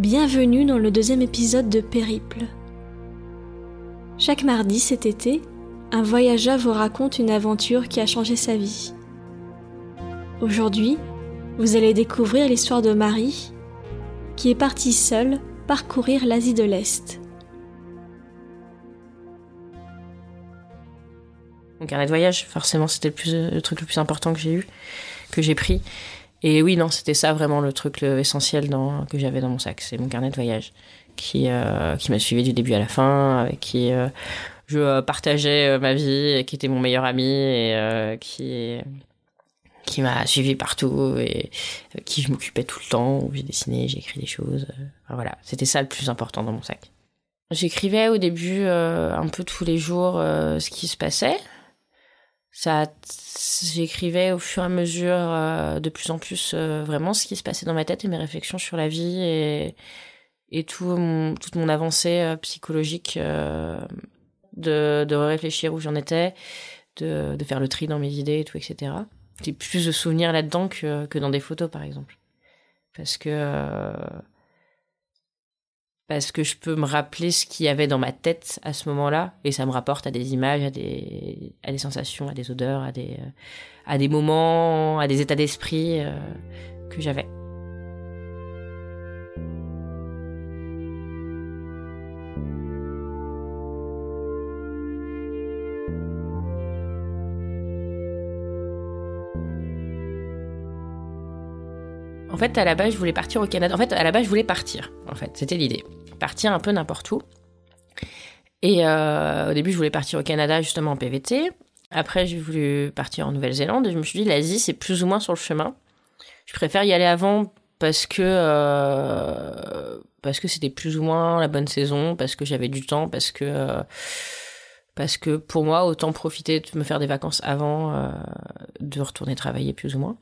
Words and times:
Bienvenue 0.00 0.64
dans 0.64 0.78
le 0.78 0.90
deuxième 0.90 1.20
épisode 1.20 1.68
de 1.68 1.82
Périple. 1.82 2.46
Chaque 4.16 4.44
mardi 4.44 4.80
cet 4.80 5.04
été, 5.04 5.42
un 5.92 6.00
voyageur 6.00 6.56
vous 6.56 6.72
raconte 6.72 7.18
une 7.18 7.28
aventure 7.28 7.86
qui 7.86 8.00
a 8.00 8.06
changé 8.06 8.34
sa 8.34 8.56
vie. 8.56 8.94
Aujourd'hui, 10.40 10.96
vous 11.58 11.76
allez 11.76 11.92
découvrir 11.92 12.48
l'histoire 12.48 12.80
de 12.80 12.94
Marie, 12.94 13.52
qui 14.36 14.48
est 14.48 14.54
partie 14.54 14.94
seule 14.94 15.38
parcourir 15.66 16.24
l'Asie 16.24 16.54
de 16.54 16.64
l'Est. 16.64 17.20
Mon 21.78 21.84
carnet 21.84 22.06
de 22.06 22.10
voyage, 22.10 22.46
forcément, 22.46 22.88
c'était 22.88 23.12
le, 23.26 23.60
truc 23.60 23.82
le 23.82 23.86
plus 23.86 23.98
important 23.98 24.32
que 24.32 24.38
j'ai 24.38 24.54
eu, 24.54 24.66
que 25.30 25.42
j'ai 25.42 25.54
pris. 25.54 25.82
Et 26.42 26.62
oui, 26.62 26.76
non, 26.76 26.88
c'était 26.90 27.14
ça 27.14 27.32
vraiment 27.32 27.60
le 27.60 27.72
truc 27.72 28.00
le 28.00 28.18
essentiel 28.18 28.70
que 29.10 29.18
j'avais 29.18 29.40
dans 29.40 29.50
mon 29.50 29.58
sac. 29.58 29.80
C'est 29.82 29.98
mon 29.98 30.08
carnet 30.08 30.30
de 30.30 30.34
voyage 30.34 30.72
qui, 31.16 31.48
euh, 31.48 31.96
qui 31.96 32.10
m'a 32.10 32.18
suivi 32.18 32.42
du 32.42 32.52
début 32.52 32.72
à 32.72 32.78
la 32.78 32.88
fin, 32.88 33.40
avec 33.40 33.60
qui 33.60 33.92
euh, 33.92 34.08
je 34.66 34.78
euh, 34.78 35.02
partageais 35.02 35.78
ma 35.78 35.94
vie, 35.94 36.44
qui 36.46 36.56
était 36.56 36.68
mon 36.68 36.80
meilleur 36.80 37.04
ami 37.04 37.30
et 37.30 38.18
qui, 38.20 38.78
qui 39.84 40.02
m'a 40.02 40.26
suivi 40.26 40.54
partout 40.54 41.16
et 41.18 41.50
qui 42.06 42.22
je 42.22 42.30
m'occupais 42.30 42.64
tout 42.64 42.80
le 42.82 42.88
temps, 42.88 43.18
où 43.18 43.30
j'ai 43.34 43.42
dessiné, 43.42 43.86
j'ai 43.88 43.98
écrit 43.98 44.20
des 44.20 44.26
choses. 44.26 44.66
voilà, 45.10 45.36
c'était 45.42 45.66
ça 45.66 45.82
le 45.82 45.88
plus 45.88 46.08
important 46.08 46.42
dans 46.42 46.52
mon 46.52 46.62
sac. 46.62 46.90
J'écrivais 47.50 48.08
au 48.08 48.16
début 48.16 48.64
un 48.64 49.26
peu 49.26 49.44
tous 49.44 49.64
les 49.64 49.76
jours 49.76 50.14
ce 50.14 50.70
qui 50.70 50.86
se 50.88 50.96
passait 50.96 51.36
ça 52.52 52.92
j'écrivais 53.62 54.32
au 54.32 54.38
fur 54.38 54.62
et 54.62 54.66
à 54.66 54.68
mesure 54.68 55.14
euh, 55.14 55.80
de 55.80 55.88
plus 55.88 56.10
en 56.10 56.18
plus 56.18 56.52
euh, 56.54 56.82
vraiment 56.84 57.14
ce 57.14 57.26
qui 57.26 57.36
se 57.36 57.42
passait 57.42 57.66
dans 57.66 57.74
ma 57.74 57.84
tête 57.84 58.04
et 58.04 58.08
mes 58.08 58.16
réflexions 58.16 58.58
sur 58.58 58.76
la 58.76 58.88
vie 58.88 59.20
et 59.20 59.76
et 60.50 60.64
tout 60.64 60.96
toute 61.40 61.54
mon 61.54 61.68
avancée 61.68 62.20
euh, 62.20 62.36
psychologique 62.36 63.18
de 63.18 65.04
de 65.08 65.14
réfléchir 65.14 65.72
où 65.72 65.80
j'en 65.80 65.94
étais 65.94 66.34
de 66.96 67.36
de 67.36 67.44
faire 67.44 67.60
le 67.60 67.68
tri 67.68 67.86
dans 67.86 68.00
mes 68.00 68.10
idées 68.10 68.40
et 68.40 68.44
tout 68.44 68.56
etc 68.58 68.92
j'ai 69.44 69.52
plus 69.52 69.86
de 69.86 69.92
souvenirs 69.92 70.32
là-dedans 70.32 70.68
que 70.68 71.06
que 71.06 71.18
dans 71.18 71.30
des 71.30 71.40
photos 71.40 71.70
par 71.70 71.82
exemple. 71.82 72.18
Parce 72.96 73.16
que 73.16 73.30
parce 76.10 76.32
que 76.32 76.42
je 76.42 76.56
peux 76.56 76.74
me 76.74 76.86
rappeler 76.86 77.30
ce 77.30 77.46
qu'il 77.46 77.66
y 77.66 77.68
avait 77.68 77.86
dans 77.86 78.00
ma 78.00 78.10
tête 78.10 78.58
à 78.64 78.72
ce 78.72 78.88
moment-là 78.88 79.32
et 79.44 79.52
ça 79.52 79.64
me 79.64 79.70
rapporte 79.70 80.08
à 80.08 80.10
des 80.10 80.32
images, 80.32 80.60
à 80.64 80.70
des, 80.70 81.52
à 81.62 81.70
des 81.70 81.78
sensations, 81.78 82.28
à 82.28 82.34
des 82.34 82.50
odeurs, 82.50 82.82
à 82.82 82.90
des, 82.90 83.16
à 83.86 83.96
des 83.96 84.08
moments, 84.08 84.98
à 84.98 85.06
des 85.06 85.20
états 85.20 85.36
d'esprit 85.36 86.00
euh, 86.00 86.10
que 86.90 87.00
j'avais. 87.00 87.28
En 102.32 102.36
fait, 102.36 102.58
à 102.58 102.64
la 102.64 102.74
base, 102.74 102.94
je 102.94 102.98
voulais 102.98 103.12
partir 103.12 103.40
au 103.42 103.46
Canada. 103.46 103.72
En 103.76 103.78
fait, 103.78 103.92
à 103.92 104.02
la 104.02 104.10
base, 104.10 104.24
je 104.24 104.28
voulais 104.28 104.42
partir. 104.42 104.90
En 105.08 105.14
fait, 105.14 105.30
c'était 105.34 105.56
l'idée 105.56 105.84
partir 106.20 106.52
un 106.52 106.60
peu 106.60 106.70
n'importe 106.70 107.10
où. 107.10 107.20
Et 108.62 108.86
euh, 108.86 109.50
au 109.50 109.54
début, 109.54 109.72
je 109.72 109.76
voulais 109.76 109.90
partir 109.90 110.20
au 110.20 110.22
Canada 110.22 110.60
justement 110.62 110.92
en 110.92 110.96
PVT. 110.96 111.50
Après, 111.90 112.26
j'ai 112.26 112.38
voulu 112.38 112.92
partir 112.94 113.26
en 113.26 113.32
Nouvelle-Zélande 113.32 113.88
je 113.90 113.96
me 113.96 114.02
suis 114.02 114.20
dit 114.20 114.24
l'Asie, 114.24 114.60
c'est 114.60 114.74
plus 114.74 115.02
ou 115.02 115.06
moins 115.06 115.18
sur 115.18 115.32
le 115.32 115.38
chemin. 115.38 115.74
Je 116.46 116.54
préfère 116.54 116.84
y 116.84 116.92
aller 116.92 117.04
avant 117.04 117.52
parce 117.78 118.06
que 118.06 118.22
euh, 118.22 119.98
parce 120.22 120.38
que 120.38 120.48
c'était 120.48 120.70
plus 120.70 120.98
ou 120.98 121.02
moins 121.02 121.40
la 121.40 121.48
bonne 121.48 121.66
saison, 121.66 122.14
parce 122.14 122.36
que 122.36 122.44
j'avais 122.44 122.68
du 122.68 122.84
temps, 122.84 123.08
parce 123.08 123.32
que 123.32 123.44
euh, 123.44 123.82
parce 124.94 125.16
que 125.16 125.36
pour 125.36 125.64
moi, 125.64 125.86
autant 125.86 126.12
profiter 126.12 126.60
de 126.60 126.78
me 126.78 126.84
faire 126.84 126.98
des 126.98 127.06
vacances 127.06 127.40
avant 127.42 128.12
de 128.80 129.00
retourner 129.00 129.34
travailler 129.34 129.72
plus 129.72 129.96
ou 129.96 129.98
moins. 129.98 130.18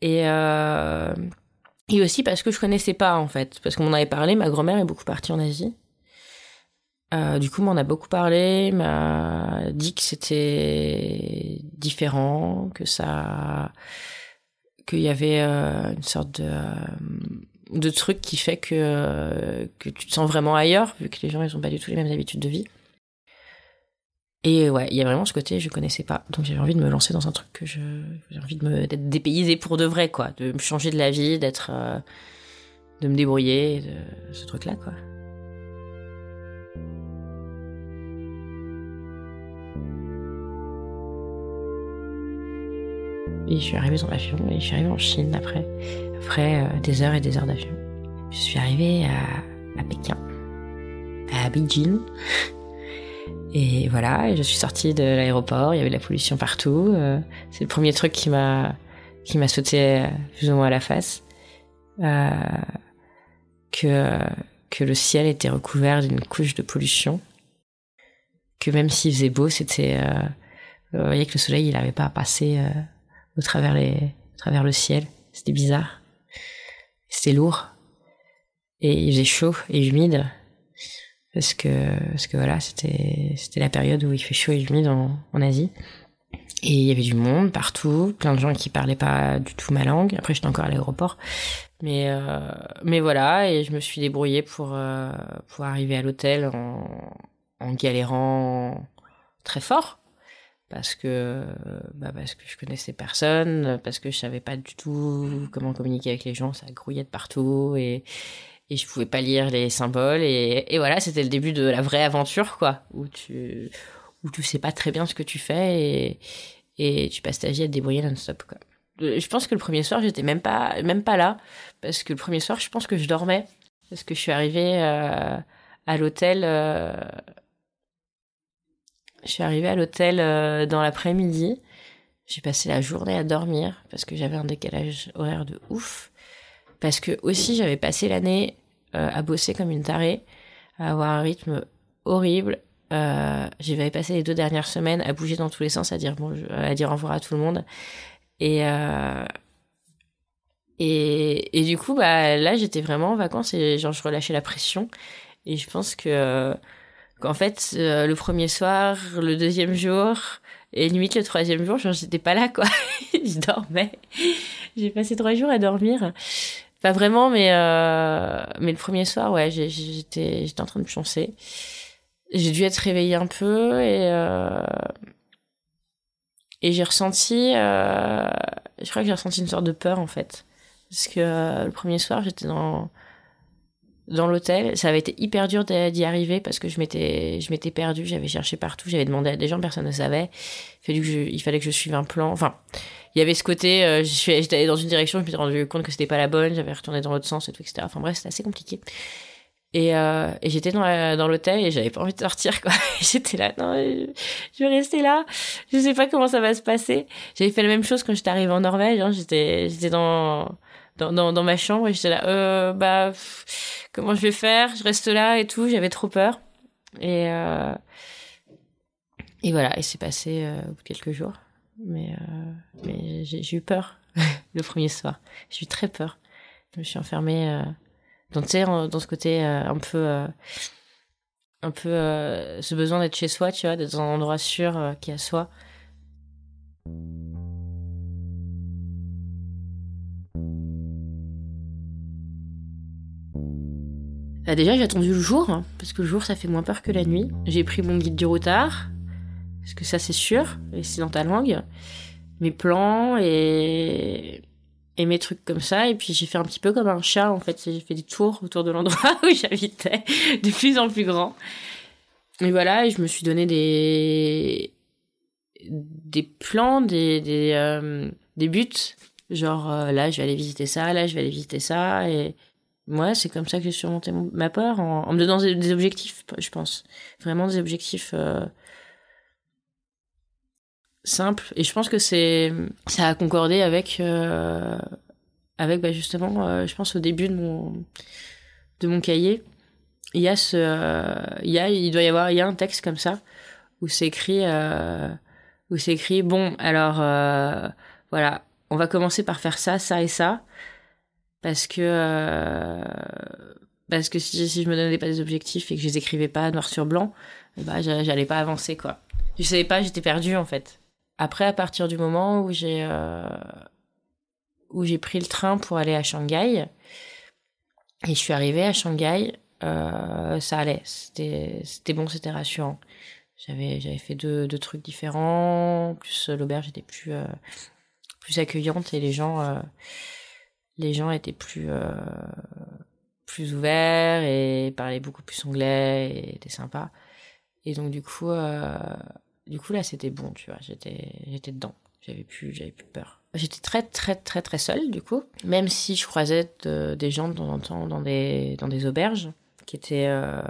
Et 0.00 0.22
et 1.88 2.02
aussi 2.02 2.22
parce 2.22 2.42
que 2.42 2.50
je 2.50 2.58
connaissais 2.58 2.94
pas, 2.94 3.16
en 3.16 3.28
fait. 3.28 3.60
Parce 3.62 3.76
qu'on 3.76 3.84
m'en 3.84 3.92
avait 3.92 4.06
parlé, 4.06 4.34
ma 4.34 4.50
grand-mère 4.50 4.78
est 4.78 4.84
beaucoup 4.84 5.04
partie 5.04 5.32
en 5.32 5.38
Asie. 5.38 5.74
Euh, 7.12 7.38
du 7.38 7.50
coup, 7.50 7.62
m'en 7.62 7.76
a 7.76 7.84
beaucoup 7.84 8.08
parlé, 8.08 8.72
m'a 8.72 9.70
dit 9.72 9.94
que 9.94 10.02
c'était 10.02 11.60
différent, 11.76 12.70
que 12.74 12.86
ça, 12.86 13.72
qu'il 14.86 15.00
y 15.00 15.08
avait 15.08 15.40
euh, 15.40 15.92
une 15.94 16.02
sorte 16.02 16.40
de, 16.40 16.46
euh, 16.48 16.74
de 17.70 17.90
truc 17.90 18.20
qui 18.20 18.36
fait 18.36 18.56
que 18.56 19.68
que 19.78 19.90
tu 19.90 20.06
te 20.06 20.12
sens 20.12 20.28
vraiment 20.28 20.56
ailleurs, 20.56 20.96
vu 21.00 21.08
que 21.08 21.18
les 21.22 21.30
gens 21.30 21.42
ils 21.42 21.56
ont 21.56 21.60
pas 21.60 21.70
du 21.70 21.78
tout 21.78 21.90
les 21.90 21.96
mêmes 21.96 22.10
habitudes 22.10 22.40
de 22.40 22.48
vie. 22.48 22.66
Et 24.46 24.68
ouais, 24.68 24.86
il 24.90 24.96
y 24.98 25.00
a 25.00 25.04
vraiment 25.04 25.24
ce 25.24 25.32
côté, 25.32 25.58
je 25.58 25.70
connaissais 25.70 26.02
pas. 26.02 26.24
Donc 26.28 26.44
j'avais 26.44 26.60
envie 26.60 26.74
de 26.74 26.80
me 26.80 26.90
lancer 26.90 27.14
dans 27.14 27.26
un 27.26 27.32
truc 27.32 27.48
que 27.54 27.64
je, 27.64 27.80
j'ai 28.30 28.40
envie 28.40 28.56
de 28.56 28.68
me, 28.68 28.86
d'être 28.86 29.08
dépaysé 29.08 29.56
pour 29.56 29.78
de 29.78 29.86
vrai, 29.86 30.10
quoi. 30.10 30.32
De 30.36 30.52
me 30.52 30.58
changer 30.58 30.90
de 30.90 30.98
la 30.98 31.10
vie, 31.10 31.38
d'être, 31.38 31.70
euh, 31.72 31.98
de 33.00 33.08
me 33.08 33.16
débrouiller, 33.16 33.80
de 33.80 34.34
ce 34.34 34.44
truc-là, 34.44 34.74
quoi. 34.74 34.92
Et 43.48 43.56
je 43.56 43.60
suis 43.60 43.76
arrivée 43.76 43.98
dans 43.98 44.08
l'avion 44.08 44.38
et 44.50 44.60
je 44.60 44.64
suis 44.64 44.74
arrivée 44.74 44.90
en 44.90 44.98
Chine 44.98 45.34
après, 45.34 45.66
après 46.22 46.64
euh, 46.64 46.80
des 46.82 47.02
heures 47.02 47.14
et 47.14 47.20
des 47.20 47.38
heures 47.38 47.46
d'avion. 47.46 47.70
Je 48.30 48.36
suis 48.36 48.58
arrivée 48.58 49.06
à, 49.06 49.80
à 49.80 49.84
Pékin, 49.84 50.18
à 51.32 51.48
Beijing. 51.48 51.98
Et 53.56 53.88
voilà, 53.88 54.34
je 54.34 54.42
suis 54.42 54.56
sortie 54.56 54.94
de 54.94 55.04
l'aéroport, 55.04 55.74
il 55.74 55.78
y 55.78 55.80
avait 55.80 55.88
de 55.88 55.94
la 55.94 56.00
pollution 56.00 56.36
partout. 56.36 56.92
Euh, 56.92 57.20
c'est 57.52 57.60
le 57.60 57.68
premier 57.68 57.92
truc 57.92 58.10
qui 58.10 58.28
m'a 58.28 58.74
qui 59.24 59.38
m'a 59.38 59.46
sauté 59.48 60.00
euh, 60.00 60.08
plus 60.36 60.50
ou 60.50 60.54
moins 60.56 60.66
à 60.66 60.70
la 60.70 60.80
face. 60.80 61.22
Euh, 62.00 62.30
que 63.70 64.18
que 64.70 64.82
le 64.82 64.94
ciel 64.94 65.26
était 65.26 65.48
recouvert 65.50 66.00
d'une 66.00 66.20
couche 66.20 66.54
de 66.54 66.62
pollution. 66.62 67.20
Que 68.58 68.72
même 68.72 68.90
s'il 68.90 69.12
faisait 69.12 69.30
beau, 69.30 69.48
c'était 69.48 70.00
euh, 70.00 70.22
vous 70.92 71.04
voyez 71.04 71.24
que 71.24 71.34
le 71.34 71.38
soleil 71.38 71.68
il 71.68 71.74
n'avait 71.74 71.92
pas 71.92 72.06
à 72.06 72.10
passer 72.10 72.58
euh, 72.58 72.68
au 73.36 73.40
travers 73.40 73.72
les 73.72 73.94
au 74.34 74.36
travers 74.36 74.64
le 74.64 74.72
ciel. 74.72 75.06
C'était 75.32 75.52
bizarre. 75.52 76.00
C'était 77.08 77.34
lourd 77.34 77.68
et 78.80 78.92
il 78.92 79.12
faisait 79.12 79.24
chaud 79.24 79.54
et 79.70 79.86
humide 79.86 80.26
parce 81.34 81.52
que 81.52 81.98
parce 82.10 82.28
que 82.28 82.36
voilà 82.36 82.60
c'était 82.60 83.32
c'était 83.36 83.60
la 83.60 83.68
période 83.68 84.02
où 84.04 84.12
il 84.12 84.18
fait 84.18 84.34
chaud 84.34 84.52
et 84.52 84.62
humide 84.62 84.86
en, 84.86 85.10
en 85.32 85.42
Asie. 85.42 85.70
Et 86.62 86.70
il 86.70 86.84
y 86.84 86.92
avait 86.92 87.02
du 87.02 87.14
monde 87.14 87.52
partout 87.52 88.14
plein 88.18 88.34
de 88.34 88.40
gens 88.40 88.54
qui 88.54 88.70
parlaient 88.70 88.96
pas 88.96 89.38
du 89.38 89.54
tout 89.54 89.74
ma 89.74 89.84
langue. 89.84 90.14
Après 90.16 90.32
j'étais 90.32 90.46
encore 90.46 90.64
à 90.64 90.68
l'aéroport. 90.68 91.18
Mais 91.82 92.08
euh, 92.08 92.40
mais 92.84 93.00
voilà 93.00 93.50
et 93.50 93.64
je 93.64 93.72
me 93.72 93.80
suis 93.80 94.00
débrouillée 94.00 94.42
pour 94.42 94.70
euh, 94.72 95.12
pour 95.48 95.64
arriver 95.64 95.96
à 95.96 96.02
l'hôtel 96.02 96.46
en 96.46 96.88
en 97.60 97.72
galérant 97.74 98.86
très 99.42 99.60
fort. 99.60 99.98
Parce 100.70 100.94
que 100.94 101.44
bah 101.94 102.12
parce 102.14 102.34
que 102.34 102.42
je 102.46 102.56
connaissais 102.56 102.92
personne 102.92 103.80
parce 103.84 103.98
que 103.98 104.10
je 104.10 104.16
savais 104.16 104.40
pas 104.40 104.56
du 104.56 104.74
tout 104.76 105.48
comment 105.52 105.72
communiquer 105.72 106.10
avec 106.10 106.24
les 106.24 106.34
gens 106.34 106.52
ça 106.52 106.66
grouillait 106.72 107.04
de 107.04 107.08
partout 107.08 107.76
et 108.74 108.76
je 108.76 108.86
pouvais 108.86 109.06
pas 109.06 109.20
lire 109.20 109.50
les 109.50 109.70
symboles 109.70 110.22
et, 110.22 110.64
et 110.68 110.78
voilà 110.78 111.00
c'était 111.00 111.22
le 111.22 111.28
début 111.28 111.52
de 111.52 111.64
la 111.64 111.80
vraie 111.80 112.02
aventure 112.02 112.58
quoi 112.58 112.82
où 112.92 113.06
tu 113.08 113.70
où 114.22 114.30
tu 114.30 114.42
sais 114.42 114.58
pas 114.58 114.72
très 114.72 114.90
bien 114.90 115.06
ce 115.06 115.14
que 115.14 115.22
tu 115.22 115.38
fais 115.38 115.80
et 115.80 116.18
et 116.76 117.08
tu 117.08 117.22
passes 117.22 117.38
ta 117.38 117.50
vie 117.50 117.62
à 117.62 117.66
te 117.66 117.72
débrouiller 117.72 118.02
non-stop 118.02 118.42
quoi. 118.42 118.58
Je 119.00 119.26
pense 119.28 119.46
que 119.46 119.54
le 119.54 119.60
premier 119.60 119.82
soir 119.82 120.02
j'étais 120.02 120.22
même 120.22 120.40
pas 120.40 120.82
même 120.82 121.02
pas 121.02 121.16
là 121.16 121.36
parce 121.80 122.02
que 122.02 122.12
le 122.12 122.18
premier 122.18 122.40
soir 122.40 122.58
je 122.58 122.68
pense 122.68 122.86
que 122.86 122.96
je 122.96 123.06
dormais 123.06 123.46
parce 123.90 124.02
que 124.02 124.14
je 124.14 124.20
suis 124.20 124.32
arrivée 124.32 124.82
euh, 124.82 125.36
à 125.86 125.96
l'hôtel 125.96 126.42
euh, 126.44 126.94
je 129.24 129.30
suis 129.30 129.42
arrivée 129.42 129.68
à 129.68 129.74
l'hôtel 129.74 130.20
euh, 130.20 130.66
dans 130.66 130.82
l'après-midi. 130.82 131.60
J'ai 132.26 132.40
passé 132.40 132.68
la 132.68 132.80
journée 132.80 133.16
à 133.16 133.24
dormir 133.24 133.84
parce 133.90 134.04
que 134.04 134.16
j'avais 134.16 134.36
un 134.36 134.44
décalage 134.44 135.10
horaire 135.14 135.44
de 135.44 135.60
ouf 135.70 136.10
parce 136.80 137.00
que 137.00 137.18
aussi 137.22 137.56
j'avais 137.56 137.76
passé 137.76 138.08
l'année 138.08 138.56
euh, 138.94 139.10
à 139.12 139.22
bosser 139.22 139.54
comme 139.54 139.70
une 139.70 139.82
tarée, 139.82 140.24
à 140.78 140.90
avoir 140.90 141.10
un 141.10 141.22
rythme 141.22 141.64
horrible. 142.04 142.58
Euh, 142.92 143.46
j'avais 143.60 143.90
passé 143.90 144.14
les 144.14 144.22
deux 144.22 144.34
dernières 144.34 144.66
semaines 144.66 145.00
à 145.02 145.12
bouger 145.12 145.36
dans 145.36 145.50
tous 145.50 145.62
les 145.62 145.68
sens, 145.68 145.92
à 145.92 145.98
dire 145.98 146.14
bon, 146.14 146.34
à 146.50 146.74
dire 146.74 146.90
au 146.90 146.92
revoir 146.92 147.12
à 147.12 147.20
tout 147.20 147.34
le 147.34 147.40
monde. 147.40 147.64
Et 148.40 148.64
euh, 148.66 149.24
et, 150.78 151.58
et 151.58 151.64
du 151.64 151.78
coup, 151.78 151.94
bah 151.94 152.36
là, 152.36 152.56
j'étais 152.56 152.80
vraiment 152.80 153.12
en 153.12 153.16
vacances 153.16 153.54
et 153.54 153.78
genre 153.78 153.92
je 153.92 154.02
relâchais 154.02 154.32
la 154.32 154.40
pression. 154.40 154.88
Et 155.46 155.56
je 155.56 155.68
pense 155.70 155.94
que 155.94 156.54
qu'en 157.20 157.34
fait, 157.34 157.74
euh, 157.76 158.06
le 158.06 158.14
premier 158.14 158.48
soir, 158.48 158.98
le 159.20 159.36
deuxième 159.36 159.74
jour 159.74 160.18
et 160.72 160.88
limite 160.88 161.14
le 161.14 161.22
troisième 161.22 161.64
jour, 161.64 161.78
genre 161.78 161.92
j'étais 161.92 162.18
pas 162.18 162.34
là 162.34 162.48
quoi. 162.48 162.64
je 163.12 163.38
dormais. 163.38 163.92
J'ai 164.76 164.90
passé 164.90 165.16
trois 165.16 165.34
jours 165.34 165.50
à 165.50 165.58
dormir 165.58 166.12
pas 166.84 166.92
vraiment, 166.92 167.30
mais 167.30 167.48
mais 168.60 168.72
le 168.72 168.76
premier 168.76 169.06
soir, 169.06 169.32
ouais, 169.32 169.50
j'étais 169.50 170.46
j'étais 170.46 170.60
en 170.60 170.66
train 170.66 170.80
de 170.80 170.86
chancer. 170.86 171.34
J'ai 172.32 172.50
dû 172.50 172.62
être 172.64 172.76
réveillée 172.76 173.14
un 173.14 173.26
peu 173.26 173.80
et 173.80 174.10
et 176.60 176.72
j'ai 176.72 176.84
ressenti, 176.84 177.52
je 177.54 178.90
crois 178.90 179.00
que 179.02 179.06
j'ai 179.06 179.12
ressenti 179.12 179.40
une 179.40 179.48
sorte 179.48 179.64
de 179.64 179.72
peur 179.72 179.98
en 179.98 180.06
fait, 180.06 180.44
parce 180.90 181.08
que 181.08 181.64
le 181.64 181.70
premier 181.70 181.98
soir, 181.98 182.22
j'étais 182.22 182.46
dans 182.46 182.90
dans 184.08 184.26
l'hôtel. 184.26 184.76
Ça 184.76 184.88
avait 184.88 184.98
été 184.98 185.14
hyper 185.18 185.48
dur 185.48 185.64
d'y 185.64 186.04
arriver 186.04 186.40
parce 186.40 186.58
que 186.58 186.68
je 186.68 186.78
m'étais, 186.78 187.40
je 187.40 187.50
m'étais 187.50 187.70
perdue, 187.70 188.06
j'avais 188.06 188.28
cherché 188.28 188.56
partout, 188.56 188.88
j'avais 188.88 189.04
demandé 189.04 189.30
à 189.30 189.36
des 189.36 189.48
gens, 189.48 189.60
personne 189.60 189.86
ne 189.86 189.92
savait. 189.92 190.30
Il 190.88 191.40
fallait 191.42 191.58
que 191.58 191.64
je, 191.64 191.70
suive 191.70 191.94
un 191.94 192.04
plan. 192.04 192.30
Enfin, 192.30 192.54
il 193.14 193.18
y 193.18 193.22
avait 193.22 193.34
ce 193.34 193.42
côté, 193.42 193.84
euh, 193.84 194.02
j'étais 194.04 194.56
allée 194.56 194.66
dans 194.66 194.76
une 194.76 194.88
direction, 194.88 195.20
je 195.20 195.24
me 195.24 195.28
suis 195.28 195.36
rendu 195.36 195.66
compte 195.66 195.82
que 195.82 195.90
c'était 195.90 196.06
pas 196.06 196.18
la 196.18 196.28
bonne, 196.28 196.54
j'avais 196.54 196.72
retourné 196.72 197.00
dans 197.00 197.12
l'autre 197.12 197.26
sens 197.26 197.48
et 197.48 197.52
tout, 197.52 197.62
etc. 197.62 197.82
Enfin 197.84 198.00
bref, 198.00 198.16
c'était 198.16 198.28
assez 198.28 198.42
compliqué. 198.42 198.80
Et, 199.72 199.96
euh, 199.96 200.30
j'étais 200.44 200.70
dans, 200.70 201.26
l'hôtel 201.26 201.64
et 201.64 201.72
j'avais 201.72 201.90
pas 201.90 202.00
envie 202.00 202.14
de 202.14 202.20
sortir, 202.20 202.60
quoi. 202.60 202.70
j'étais 203.00 203.36
là, 203.36 203.52
non, 203.58 203.74
je, 203.74 204.06
je, 204.56 204.64
vais 204.64 204.70
rester 204.70 205.02
là. 205.02 205.24
Je 205.72 205.78
sais 205.78 205.94
pas 205.94 206.06
comment 206.06 206.28
ça 206.28 206.38
va 206.38 206.54
se 206.54 206.62
passer. 206.62 207.06
J'avais 207.36 207.50
fait 207.50 207.62
la 207.62 207.68
même 207.68 207.82
chose 207.82 208.04
quand 208.04 208.14
j'étais 208.14 208.30
arrivée 208.30 208.52
en 208.52 208.60
Norvège. 208.60 209.00
Hein. 209.00 209.10
J'étais, 209.10 209.68
j'étais 209.68 209.90
dans, 209.90 210.48
dans, 210.96 211.12
dans, 211.12 211.32
dans, 211.32 211.42
ma 211.42 211.56
chambre 211.56 211.88
et 211.88 211.92
j'étais 211.92 212.10
là, 212.10 212.26
euh, 212.26 212.72
bah, 212.72 213.12
comment 213.92 214.14
je 214.14 214.20
vais 214.20 214.32
faire? 214.32 214.74
Je 214.76 214.84
reste 214.84 215.08
là 215.08 215.38
et 215.38 215.46
tout. 215.46 215.68
J'avais 215.68 215.90
trop 215.90 216.08
peur. 216.08 216.40
Et, 217.00 217.28
euh, 217.28 217.74
et 219.42 219.52
voilà, 219.52 219.76
et 219.78 219.82
c'est 219.82 219.98
passé 219.98 220.44
euh, 220.44 220.60
quelques 220.84 221.12
jours. 221.12 221.32
Mais, 221.84 222.12
euh, 222.12 222.52
mais 222.84 223.24
j'ai 223.24 223.56
eu 223.56 223.60
peur 223.60 223.98
le 224.54 224.62
premier 224.62 224.88
soir. 224.88 225.20
J'ai 225.50 225.64
eu 225.64 225.66
très 225.66 225.88
peur. 225.88 226.18
Je 226.74 226.80
me 226.80 226.84
suis 226.84 226.98
enfermée 226.98 227.62
dans, 228.32 228.88
dans 228.88 229.00
ce 229.00 229.06
côté 229.06 229.42
un 229.42 229.78
peu. 229.78 230.26
un 231.62 231.70
peu 231.70 231.90
ce 232.60 232.74
besoin 232.74 233.00
d'être 233.00 233.14
chez 233.14 233.28
soi, 233.28 233.52
tu 233.52 233.66
vois, 233.66 233.76
d'être 233.76 233.92
dans 233.92 234.00
un 234.00 234.14
endroit 234.14 234.38
sûr 234.38 234.96
qui 235.00 235.10
est 235.12 235.14
à 235.14 235.18
soi. 235.18 235.50
Bah 244.54 244.58
déjà, 244.58 244.76
j'ai 244.76 244.84
attendu 244.84 245.08
le 245.08 245.18
jour, 245.18 245.50
hein, 245.50 245.64
parce 245.78 245.92
que 245.92 246.02
le 246.02 246.06
jour, 246.06 246.22
ça 246.22 246.36
fait 246.36 246.46
moins 246.46 246.62
peur 246.62 246.80
que 246.80 246.92
la 246.92 247.04
nuit. 247.04 247.28
J'ai 247.44 247.64
pris 247.64 247.82
mon 247.82 247.98
guide 247.98 248.14
du 248.14 248.24
retard, 248.24 248.88
parce 249.60 249.74
que 249.74 249.84
ça, 249.84 249.98
c'est 249.98 250.12
sûr, 250.12 250.58
et 250.72 250.84
c'est 250.84 251.00
dans 251.00 251.08
ta 251.08 251.24
langue. 251.24 251.60
Mes 252.38 252.52
plans 252.52 253.18
et... 253.18 254.42
et 254.96 255.06
mes 255.06 255.18
trucs 255.18 255.44
comme 255.44 255.58
ça. 255.58 255.88
Et 255.88 255.96
puis, 255.96 256.12
j'ai 256.12 256.26
fait 256.26 256.38
un 256.38 256.44
petit 256.44 256.60
peu 256.60 256.72
comme 256.72 256.86
un 256.86 257.02
chat, 257.02 257.32
en 257.32 257.40
fait. 257.40 257.60
J'ai 257.64 257.80
fait 257.80 257.94
des 257.94 258.04
tours 258.04 258.44
autour 258.44 258.62
de 258.62 258.70
l'endroit 258.70 259.18
où 259.24 259.34
j'habitais, 259.34 260.04
de 260.40 260.50
plus 260.52 260.78
en 260.78 260.88
plus 260.88 261.02
grand. 261.02 261.34
Et 262.40 262.52
voilà, 262.52 262.86
et 262.86 262.90
je 262.90 263.02
me 263.02 263.08
suis 263.08 263.24
donné 263.24 263.46
des... 263.46 264.72
des 265.68 266.22
plans, 266.22 266.80
des, 266.80 267.20
des, 267.20 267.54
euh, 267.54 268.08
des 268.36 268.46
buts. 268.46 268.94
Genre, 269.30 269.68
euh, 269.68 269.90
là, 269.90 270.12
je 270.12 270.18
vais 270.18 270.22
aller 270.22 270.36
visiter 270.36 270.66
ça, 270.66 270.92
là, 270.92 271.08
je 271.08 271.14
vais 271.14 271.22
aller 271.22 271.30
visiter 271.30 271.58
ça. 271.58 272.08
Et, 272.08 272.36
moi, 272.86 273.14
c'est 273.14 273.28
comme 273.28 273.46
ça 273.46 273.58
que 273.58 273.64
j'ai 273.64 273.72
surmonté 273.72 274.12
ma 274.12 274.50
peur, 274.50 274.78
en, 274.78 275.10
me 275.12 275.18
donnant 275.18 275.38
des, 275.38 275.72
objectifs, 275.72 276.24
je 276.36 276.50
pense. 276.50 276.84
Vraiment 277.20 277.46
des 277.46 277.58
objectifs 277.58 278.10
euh, 278.12 278.44
simples. 281.02 281.52
Et 281.56 281.64
je 281.64 281.72
pense 281.72 281.88
que 281.88 281.98
c'est 281.98 282.52
ça 282.86 283.08
a 283.08 283.14
concordé 283.14 283.62
avec, 283.62 284.00
euh, 284.00 284.78
avec 285.56 285.80
bah, 285.80 285.92
justement, 285.92 286.46
euh, 286.46 286.66
je 286.66 286.74
pense 286.74 286.94
au 286.94 287.00
début 287.00 287.28
de 287.28 287.34
mon, 287.34 287.84
de 288.80 288.88
mon 288.88 289.00
cahier. 289.00 289.42
Il 290.12 290.20
y 290.20 290.28
a 290.28 290.36
ce, 290.36 290.56
il 291.42 291.50
y 291.50 291.58
a, 291.58 291.70
il 291.70 291.90
doit 291.90 292.02
y 292.02 292.08
avoir, 292.08 292.30
il 292.30 292.36
y 292.36 292.40
a 292.40 292.46
un 292.46 292.54
texte 292.54 292.82
comme 292.84 292.96
ça 292.96 293.20
où 293.80 293.88
c'est 293.88 294.06
écrit, 294.06 294.42
où 295.70 295.76
c'est 295.76 295.92
écrit, 295.92 296.22
bon, 296.22 296.54
alors 296.58 296.96
voilà, 298.10 298.44
on 298.70 298.76
va 298.76 298.86
commencer 298.86 299.24
par 299.24 299.40
faire 299.40 299.58
ça, 299.58 299.78
ça 299.78 300.02
et 300.02 300.08
ça 300.08 300.42
parce 301.44 301.66
que 301.66 301.82
euh, 301.82 302.82
parce 303.90 304.08
que 304.08 304.18
si, 304.18 304.48
si 304.48 304.62
je 304.62 304.68
me 304.70 304.74
donnais 304.74 304.96
pas 304.96 305.04
des 305.04 305.20
objectifs 305.20 305.70
et 305.70 305.76
que 305.76 305.80
je 305.82 305.86
les 305.86 305.98
écrivais 305.98 306.26
pas 306.26 306.50
noir 306.50 306.66
sur 306.66 306.86
blanc, 306.86 307.12
bah 307.58 307.82
j'allais 307.82 308.24
pas 308.24 308.38
avancer 308.38 308.78
quoi. 308.78 309.00
Je 309.38 309.42
savais 309.42 309.64
pas, 309.64 309.82
j'étais 309.82 310.00
perdue 310.00 310.36
en 310.36 310.46
fait. 310.46 310.80
Après, 311.18 311.44
à 311.44 311.52
partir 311.52 311.86
du 311.86 311.98
moment 311.98 312.40
où 312.40 312.50
j'ai 312.50 312.82
euh, 312.82 313.28
où 314.70 314.86
j'ai 314.86 314.96
pris 314.96 315.20
le 315.20 315.26
train 315.26 315.58
pour 315.58 315.76
aller 315.76 315.94
à 315.94 316.02
Shanghai 316.02 316.64
et 318.06 318.14
je 318.14 318.18
suis 318.18 318.32
arrivée 318.32 318.64
à 318.64 318.72
Shanghai, 318.72 319.34
euh, 319.64 320.40
ça 320.40 320.56
allait, 320.58 320.80
c'était 320.84 321.60
c'était 321.64 321.92
bon, 321.92 322.08
c'était 322.08 322.30
rassurant. 322.30 322.80
J'avais 323.36 323.82
j'avais 323.82 323.98
fait 323.98 324.14
deux, 324.14 324.48
deux 324.48 324.58
trucs 324.58 324.82
différents, 324.82 325.94
plus 326.00 326.30
l'auberge 326.30 326.68
était 326.68 326.80
plus 326.80 327.12
plus 328.20 328.38
accueillante 328.38 328.94
et 328.94 329.00
les 329.00 329.12
gens 329.12 329.60
les 330.78 330.92
gens 330.94 331.10
étaient 331.10 331.32
plus 331.32 331.66
euh, 331.68 331.90
plus 333.26 333.54
ouverts 333.54 334.22
et 334.22 334.72
parlaient 334.76 335.00
beaucoup 335.00 335.22
plus 335.22 335.44
anglais 335.44 336.10
et 336.10 336.36
étaient 336.36 336.48
sympas. 336.48 336.90
Et 337.64 337.74
donc 337.74 337.90
du 337.90 338.02
coup, 338.02 338.30
euh, 338.30 338.78
du 339.46 339.58
coup 339.58 339.72
là 339.72 339.82
c'était 339.82 340.10
bon, 340.10 340.32
tu 340.32 340.50
vois, 340.50 340.58
j'étais 340.60 341.12
j'étais 341.26 341.52
dedans, 341.52 341.74
j'avais 342.00 342.24
plus 342.24 342.52
j'avais 342.52 342.72
plus 342.72 342.86
peur. 342.86 343.22
J'étais 343.34 343.60
très 343.60 343.82
très 343.82 344.14
très 344.14 344.42
très 344.42 344.58
seule 344.58 344.90
du 344.90 345.02
coup, 345.02 345.22
même 345.44 345.68
si 345.68 345.96
je 345.96 346.06
croisais 346.06 346.52
des 346.64 347.10
gens 347.10 347.28
de 347.28 347.34
temps 347.34 347.48
en 347.48 347.58
temps 347.58 347.86
dans 347.86 348.00
des 348.00 348.56
dans 348.58 348.68
des 348.68 348.86
auberges 348.86 349.30
qui 349.66 349.76
étaient 349.76 350.06
euh, 350.06 350.42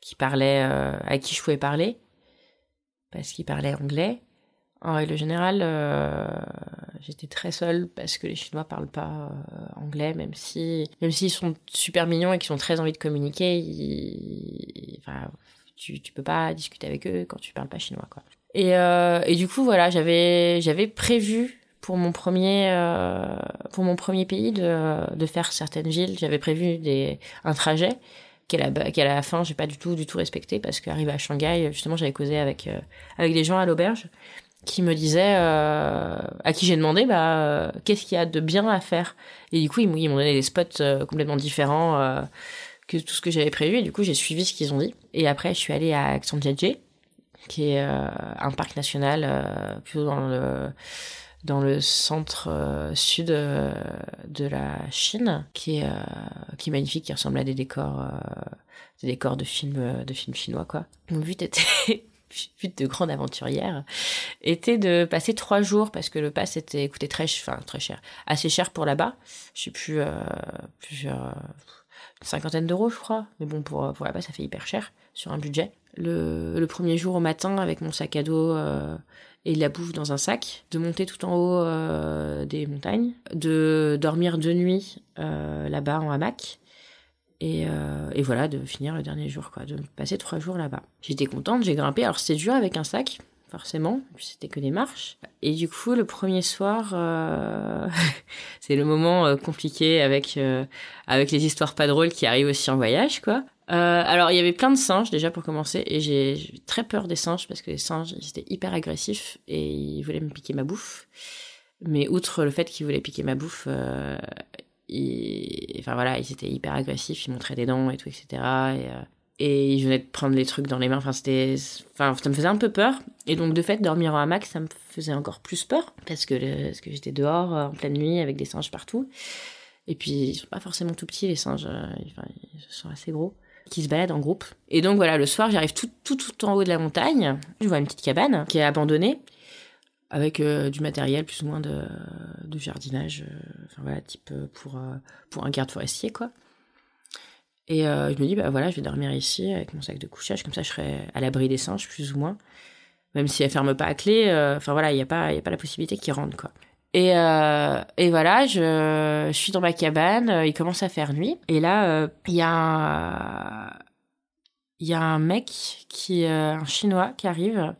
qui 0.00 0.14
parlaient 0.14 0.62
à 0.62 1.18
qui 1.18 1.34
je 1.34 1.42
pouvais 1.42 1.58
parler 1.58 1.98
parce 3.10 3.32
qu'ils 3.32 3.44
parlaient 3.44 3.74
anglais. 3.74 4.22
En 4.82 4.94
règle 4.94 5.16
générale, 5.16 5.60
euh, 5.62 6.26
j'étais 7.00 7.26
très 7.26 7.50
seule 7.50 7.86
parce 7.88 8.16
que 8.16 8.26
les 8.26 8.34
Chinois 8.34 8.64
parlent 8.64 8.88
pas 8.88 9.30
euh, 9.30 9.80
anglais, 9.80 10.14
même 10.14 10.32
si 10.32 10.88
même 11.02 11.10
s'ils 11.10 11.30
sont 11.30 11.54
super 11.66 12.06
mignons 12.06 12.32
et 12.32 12.38
qu'ils 12.38 12.52
ont 12.52 12.56
très 12.56 12.80
envie 12.80 12.92
de 12.92 12.98
communiquer, 12.98 13.62
enfin, 15.00 15.30
tu 15.76 16.00
tu 16.00 16.12
peux 16.12 16.22
pas 16.22 16.54
discuter 16.54 16.86
avec 16.86 17.06
eux 17.06 17.26
quand 17.28 17.38
tu 17.38 17.52
parles 17.52 17.68
pas 17.68 17.78
chinois 17.78 18.06
quoi. 18.10 18.22
Et 18.54 18.74
euh, 18.74 19.20
et 19.26 19.36
du 19.36 19.48
coup 19.48 19.64
voilà, 19.64 19.90
j'avais 19.90 20.62
j'avais 20.62 20.86
prévu 20.86 21.60
pour 21.82 21.98
mon 21.98 22.12
premier 22.12 22.70
euh, 22.70 23.36
pour 23.72 23.84
mon 23.84 23.96
premier 23.96 24.24
pays 24.24 24.52
de 24.52 25.14
de 25.14 25.26
faire 25.26 25.52
certaines 25.52 25.88
villes, 25.88 26.18
j'avais 26.18 26.38
prévu 26.38 26.78
des 26.78 27.18
un 27.44 27.52
trajet 27.52 27.98
qu'à 28.48 28.56
la, 28.56 28.90
qu'à 28.90 29.04
la 29.04 29.20
fin 29.22 29.44
j'ai 29.44 29.54
pas 29.54 29.66
du 29.66 29.76
tout 29.76 29.94
du 29.94 30.06
tout 30.06 30.16
respecté 30.16 30.58
parce 30.58 30.80
qu'arrivé 30.80 31.12
à 31.12 31.18
Shanghai 31.18 31.68
justement 31.70 31.96
j'avais 31.96 32.12
causé 32.12 32.38
avec 32.38 32.68
avec 33.18 33.34
des 33.34 33.44
gens 33.44 33.58
à 33.58 33.66
l'auberge 33.66 34.08
qui 34.66 34.82
me 34.82 34.94
disait 34.94 35.36
euh, 35.36 36.16
à 36.44 36.52
qui 36.52 36.66
j'ai 36.66 36.76
demandé 36.76 37.06
bah 37.06 37.38
euh, 37.38 37.72
qu'est-ce 37.84 38.04
qu'il 38.04 38.16
y 38.16 38.18
a 38.18 38.26
de 38.26 38.40
bien 38.40 38.68
à 38.68 38.80
faire? 38.80 39.16
Et 39.52 39.60
du 39.60 39.68
coup 39.70 39.80
ils 39.80 39.88
m'ont 39.88 40.16
donné 40.16 40.34
des 40.34 40.42
spots 40.42 40.80
euh, 40.80 41.06
complètement 41.06 41.36
différents 41.36 41.98
euh, 41.98 42.22
que 42.86 42.98
tout 42.98 43.14
ce 43.14 43.20
que 43.20 43.30
j'avais 43.30 43.50
prévu. 43.50 43.78
Et 43.78 43.82
du 43.82 43.92
coup 43.92 44.02
j'ai 44.02 44.14
suivi 44.14 44.44
ce 44.44 44.52
qu'ils 44.52 44.74
ont 44.74 44.78
dit. 44.78 44.94
Et 45.14 45.26
après 45.28 45.54
je 45.54 45.58
suis 45.58 45.72
allée 45.72 45.92
à 45.92 46.18
Xanjiajie 46.18 46.78
qui 47.48 47.70
est 47.70 47.80
un 47.80 48.50
parc 48.50 48.76
national 48.76 49.80
plutôt 49.84 50.04
dans 50.04 50.28
le 50.28 50.68
dans 51.42 51.62
le 51.62 51.80
centre 51.80 52.92
sud 52.94 53.28
de 53.28 54.44
la 54.44 54.76
Chine 54.90 55.46
qui 55.54 55.78
est 55.78 55.88
qui 56.58 56.68
est 56.68 56.72
magnifique 56.72 57.06
qui 57.06 57.14
ressemble 57.14 57.38
à 57.38 57.44
des 57.44 57.54
décors 57.54 58.04
des 59.00 59.08
décors 59.08 59.38
de 59.38 59.44
films 59.44 60.04
de 60.04 60.12
films 60.12 60.34
chinois 60.36 60.66
quoi. 60.66 60.84
Mon 61.10 61.20
but 61.20 61.40
était 61.40 62.04
but 62.60 62.76
de 62.78 62.86
grande 62.86 63.10
aventurière, 63.10 63.84
était 64.42 64.78
de 64.78 65.04
passer 65.04 65.34
trois 65.34 65.62
jours 65.62 65.90
parce 65.90 66.08
que 66.08 66.18
le 66.18 66.30
pass 66.30 66.56
était 66.56 66.88
coûté 66.88 67.08
très, 67.08 67.26
très 67.66 67.80
cher, 67.80 68.00
assez 68.26 68.48
cher 68.48 68.70
pour 68.70 68.84
là-bas. 68.84 69.16
Je 69.54 69.64
sais 69.64 69.70
plus, 69.70 70.00
euh, 70.00 70.10
plusieurs 70.80 71.34
une 72.20 72.26
cinquantaine 72.26 72.66
d'euros, 72.66 72.90
je 72.90 72.96
crois. 72.96 73.26
Mais 73.38 73.46
bon, 73.46 73.62
pour 73.62 73.92
pour 73.92 74.06
là-bas, 74.06 74.20
ça 74.20 74.32
fait 74.32 74.42
hyper 74.42 74.66
cher 74.66 74.92
sur 75.14 75.32
un 75.32 75.38
budget. 75.38 75.72
Le, 75.96 76.64
premier 76.66 76.96
jour 76.96 77.16
au 77.16 77.20
matin, 77.20 77.58
avec 77.58 77.80
mon 77.80 77.92
sac 77.92 78.14
à 78.16 78.22
dos 78.22 78.52
euh, 78.52 78.96
et 79.44 79.54
la 79.54 79.68
bouffe 79.68 79.92
dans 79.92 80.12
un 80.12 80.18
sac, 80.18 80.64
de 80.70 80.78
monter 80.78 81.06
tout 81.06 81.24
en 81.24 81.34
haut 81.34 81.64
euh, 81.64 82.44
des 82.44 82.66
montagnes, 82.66 83.12
de 83.34 83.98
dormir 84.00 84.38
deux 84.38 84.52
nuits 84.52 85.02
là-bas 85.16 86.00
en 86.00 86.10
hamac 86.10 86.60
et, 87.40 87.66
euh, 87.66 88.10
et, 88.14 88.22
voilà, 88.22 88.48
de 88.48 88.58
finir 88.58 88.94
le 88.94 89.02
dernier 89.02 89.28
jour, 89.28 89.50
quoi, 89.50 89.64
de 89.64 89.76
passer 89.96 90.18
trois 90.18 90.38
jours 90.38 90.58
là-bas. 90.58 90.82
J'étais 91.00 91.26
contente, 91.26 91.62
j'ai 91.62 91.74
grimpé. 91.74 92.04
Alors 92.04 92.18
c'était 92.18 92.38
dur 92.38 92.52
avec 92.52 92.76
un 92.76 92.84
sac, 92.84 93.18
forcément, 93.50 94.00
c'était 94.18 94.48
que 94.48 94.60
des 94.60 94.70
marches. 94.70 95.18
Et 95.42 95.52
du 95.54 95.68
coup, 95.68 95.94
le 95.94 96.04
premier 96.04 96.42
soir, 96.42 96.90
euh... 96.92 97.88
c'est 98.60 98.76
le 98.76 98.84
moment 98.84 99.26
euh, 99.26 99.36
compliqué 99.36 100.00
avec 100.00 100.36
euh, 100.36 100.64
avec 101.06 101.30
les 101.30 101.44
histoires 101.44 101.74
pas 101.74 101.86
drôles 101.86 102.10
qui 102.10 102.26
arrivent 102.26 102.48
aussi 102.48 102.70
en 102.70 102.76
voyage, 102.76 103.20
quoi. 103.20 103.44
Euh, 103.70 104.02
alors 104.04 104.32
il 104.32 104.36
y 104.36 104.40
avait 104.40 104.52
plein 104.52 104.70
de 104.70 104.76
singes 104.76 105.10
déjà 105.10 105.30
pour 105.30 105.44
commencer, 105.44 105.84
et 105.86 106.00
j'ai 106.00 106.60
très 106.66 106.82
peur 106.82 107.06
des 107.06 107.16
singes 107.16 107.46
parce 107.46 107.62
que 107.62 107.70
les 107.70 107.78
singes 107.78 108.14
ils 108.20 108.28
étaient 108.28 108.52
hyper 108.52 108.74
agressifs 108.74 109.38
et 109.46 109.64
ils 109.64 110.02
voulaient 110.02 110.20
me 110.20 110.30
piquer 110.30 110.54
ma 110.54 110.64
bouffe. 110.64 111.08
Mais 111.82 112.08
outre 112.08 112.44
le 112.44 112.50
fait 112.50 112.64
qu'ils 112.64 112.84
voulaient 112.84 113.00
piquer 113.00 113.22
ma 113.22 113.34
bouffe, 113.34 113.68
enfin 115.78 115.94
voilà, 115.94 116.18
ils 116.18 116.32
étaient 116.32 116.48
hyper 116.48 116.74
agressifs, 116.74 117.26
ils 117.26 117.32
montraient 117.32 117.54
des 117.54 117.66
dents 117.66 117.90
et 117.90 117.96
tout, 117.96 118.08
etc. 118.08 118.26
Et, 118.32 118.36
euh, 118.38 119.02
et 119.38 119.74
ils 119.74 119.84
venaient 119.84 119.98
de 119.98 120.06
prendre 120.06 120.34
les 120.34 120.44
trucs 120.44 120.66
dans 120.66 120.78
les 120.78 120.88
mains. 120.88 120.98
Enfin, 120.98 121.12
c'était, 121.12 121.54
enfin, 121.92 122.14
ça 122.20 122.28
me 122.28 122.34
faisait 122.34 122.48
un 122.48 122.56
peu 122.56 122.70
peur. 122.70 122.94
Et 123.26 123.36
donc, 123.36 123.54
de 123.54 123.62
fait, 123.62 123.78
dormir 123.78 124.14
en 124.14 124.18
hamac, 124.18 124.44
ça 124.44 124.60
me 124.60 124.66
faisait 124.90 125.14
encore 125.14 125.40
plus 125.40 125.64
peur 125.64 125.94
parce 126.06 126.26
que, 126.26 126.66
parce 126.66 126.80
que 126.80 126.90
j'étais 126.90 127.12
dehors 127.12 127.52
en 127.52 127.70
pleine 127.70 127.94
nuit 127.94 128.20
avec 128.20 128.36
des 128.36 128.44
singes 128.44 128.70
partout. 128.70 129.08
Et 129.86 129.94
puis, 129.94 130.10
ils 130.10 130.34
sont 130.34 130.46
pas 130.48 130.60
forcément 130.60 130.92
tout 130.92 131.06
petits, 131.06 131.26
les 131.26 131.36
singes. 131.36 131.66
Enfin, 131.66 132.28
ils 132.54 132.60
sont 132.68 132.90
assez 132.90 133.12
gros 133.12 133.34
qui 133.70 133.82
se 133.82 133.88
baladent 133.88 134.10
en 134.10 134.18
groupe. 134.18 134.44
Et 134.68 134.82
donc 134.82 134.96
voilà, 134.96 135.16
le 135.16 135.26
soir, 135.26 135.50
j'arrive 135.50 135.72
tout, 135.72 135.88
tout, 136.04 136.16
tout 136.16 136.44
en 136.44 136.54
haut 136.54 136.64
de 136.64 136.68
la 136.68 136.78
montagne. 136.78 137.38
Je 137.60 137.68
vois 137.68 137.78
une 137.78 137.84
petite 137.84 138.02
cabane 138.02 138.44
qui 138.48 138.58
est 138.58 138.62
abandonnée 138.62 139.20
avec 140.10 140.40
euh, 140.40 140.70
du 140.70 140.80
matériel 140.80 141.24
plus 141.24 141.42
ou 141.42 141.46
moins 141.46 141.60
de, 141.60 141.84
de 142.44 142.58
jardinage, 142.58 143.24
euh, 143.28 143.64
enfin 143.66 143.82
voilà, 143.82 144.00
type 144.00 144.30
euh, 144.32 144.46
pour, 144.52 144.78
pour 145.30 145.46
un 145.46 145.50
garde 145.50 145.70
forestier, 145.70 146.10
quoi. 146.10 146.30
Et 147.68 147.82
je 147.82 148.20
me 148.20 148.26
dis, 148.26 148.34
bah 148.34 148.50
voilà, 148.50 148.68
je 148.70 148.74
vais 148.74 148.82
dormir 148.82 149.12
ici 149.12 149.52
avec 149.52 149.74
mon 149.74 149.80
sac 149.80 149.96
de 149.96 150.08
couchage, 150.08 150.42
comme 150.42 150.52
ça 150.52 150.62
je 150.62 150.70
serai 150.70 151.06
à 151.14 151.20
l'abri 151.20 151.48
des 151.48 151.56
singes, 151.56 151.88
plus 151.88 152.12
ou 152.12 152.18
moins. 152.18 152.36
Même 153.14 153.28
si 153.28 153.44
elle 153.44 153.50
ferme 153.50 153.76
pas 153.76 153.84
à 153.84 153.94
clé, 153.94 154.24
enfin 154.56 154.72
voilà, 154.72 154.90
il 154.90 154.96
n'y 154.96 155.02
a, 155.02 155.06
pas, 155.06 155.26
a 155.26 155.40
pas 155.40 155.52
la 155.52 155.56
possibilité 155.56 155.96
qu'ils 155.96 156.12
rentrent, 156.12 156.36
quoi. 156.36 156.50
Et, 156.94 157.10
et 157.10 158.10
voilà, 158.10 158.46
je, 158.48 159.28
je, 159.28 159.38
suis 159.38 159.52
dans 159.52 159.60
ma 159.60 159.72
cabane, 159.72 160.42
il 160.44 160.52
commence 160.52 160.82
à 160.82 160.88
faire 160.88 161.12
nuit. 161.12 161.38
Et 161.46 161.60
là, 161.60 162.08
il 162.26 162.34
y 162.34 162.42
a 162.42 162.50
un, 162.50 163.70
il 164.80 164.88
y 164.88 164.92
a 164.92 165.00
un 165.00 165.20
mec 165.20 165.86
qui, 165.88 166.26
un 166.26 166.64
chinois 166.64 167.12
qui 167.16 167.28
arrive, 167.28 167.72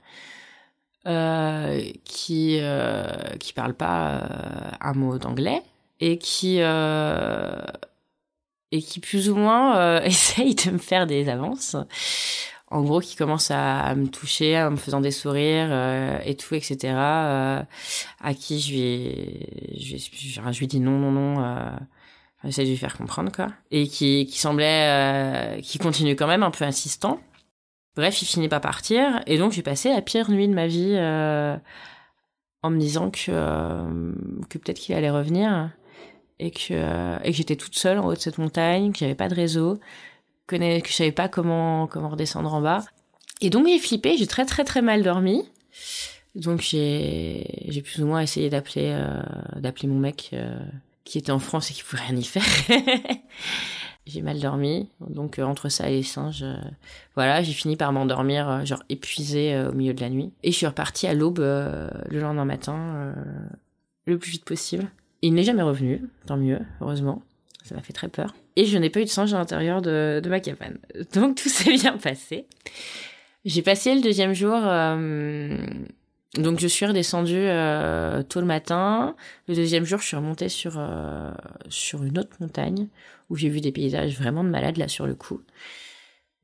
euh, 1.06 1.80
qui 2.04 2.58
euh, 2.60 3.06
qui 3.38 3.54
parle 3.54 3.72
pas 3.72 4.10
euh, 4.10 4.70
un 4.80 4.92
mot 4.92 5.18
d'anglais 5.18 5.62
et 5.98 6.18
qui 6.18 6.58
euh, 6.60 7.62
et 8.70 8.82
qui 8.82 9.00
plus 9.00 9.30
ou 9.30 9.36
moins 9.36 10.00
essaye 10.02 10.54
de 10.54 10.70
me 10.70 10.78
faire 10.78 11.06
des 11.06 11.28
avances. 11.28 11.76
En 12.72 12.82
gros, 12.82 13.00
qui 13.00 13.16
commence 13.16 13.50
à, 13.50 13.96
me 13.96 14.06
toucher 14.06 14.56
en 14.62 14.70
me 14.70 14.76
faisant 14.76 15.00
des 15.00 15.10
sourires 15.10 15.72
et 16.24 16.36
tout, 16.36 16.54
etc. 16.54 16.94
à 16.94 17.64
qui 18.38 18.60
je 18.60 18.70
lui, 18.70 19.46
je, 19.76 19.96
je, 19.96 20.58
lui 20.60 20.68
dis 20.68 20.78
non, 20.78 20.96
non, 20.96 21.10
non. 21.10 21.72
J'essaie 22.44 22.62
de 22.62 22.68
lui 22.68 22.76
faire 22.76 22.96
comprendre 22.96 23.32
quoi. 23.32 23.48
Et 23.72 23.88
qui, 23.88 24.24
qui 24.26 24.38
semblait, 24.38 25.60
qui 25.64 25.78
continue 25.78 26.14
quand 26.14 26.28
même 26.28 26.44
un 26.44 26.52
peu 26.52 26.64
insistant. 26.64 27.20
Bref, 28.00 28.22
il 28.22 28.24
finit 28.24 28.48
pas 28.48 28.60
partir, 28.60 29.20
et 29.26 29.36
donc 29.36 29.52
j'ai 29.52 29.60
passé 29.60 29.90
la 29.90 30.00
pire 30.00 30.30
nuit 30.30 30.48
de 30.48 30.54
ma 30.54 30.66
vie 30.66 30.94
euh, 30.94 31.54
en 32.62 32.70
me 32.70 32.78
disant 32.78 33.10
que, 33.10 33.26
euh, 33.28 34.14
que 34.48 34.56
peut-être 34.56 34.78
qu'il 34.78 34.94
allait 34.94 35.10
revenir, 35.10 35.68
et 36.38 36.50
que, 36.50 36.70
euh, 36.70 37.18
et 37.22 37.30
que 37.30 37.36
j'étais 37.36 37.56
toute 37.56 37.76
seule 37.76 37.98
en 37.98 38.06
haut 38.06 38.14
de 38.14 38.18
cette 38.18 38.38
montagne, 38.38 38.92
que 38.92 39.00
j'avais 39.00 39.14
pas 39.14 39.28
de 39.28 39.34
réseau, 39.34 39.78
que, 40.46 40.56
que 40.56 40.88
je 40.88 40.94
savais 40.94 41.12
pas 41.12 41.28
comment, 41.28 41.86
comment 41.88 42.08
redescendre 42.08 42.54
en 42.54 42.62
bas. 42.62 42.86
Et 43.42 43.50
donc 43.50 43.66
j'ai 43.66 43.78
flippé, 43.78 44.16
j'ai 44.16 44.26
très 44.26 44.46
très 44.46 44.64
très 44.64 44.80
mal 44.80 45.02
dormi. 45.02 45.46
Donc 46.34 46.62
j'ai 46.62 47.44
j'ai 47.68 47.82
plus 47.82 48.02
ou 48.02 48.06
moins 48.06 48.22
essayé 48.22 48.48
d'appeler 48.48 48.98
d'appeler 49.56 49.88
mon 49.88 49.98
mec 49.98 50.34
qui 51.04 51.18
était 51.18 51.32
en 51.32 51.38
France 51.38 51.70
et 51.70 51.74
qui 51.74 51.82
pouvait 51.82 52.02
rien 52.02 52.16
y 52.16 52.24
faire. 52.24 52.46
j'ai 54.12 54.22
mal 54.22 54.40
dormi. 54.40 54.88
Donc 55.08 55.38
euh, 55.38 55.44
entre 55.44 55.68
ça 55.68 55.88
et 55.88 55.96
les 55.96 56.02
singes, 56.02 56.42
euh, 56.42 56.56
voilà, 57.14 57.42
j'ai 57.42 57.52
fini 57.52 57.76
par 57.76 57.92
m'endormir, 57.92 58.48
euh, 58.48 58.64
genre 58.64 58.82
épuisée 58.88 59.58
au 59.68 59.72
milieu 59.72 59.94
de 59.94 60.00
la 60.00 60.10
nuit. 60.10 60.32
Et 60.42 60.50
je 60.50 60.56
suis 60.56 60.66
repartie 60.66 61.06
à 61.06 61.14
l'aube 61.14 61.38
le 61.38 62.20
lendemain 62.20 62.44
matin, 62.44 63.14
le 64.06 64.18
plus 64.18 64.32
vite 64.32 64.44
possible. 64.44 64.86
Il 65.22 65.34
n'est 65.34 65.42
jamais 65.42 65.62
revenu, 65.62 66.02
tant 66.26 66.36
mieux, 66.36 66.60
heureusement. 66.80 67.22
Ça 67.62 67.74
m'a 67.74 67.82
fait 67.82 67.92
très 67.92 68.08
peur. 68.08 68.34
Et 68.56 68.64
je 68.64 68.78
n'ai 68.78 68.90
pas 68.90 69.00
eu 69.00 69.04
de 69.04 69.10
singe 69.10 69.32
à 69.34 69.38
l'intérieur 69.38 69.82
de, 69.82 70.22
ma 70.28 70.40
cabane. 70.40 70.78
Donc 71.14 71.36
tout 71.36 71.48
s'est 71.48 71.72
bien 71.72 71.96
passé. 71.98 72.46
J'ai 73.44 73.62
passé 73.62 73.94
le 73.94 74.00
deuxième 74.00 74.34
jour 74.34 74.60
donc 76.36 76.60
je 76.60 76.68
suis 76.68 76.86
redescendue 76.86 77.48
tôt 78.28 78.40
le 78.40 78.46
matin. 78.46 79.16
Le 79.48 79.56
deuxième 79.56 79.84
jour, 79.84 79.98
je 79.98 80.06
suis 80.06 80.16
remontée 80.16 80.48
sur 80.48 80.80
sur 81.68 82.04
une 82.04 82.18
autre 82.20 82.36
montagne 82.38 82.86
où 83.30 83.36
j'ai 83.36 83.48
vu 83.48 83.60
des 83.60 83.72
paysages 83.72 84.16
vraiment 84.16 84.44
de 84.44 84.50
malade 84.50 84.76
là 84.76 84.88
sur 84.88 85.06
le 85.06 85.14
coup. 85.14 85.40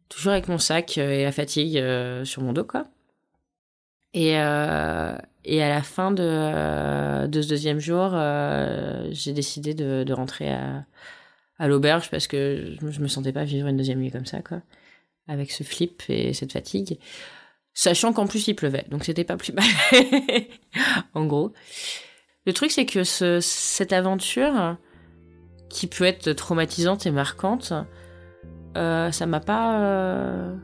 Toujours 0.08 0.32
avec 0.32 0.48
mon 0.48 0.58
sac 0.58 0.98
euh, 0.98 1.10
et 1.10 1.24
la 1.24 1.32
fatigue 1.32 1.82
sur 2.24 2.42
mon 2.42 2.52
dos 2.52 2.64
quoi. 2.64 2.86
Et 4.14 4.32
et 5.48 5.62
à 5.62 5.68
la 5.68 5.82
fin 5.82 6.10
de 6.10 7.26
de 7.26 7.42
ce 7.42 7.48
deuxième 7.48 7.80
jour, 7.80 8.10
j'ai 9.10 9.32
décidé 9.32 9.74
de, 9.74 10.04
de 10.04 10.12
rentrer 10.14 10.50
à 10.52 10.86
à 11.58 11.68
l'auberge 11.68 12.10
parce 12.10 12.26
que 12.26 12.76
je 12.80 13.00
me 13.00 13.08
sentais 13.08 13.32
pas 13.32 13.44
vivre 13.44 13.66
une 13.68 13.76
deuxième 13.76 13.98
nuit 13.98 14.10
comme 14.10 14.26
ça 14.26 14.40
quoi, 14.42 14.62
avec 15.28 15.50
ce 15.50 15.64
flip 15.64 16.02
et 16.08 16.32
cette 16.32 16.52
fatigue 16.52 16.98
sachant 17.76 18.12
qu'en 18.12 18.26
plus 18.26 18.48
il 18.48 18.54
pleuvait, 18.54 18.86
donc 18.90 19.04
c'était 19.04 19.22
pas 19.22 19.36
plus 19.36 19.52
mal. 19.52 19.64
en 21.14 21.26
gros, 21.26 21.52
le 22.46 22.52
truc 22.52 22.72
c'est 22.72 22.86
que 22.86 23.04
ce, 23.04 23.38
cette 23.40 23.92
aventure, 23.92 24.76
qui 25.68 25.87
peut 25.87 26.04
être 26.04 26.32
traumatisante 26.32 27.06
et 27.06 27.11
marquante, 27.11 27.73
euh, 28.76 29.11
ça 29.11 29.26
m'a 29.26 29.40
pas, 29.40 29.80
euh... 29.80 30.54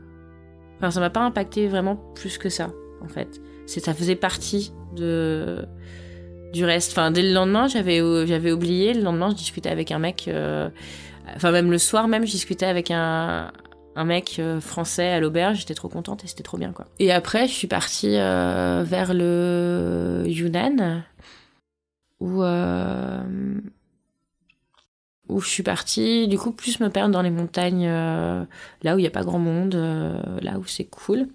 enfin 0.77 0.91
ça 0.91 0.99
m'a 0.99 1.09
pas 1.09 1.21
impacté 1.21 1.67
vraiment 1.67 1.95
plus 2.15 2.37
que 2.37 2.49
ça, 2.49 2.71
en 3.01 3.07
fait. 3.07 3.41
Ça 3.65 3.93
faisait 3.93 4.15
partie 4.15 4.73
de 4.95 5.65
du 6.51 6.65
reste. 6.65 6.91
Enfin 6.91 7.11
dès 7.11 7.23
le 7.23 7.33
lendemain, 7.33 7.67
j'avais 7.67 7.99
j'avais 8.27 8.51
oublié. 8.51 8.93
Le 8.93 9.01
lendemain, 9.01 9.29
je 9.29 9.35
discutais 9.35 9.69
avec 9.69 9.91
un 9.91 9.99
mec. 9.99 10.25
Euh... 10.27 10.69
Enfin 11.35 11.51
même 11.51 11.71
le 11.71 11.77
soir 11.77 12.07
même, 12.09 12.25
je 12.25 12.31
discutais 12.31 12.65
avec 12.65 12.91
un 12.91 13.51
un 13.95 14.05
mec 14.05 14.37
euh, 14.39 14.59
français 14.59 15.09
à 15.09 15.19
l'auberge, 15.19 15.59
j'étais 15.59 15.73
trop 15.73 15.89
contente 15.89 16.23
et 16.23 16.27
c'était 16.27 16.43
trop 16.43 16.57
bien 16.57 16.71
quoi. 16.71 16.87
Et 16.99 17.11
après, 17.11 17.47
je 17.47 17.53
suis 17.53 17.67
partie 17.67 18.17
euh, 18.17 18.83
vers 18.85 19.13
le 19.13 20.23
Yunnan 20.25 21.03
où 22.19 22.43
euh, 22.43 23.21
où 25.33 25.41
je 25.41 25.49
suis 25.49 25.63
partie 25.63 26.27
du 26.27 26.37
coup 26.37 26.51
plus 26.51 26.79
me 26.79 26.89
perdre 26.89 27.13
dans 27.13 27.21
les 27.21 27.31
montagnes 27.31 27.87
là 27.87 28.95
où 28.95 28.99
il 28.99 29.01
n'y 29.01 29.07
a 29.07 29.11
pas 29.11 29.23
grand 29.23 29.39
monde, 29.39 29.75
là 30.41 30.59
où 30.59 30.65
c'est 30.65 30.85
cool. 30.85 31.27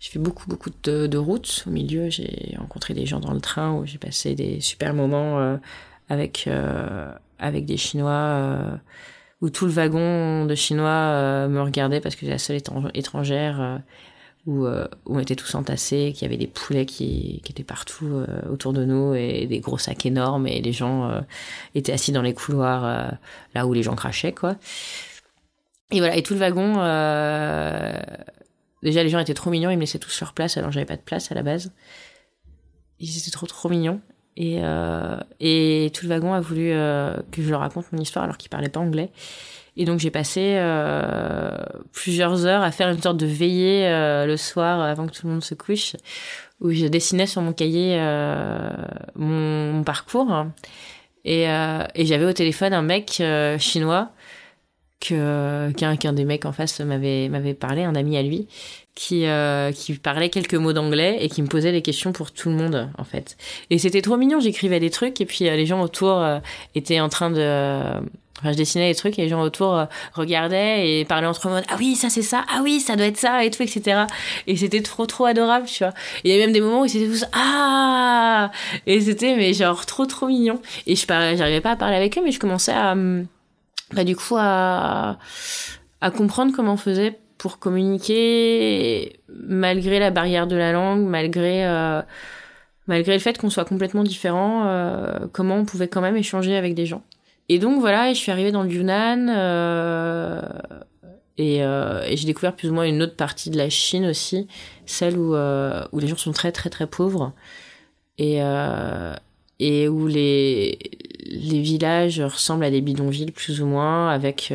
J'ai 0.00 0.10
fait 0.10 0.18
beaucoup 0.18 0.48
beaucoup 0.48 0.70
de, 0.82 1.16
routes 1.16 1.64
au 1.66 1.70
milieu, 1.70 2.10
j'ai 2.10 2.56
rencontré 2.58 2.94
des 2.94 3.06
gens 3.06 3.20
dans 3.20 3.32
le 3.32 3.40
train 3.40 3.72
où 3.72 3.86
j'ai 3.86 3.98
passé 3.98 4.34
des 4.34 4.60
super 4.60 4.94
moments 4.94 5.58
avec 6.08 6.48
avec 7.38 7.64
des 7.64 7.76
Chinois 7.76 8.80
où 9.42 9.50
tout 9.50 9.66
le 9.66 9.72
wagon 9.72 10.46
de 10.46 10.54
Chinois 10.54 10.88
euh, 10.88 11.48
me 11.48 11.60
regardait 11.60 12.00
parce 12.00 12.14
que 12.14 12.20
j'étais 12.20 12.32
la 12.32 12.38
seule 12.38 12.60
étrangère, 12.94 13.60
euh, 13.60 13.78
où, 14.46 14.66
euh, 14.66 14.86
où, 15.06 15.16
on 15.16 15.18
était 15.20 15.36
tous 15.36 15.54
entassés, 15.54 16.12
qu'il 16.14 16.22
y 16.22 16.24
avait 16.26 16.36
des 16.36 16.46
poulets 16.46 16.86
qui, 16.86 17.42
étaient 17.48 17.64
partout 17.64 18.24
autour 18.50 18.72
de 18.72 18.84
nous 18.84 19.14
et 19.14 19.46
des 19.46 19.60
gros 19.60 19.78
sacs 19.78 20.06
énormes 20.06 20.46
et 20.46 20.60
les 20.60 20.72
gens 20.72 21.22
étaient 21.74 21.92
assis 21.92 22.12
dans 22.12 22.22
les 22.22 22.34
couloirs 22.34 23.12
là 23.54 23.66
où 23.66 23.72
les 23.72 23.82
gens 23.82 23.94
crachaient 23.94 24.32
quoi. 24.32 24.56
Et 25.90 25.98
voilà, 25.98 26.16
et 26.16 26.22
tout 26.22 26.32
le 26.32 26.40
wagon, 26.40 26.74
déjà 28.82 29.02
les 29.02 29.10
gens 29.10 29.18
étaient 29.18 29.34
trop 29.34 29.50
mignons, 29.50 29.70
ils 29.70 29.76
me 29.76 29.82
laissaient 29.82 29.98
tous 29.98 30.18
leur 30.20 30.32
place 30.32 30.56
alors 30.56 30.72
j'avais 30.72 30.86
pas 30.86 30.96
de 30.96 31.02
place 31.02 31.30
à 31.30 31.34
la 31.34 31.42
base. 31.42 31.72
Ils 32.98 33.18
étaient 33.18 33.30
trop 33.30 33.46
trop 33.46 33.68
mignons. 33.68 34.00
Et, 34.36 34.60
euh, 34.62 35.18
et 35.40 35.90
tout 35.92 36.06
le 36.06 36.10
wagon 36.10 36.32
a 36.32 36.40
voulu 36.40 36.70
euh, 36.70 37.16
que 37.30 37.42
je 37.42 37.50
leur 37.50 37.60
raconte 37.60 37.92
mon 37.92 38.00
histoire 38.00 38.24
alors 38.24 38.38
qu'ils 38.38 38.50
parlaient 38.50 38.68
pas 38.68 38.80
anglais. 38.80 39.10
Et 39.76 39.84
donc 39.84 40.00
j'ai 40.00 40.10
passé 40.10 40.56
euh, 40.56 41.56
plusieurs 41.92 42.44
heures 42.44 42.62
à 42.62 42.70
faire 42.70 42.90
une 42.90 43.00
sorte 43.00 43.16
de 43.16 43.26
veillée 43.26 43.86
euh, 43.86 44.26
le 44.26 44.36
soir 44.36 44.82
avant 44.82 45.06
que 45.06 45.12
tout 45.12 45.26
le 45.26 45.32
monde 45.32 45.42
se 45.42 45.54
couche, 45.54 45.96
où 46.60 46.70
je 46.72 46.86
dessinais 46.86 47.26
sur 47.26 47.40
mon 47.40 47.52
cahier 47.52 47.96
euh, 47.98 48.70
mon, 49.16 49.82
parcours. 49.82 50.46
Et, 51.24 51.44
et 51.44 52.04
j'avais 52.04 52.24
au 52.24 52.32
téléphone 52.32 52.72
un 52.72 52.82
mec 52.82 53.22
chinois 53.58 54.10
qu'un 55.02 56.12
des 56.12 56.24
mecs 56.24 56.44
en 56.44 56.52
face 56.52 56.80
m'avait 56.80 57.28
m'avait 57.28 57.54
parlé, 57.54 57.84
un 57.84 57.94
ami 57.94 58.16
à 58.16 58.22
lui, 58.22 58.46
qui 58.94 59.26
euh, 59.26 59.72
qui 59.72 59.94
parlait 59.94 60.28
quelques 60.28 60.54
mots 60.54 60.72
d'anglais 60.72 61.18
et 61.20 61.28
qui 61.28 61.42
me 61.42 61.48
posait 61.48 61.72
des 61.72 61.82
questions 61.82 62.12
pour 62.12 62.30
tout 62.30 62.50
le 62.50 62.56
monde 62.56 62.90
en 62.98 63.04
fait. 63.04 63.36
Et 63.70 63.78
c'était 63.78 64.02
trop 64.02 64.16
mignon, 64.16 64.40
j'écrivais 64.40 64.80
des 64.80 64.90
trucs 64.90 65.20
et 65.20 65.26
puis 65.26 65.48
euh, 65.48 65.56
les 65.56 65.66
gens 65.66 65.80
autour 65.82 66.18
euh, 66.18 66.38
étaient 66.74 67.00
en 67.00 67.08
train 67.08 67.30
de 67.30 68.00
Enfin, 68.40 68.50
je 68.50 68.56
dessinais 68.56 68.88
des 68.88 68.96
trucs 68.96 69.20
et 69.20 69.22
les 69.22 69.28
gens 69.28 69.40
autour 69.40 69.86
regardaient 70.14 71.00
et 71.00 71.04
parlaient 71.04 71.28
entre 71.28 71.48
eux 71.48 71.62
ah 71.68 71.76
oui 71.78 71.94
ça 71.94 72.10
c'est 72.10 72.22
ça 72.22 72.44
ah 72.52 72.60
oui 72.64 72.80
ça 72.80 72.96
doit 72.96 73.06
être 73.06 73.18
ça 73.18 73.44
et 73.44 73.52
tout 73.52 73.62
etc 73.62 74.06
et 74.48 74.56
c'était 74.56 74.82
trop 74.82 75.06
trop 75.06 75.26
adorable 75.26 75.66
tu 75.66 75.84
vois. 75.84 75.92
Il 76.24 76.30
y 76.32 76.34
avait 76.34 76.46
même 76.46 76.52
des 76.52 76.60
moments 76.60 76.80
où 76.80 76.88
c'était 76.88 77.06
tous 77.06 77.24
ah! 77.34 78.50
Et 78.86 79.00
c'était 79.00 79.36
mais 79.36 79.52
genre 79.52 79.86
trop 79.86 80.06
trop 80.06 80.26
mignon. 80.26 80.60
Et 80.88 80.96
je 80.96 81.06
parlais 81.06 81.36
j'arrivais 81.36 81.60
pas 81.60 81.72
à 81.72 81.76
parler 81.76 81.94
avec 81.94 82.18
eux 82.18 82.22
mais 82.24 82.32
je 82.32 82.40
commençais 82.40 82.72
à 82.72 82.96
bah, 83.92 84.04
du 84.04 84.16
coup 84.16 84.36
à 84.38 85.18
comprendre 86.16 86.52
comment 86.54 86.74
on 86.74 86.76
faisait 86.76 87.18
pour 87.42 87.58
communiquer 87.58 89.18
malgré 89.28 89.98
la 89.98 90.12
barrière 90.12 90.46
de 90.46 90.54
la 90.54 90.70
langue, 90.70 91.04
malgré 91.08 91.66
euh, 91.66 92.00
malgré 92.86 93.14
le 93.14 93.18
fait 93.18 93.36
qu'on 93.36 93.50
soit 93.50 93.64
complètement 93.64 94.04
différent, 94.04 94.66
euh, 94.66 95.26
comment 95.32 95.56
on 95.56 95.64
pouvait 95.64 95.88
quand 95.88 96.00
même 96.00 96.16
échanger 96.16 96.54
avec 96.54 96.74
des 96.74 96.86
gens. 96.86 97.02
Et 97.48 97.58
donc 97.58 97.80
voilà, 97.80 98.12
je 98.12 98.18
suis 98.18 98.30
arrivée 98.30 98.52
dans 98.52 98.62
le 98.62 98.70
Yunnan 98.70 99.26
et, 101.36 101.56
et 101.56 102.16
j'ai 102.16 102.26
découvert 102.26 102.54
plus 102.54 102.70
ou 102.70 102.74
moins 102.74 102.84
une 102.84 103.02
autre 103.02 103.16
partie 103.16 103.50
de 103.50 103.58
la 103.58 103.68
Chine 103.68 104.06
aussi, 104.06 104.46
celle 104.86 105.18
où, 105.18 105.34
où 105.34 105.98
les 105.98 106.06
gens 106.06 106.16
sont 106.16 106.30
très 106.32 106.52
très 106.52 106.70
très 106.70 106.86
pauvres 106.86 107.32
et, 108.18 108.38
et 109.58 109.88
où 109.88 110.06
les, 110.06 110.78
les 111.24 111.60
villages 111.60 112.20
ressemblent 112.20 112.64
à 112.64 112.70
des 112.70 112.80
bidonvilles 112.80 113.32
plus 113.32 113.60
ou 113.60 113.66
moins 113.66 114.10
avec 114.10 114.52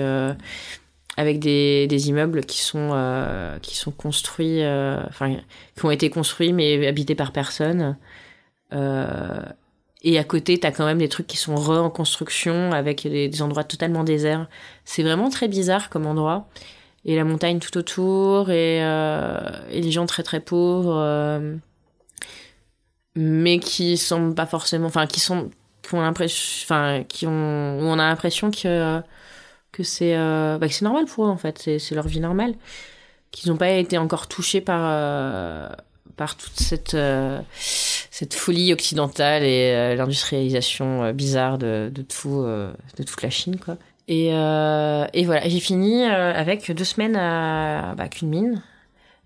avec 1.17 1.39
des, 1.39 1.88
des 1.88 2.09
immeubles 2.09 2.45
qui 2.45 2.62
sont 2.62 2.91
euh, 2.93 3.57
qui 3.59 3.75
sont 3.75 3.91
construits 3.91 4.62
euh, 4.62 5.01
enfin 5.09 5.36
qui 5.75 5.86
ont 5.86 5.91
été 5.91 6.09
construits 6.09 6.53
mais 6.53 6.88
habités 6.88 7.15
par 7.15 7.31
personne. 7.31 7.97
Euh, 8.74 9.41
et 10.03 10.19
à 10.19 10.24
côté 10.24 10.59
t'as 10.59 10.71
quand 10.71 10.86
même 10.86 11.00
des 11.00 11.09
trucs 11.09 11.25
qui 11.25 11.38
sont 11.38 11.55
re 11.55 11.83
en 11.83 11.89
construction 11.89 12.71
avec 12.71 13.01
des, 13.07 13.41
endroits 13.41 13.63
totalement 13.63 14.03
déserts. 14.03 14.47
C'est 14.86 15.03
vraiment 15.03 15.29
très 15.29 15.47
bizarre 15.47 15.89
comme 15.89 16.05
endroit. 16.05 16.47
Et 17.03 17.15
la 17.15 17.24
montagne 17.24 17.59
tout 17.59 17.77
autour 17.77 18.51
et, 18.51 18.79
les 19.71 19.91
gens 19.91 20.05
très 20.05 20.24
très 20.24 20.39
pauvres 20.39 21.57
mais 23.15 23.57
qui 23.57 23.97
sont 23.97 24.33
pas 24.33 24.45
forcément 24.45 24.88
enfin 24.88 25.07
qui 25.07 25.19
sont 25.19 25.50
qui 25.89 25.96
l'impression 25.96 26.65
enfin 26.65 27.03
qui 27.08 27.27
ont 27.27 27.79
où 27.79 27.84
on 27.84 28.00
a 28.00 28.08
l'impression 28.08 28.51
que 28.51 29.01
que 29.77 29.84
c'est 29.84 30.15
euh, 30.17 30.58
bah, 30.58 30.67
c'est 30.70 30.84
normal 30.84 31.06
pour 31.06 31.25
eux 31.25 31.29
en 31.29 31.38
fait, 31.38 31.70
c'est 31.79 31.96
leur 31.96 32.08
vie 32.08 32.20
normale, 32.20 32.56
qu'ils 33.32 33.51
n'ont 33.51 33.58
pas 33.58 33.70
été 33.70 33.98
encore 33.98 34.27
touchés 34.27 34.60
par 34.60 34.82
euh, 34.84 35.70
par 36.15 36.36
toute 36.36 36.60
cette 36.60 36.96
euh, 36.96 37.39
cette 37.60 38.34
folie 38.34 38.74
occidentale 38.74 39.44
et 39.44 39.96
l'industrialisation 39.96 41.13
bizarre 41.13 41.60
de, 41.60 41.91
de 41.94 42.01
tout 42.01 42.41
de 42.41 43.03
toute 43.03 43.22
la 43.22 43.29
Chine 43.29 43.58
quoi. 43.58 43.77
Et, 44.10 44.29
et 44.29 45.25
voilà, 45.25 45.48
j'ai 45.48 45.60
fini 45.60 46.03
avec 46.03 46.72
deux 46.72 46.86
semaines 46.86 47.15
à 47.15 47.94
bah, 47.96 48.08
Kunming, 48.08 48.56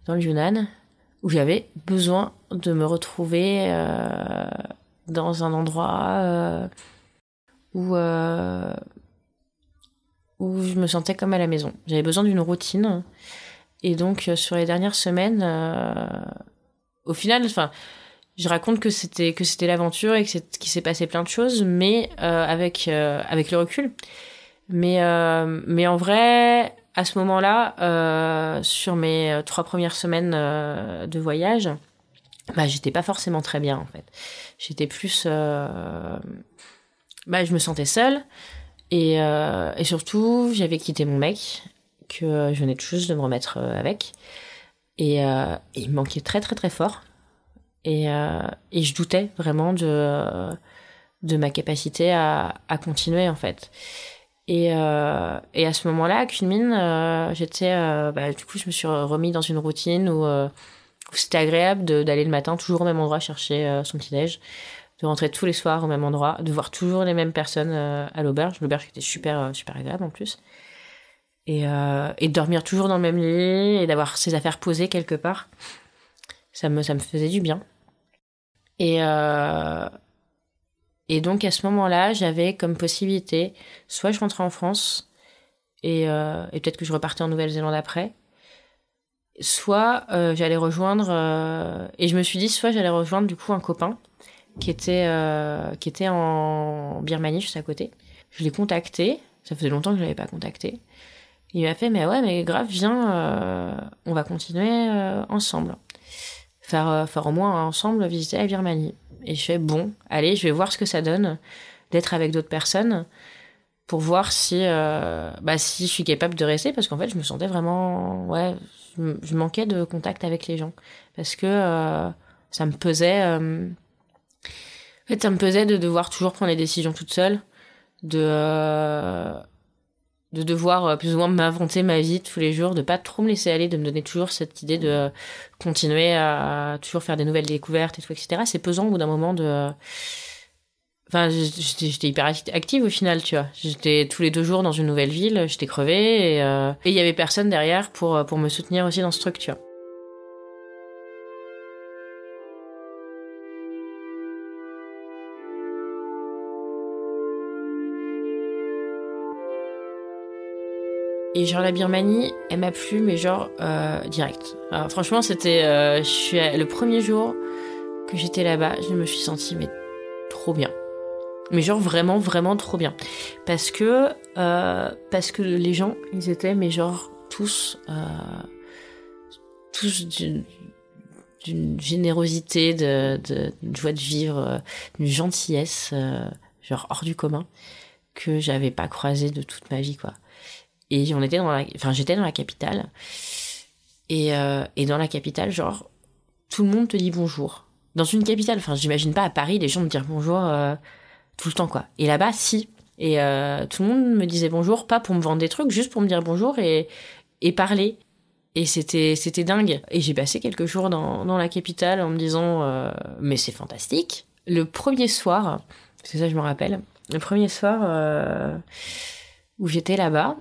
dans 0.07 0.15
le 0.15 0.21
Yunnan, 0.21 0.67
où 1.23 1.29
j'avais 1.29 1.67
besoin 1.85 2.33
de 2.49 2.73
me 2.73 2.85
retrouver 2.85 3.71
dans 5.11 5.43
un 5.43 5.53
endroit 5.53 6.69
où 7.73 7.95
où 10.41 10.63
je 10.63 10.73
me 10.73 10.87
sentais 10.87 11.13
comme 11.13 11.33
à 11.33 11.37
la 11.37 11.47
maison. 11.47 11.71
J'avais 11.85 12.01
besoin 12.01 12.23
d'une 12.23 12.39
routine. 12.39 13.03
Et 13.83 13.95
donc, 13.95 14.27
euh, 14.27 14.35
sur 14.35 14.55
les 14.55 14.65
dernières 14.65 14.95
semaines, 14.95 15.41
euh, 15.43 15.93
au 17.05 17.13
final, 17.13 17.43
je 18.37 18.49
raconte 18.49 18.79
que 18.79 18.89
c'était 18.89 19.67
l'aventure 19.67 20.15
et 20.15 20.23
que 20.23 20.29
c'est 20.29 20.57
qu'il 20.57 20.71
s'est 20.71 20.81
passé 20.81 21.05
plein 21.05 21.23
de 21.23 21.27
choses, 21.27 21.63
mais 21.63 22.09
euh, 22.21 22.45
avec 22.45 22.87
avec 22.87 23.51
le 23.51 23.59
recul. 23.59 23.91
Mais 24.69 24.99
mais 25.67 25.87
en 25.87 25.97
vrai, 25.97 26.73
à 26.95 27.05
ce 27.05 27.19
moment-là, 27.19 28.61
sur 28.63 28.95
mes 28.95 29.41
trois 29.45 29.63
premières 29.63 29.95
semaines 29.95 30.31
de 30.31 31.19
voyage, 31.19 31.69
bah 32.55 32.67
j'étais 32.67 32.91
pas 32.91 33.03
forcément 33.03 33.41
très 33.41 33.59
bien 33.59 33.77
en 33.77 33.85
fait. 33.85 34.05
J'étais 34.57 34.87
plus, 34.87 35.25
bah 35.25 36.19
je 37.45 37.53
me 37.53 37.59
sentais 37.59 37.85
seule. 37.85 38.23
Et, 38.91 39.21
euh, 39.21 39.73
et 39.77 39.85
surtout, 39.85 40.51
j'avais 40.53 40.77
quitté 40.77 41.05
mon 41.05 41.17
mec, 41.17 41.63
que 42.09 42.51
je 42.53 42.59
venais 42.59 42.75
tout 42.75 42.85
juste 42.87 43.09
de 43.09 43.15
me 43.15 43.21
remettre 43.21 43.57
euh, 43.57 43.79
avec. 43.79 44.11
Et, 44.97 45.23
euh, 45.25 45.55
il 45.75 45.89
me 45.89 45.95
manquait 45.95 46.19
très 46.19 46.41
très 46.41 46.55
très 46.55 46.69
fort. 46.69 47.01
Et, 47.85 48.09
euh, 48.11 48.41
et 48.73 48.83
je 48.83 48.93
doutais 48.93 49.29
vraiment 49.37 49.71
de, 49.73 50.49
de 51.23 51.37
ma 51.37 51.49
capacité 51.49 52.11
à, 52.11 52.55
à 52.67 52.77
continuer 52.77 53.29
en 53.29 53.35
fait. 53.35 53.71
Et, 54.47 54.73
euh, 54.73 55.39
et 55.53 55.65
à 55.65 55.71
ce 55.71 55.87
moment-là, 55.87 56.17
à 56.17 56.25
Kunmin, 56.25 56.77
euh, 56.77 57.33
j'étais, 57.33 57.73
bah, 58.11 58.33
du 58.33 58.45
coup, 58.45 58.57
je 58.57 58.65
me 58.65 58.71
suis 58.71 58.87
remis 58.87 59.31
dans 59.31 59.41
une 59.41 59.57
routine 59.57 60.09
où 60.09 60.25
c'était 61.17 61.37
agréable 61.37 61.83
d'aller 61.83 62.23
le 62.23 62.29
matin 62.29 62.57
toujours 62.57 62.81
au 62.81 62.85
même 62.85 62.99
endroit 62.99 63.19
chercher 63.19 63.81
son 63.83 63.97
petit 63.97 64.11
déj 64.11 64.39
de 65.01 65.07
rentrer 65.07 65.29
tous 65.29 65.45
les 65.45 65.53
soirs 65.53 65.83
au 65.83 65.87
même 65.87 66.03
endroit, 66.03 66.37
de 66.41 66.51
voir 66.51 66.69
toujours 66.69 67.03
les 67.03 67.13
mêmes 67.13 67.33
personnes 67.33 67.71
euh, 67.71 68.07
à 68.13 68.23
l'auberge. 68.23 68.61
L'auberge 68.61 68.87
était 68.89 69.01
super, 69.01 69.39
euh, 69.39 69.53
super 69.53 69.75
agréable 69.75 70.03
en 70.03 70.09
plus. 70.09 70.39
Et, 71.47 71.67
euh, 71.67 72.13
et 72.19 72.27
dormir 72.27 72.63
toujours 72.63 72.87
dans 72.87 72.97
le 72.97 73.01
même 73.01 73.17
lit 73.17 73.81
et 73.81 73.87
d'avoir 73.87 74.15
ses 74.17 74.35
affaires 74.35 74.59
posées 74.59 74.89
quelque 74.89 75.15
part. 75.15 75.49
Ça 76.53 76.69
me, 76.69 76.83
ça 76.83 76.93
me 76.93 76.99
faisait 76.99 77.29
du 77.29 77.41
bien. 77.41 77.63
Et, 78.77 78.97
et 81.07 81.21
donc 81.21 81.43
à 81.43 81.51
ce 81.51 81.67
moment-là, 81.67 82.13
j'avais 82.13 82.55
comme 82.55 82.75
possibilité, 82.75 83.53
soit 83.87 84.11
je 84.11 84.19
rentrais 84.19 84.43
en 84.43 84.49
France 84.49 85.11
et, 85.83 86.03
et 86.03 86.59
peut-être 86.59 86.77
que 86.77 86.85
je 86.85 86.93
repartais 86.93 87.21
en 87.21 87.27
Nouvelle-Zélande 87.27 87.75
après, 87.75 88.13
soit 89.41 90.05
j'allais 90.35 90.55
rejoindre, 90.55 91.89
et 91.97 92.07
je 92.07 92.15
me 92.15 92.23
suis 92.23 92.39
dit, 92.39 92.49
soit 92.49 92.71
j'allais 92.71 92.89
rejoindre 92.89 93.27
du 93.27 93.35
coup 93.35 93.53
un 93.53 93.59
copain 93.59 93.97
qui 94.59 94.69
était, 94.69 95.05
euh, 95.07 95.75
qui 95.75 95.89
était 95.89 96.09
en 96.09 97.01
Birmanie, 97.01 97.41
juste 97.41 97.57
à 97.57 97.61
côté. 97.61 97.91
Je 98.31 98.43
l'ai 98.43 98.51
contacté. 98.51 99.19
Ça 99.43 99.55
faisait 99.55 99.69
longtemps 99.69 99.91
que 99.91 99.97
je 99.97 100.01
l'avais 100.01 100.15
pas 100.15 100.27
contacté. 100.27 100.79
Il 101.53 101.63
m'a 101.63 101.73
fait, 101.73 101.89
mais 101.89 102.05
ouais, 102.05 102.21
mais 102.21 102.43
grave, 102.43 102.67
viens, 102.69 103.11
euh, 103.11 103.77
on 104.05 104.13
va 104.13 104.23
continuer 104.23 104.89
euh, 104.89 105.23
ensemble. 105.29 105.75
Faire, 106.61 107.09
faire 107.09 107.25
au 107.25 107.31
moins 107.31 107.65
ensemble 107.65 108.05
visiter 108.07 108.37
la 108.37 108.45
Birmanie. 108.45 108.93
Et 109.25 109.35
je 109.35 109.43
fais, 109.43 109.57
bon, 109.57 109.91
allez, 110.09 110.35
je 110.35 110.43
vais 110.43 110.51
voir 110.51 110.71
ce 110.71 110.77
que 110.77 110.85
ça 110.85 111.01
donne 111.01 111.37
d'être 111.91 112.13
avec 112.13 112.31
d'autres 112.31 112.47
personnes 112.47 113.05
pour 113.91 113.99
voir 113.99 114.31
si, 114.31 114.63
bah, 114.63 115.57
si 115.57 115.85
je 115.85 115.91
suis 115.91 116.05
capable 116.05 116.35
de 116.35 116.45
rester 116.45 116.71
parce 116.71 116.87
qu'en 116.87 116.97
fait, 116.97 117.09
je 117.09 117.17
me 117.17 117.23
sentais 117.23 117.47
vraiment, 117.47 118.25
ouais, 118.27 118.55
je, 118.97 119.35
manquais 119.35 119.65
de 119.65 119.83
contact 119.83 120.23
avec 120.23 120.47
les 120.47 120.57
gens 120.57 120.71
parce 121.17 121.35
que 121.35 122.11
ça 122.51 122.65
me 122.65 122.71
pesait 122.71 123.37
en 125.05 125.07
fait, 125.07 125.21
ça 125.21 125.29
me 125.29 125.37
pesait 125.37 125.65
de 125.65 125.77
devoir 125.77 126.09
toujours 126.09 126.33
prendre 126.33 126.49
les 126.49 126.55
décisions 126.55 126.93
toute 126.93 127.11
seule, 127.11 127.41
de, 128.03 128.19
euh, 128.21 129.33
de 130.31 130.43
devoir 130.43 130.85
euh, 130.85 130.95
plus 130.95 131.15
ou 131.15 131.17
moins 131.17 131.27
m'inventer 131.27 131.83
ma 131.83 131.99
vie 131.99 132.21
tous 132.21 132.39
les 132.39 132.53
jours, 132.53 132.75
de 132.75 132.81
pas 132.81 132.97
trop 132.97 133.23
me 133.23 133.27
laisser 133.29 133.51
aller, 133.51 133.67
de 133.67 133.77
me 133.77 133.85
donner 133.85 134.03
toujours 134.03 134.31
cette 134.31 134.61
idée 134.61 134.77
de 134.77 135.09
continuer 135.59 136.13
à 136.13 136.77
toujours 136.81 137.03
faire 137.03 137.17
des 137.17 137.25
nouvelles 137.25 137.45
découvertes 137.45 137.99
et 137.99 138.01
tout, 138.01 138.13
etc. 138.13 138.43
C'est 138.45 138.59
pesant 138.59 138.87
au 138.87 138.91
bout 138.91 138.97
d'un 138.97 139.07
moment 139.07 139.33
de... 139.33 139.69
Enfin, 141.13 141.27
j'étais 141.27 142.07
hyper 142.07 142.25
active 142.53 142.85
au 142.85 142.89
final, 142.89 143.21
tu 143.21 143.35
vois. 143.35 143.47
J'étais 143.53 144.07
tous 144.09 144.21
les 144.21 144.31
deux 144.31 144.43
jours 144.43 144.63
dans 144.63 144.71
une 144.71 144.87
nouvelle 144.87 145.09
ville, 145.09 145.43
j'étais 145.45 145.67
crevée 145.67 146.35
et 146.35 146.41
euh, 146.41 146.71
il 146.85 146.93
y 146.93 147.01
avait 147.01 147.11
personne 147.11 147.49
derrière 147.49 147.89
pour, 147.91 148.25
pour 148.25 148.37
me 148.37 148.47
soutenir 148.47 148.85
aussi 148.85 149.01
dans 149.01 149.11
ce 149.11 149.19
truc, 149.19 149.37
tu 149.37 149.51
vois. 149.51 149.59
Et 161.35 161.45
genre 161.45 161.61
la 161.61 161.73
Birmanie, 161.73 162.31
elle 162.49 162.59
m'a 162.59 162.71
plu, 162.71 163.01
mais 163.01 163.17
genre 163.17 163.49
euh, 163.59 163.99
direct. 164.07 164.55
Franchement, 164.87 165.21
c'était 165.21 165.63
euh, 165.65 166.01
le 166.01 166.63
premier 166.63 167.01
jour 167.01 167.35
que 168.07 168.15
j'étais 168.15 168.45
là-bas, 168.45 168.75
je 168.81 168.93
me 168.93 169.05
suis 169.05 169.19
sentie 169.19 169.57
mais 169.57 169.67
trop 170.29 170.53
bien. 170.53 170.69
Mais 171.51 171.61
genre 171.61 171.79
vraiment 171.79 172.17
vraiment 172.17 172.55
trop 172.55 172.77
bien 172.77 172.95
parce 173.45 173.71
que 173.71 174.09
euh, 174.37 174.91
parce 175.09 175.31
que 175.31 175.41
les 175.41 175.73
gens 175.73 175.95
ils 176.13 176.29
étaient 176.29 176.55
mais 176.55 176.71
genre 176.71 177.11
tous 177.29 177.77
euh, 177.89 178.05
tous 179.73 180.07
d'une 180.07 180.43
d'une 181.43 181.81
générosité, 181.81 182.75
de, 182.75 183.17
de, 183.17 183.51
joie 183.75 183.93
de 183.93 183.99
vivre, 183.99 184.37
euh, 184.37 184.59
d'une 184.99 185.07
gentillesse, 185.07 185.91
genre 186.61 186.85
hors 186.91 187.03
du 187.03 187.15
commun, 187.15 187.47
que 188.13 188.39
j'avais 188.39 188.69
pas 188.69 188.87
croisé 188.87 189.31
de 189.31 189.41
toute 189.41 189.71
ma 189.71 189.81
vie, 189.81 189.97
quoi. 189.97 190.13
Et 190.91 191.15
on 191.15 191.21
était 191.23 191.37
dans 191.37 191.49
la, 191.49 191.65
enfin, 191.75 191.93
j'étais 191.93 192.15
dans 192.15 192.21
la 192.21 192.31
capitale. 192.31 192.91
Et, 194.09 194.33
et 194.75 194.85
dans 194.85 194.99
la 194.99 195.07
capitale, 195.07 195.49
genre, 195.49 195.89
tout 196.51 196.63
le 196.63 196.69
monde 196.69 196.87
te 196.89 196.97
dit 196.97 197.09
bonjour. 197.09 197.65
Dans 197.95 198.03
une 198.03 198.23
capitale, 198.23 198.59
enfin, 198.59 198.75
j'imagine 198.75 199.15
pas 199.15 199.23
à 199.23 199.31
Paris, 199.31 199.57
les 199.57 199.67
gens 199.67 199.81
me 199.81 199.89
dire 199.89 200.05
bonjour 200.07 200.37
tout 201.41 201.49
le 201.49 201.53
temps, 201.53 201.67
quoi. 201.67 201.85
Et 201.97 202.05
là-bas, 202.05 202.31
si. 202.33 202.69
Et 202.99 203.19
euh, 203.19 203.65
tout 203.65 203.81
le 203.81 203.89
monde 203.89 204.15
me 204.15 204.25
disait 204.25 204.47
bonjour, 204.47 204.85
pas 204.85 204.99
pour 204.99 205.15
me 205.15 205.21
vendre 205.21 205.39
des 205.39 205.49
trucs, 205.49 205.71
juste 205.71 205.91
pour 205.91 206.01
me 206.01 206.07
dire 206.07 206.21
bonjour 206.21 206.59
et, 206.59 206.87
parler. 207.57 207.97
Et 208.53 208.67
c'était, 208.67 209.15
c'était 209.15 209.43
dingue. 209.43 209.81
Et 209.89 210.01
j'ai 210.01 210.13
passé 210.13 210.39
quelques 210.39 210.65
jours 210.65 210.89
dans, 210.91 211.25
dans 211.25 211.37
la 211.37 211.49
capitale 211.49 211.99
en 211.99 212.09
me 212.09 212.17
disant, 212.17 212.61
euh, 212.61 212.91
mais 213.19 213.37
c'est 213.37 213.51
fantastique. 213.51 214.27
Le 214.45 214.65
premier 214.65 215.07
soir, 215.07 215.61
c'est 216.03 216.19
ça, 216.19 216.29
je 216.29 216.35
me 216.35 216.41
rappelle, 216.41 216.79
le 217.11 217.17
premier 217.17 217.47
soir 217.47 217.79
euh, 217.83 218.55
où 219.57 219.67
j'étais 219.67 219.97
là-bas, 219.97 220.35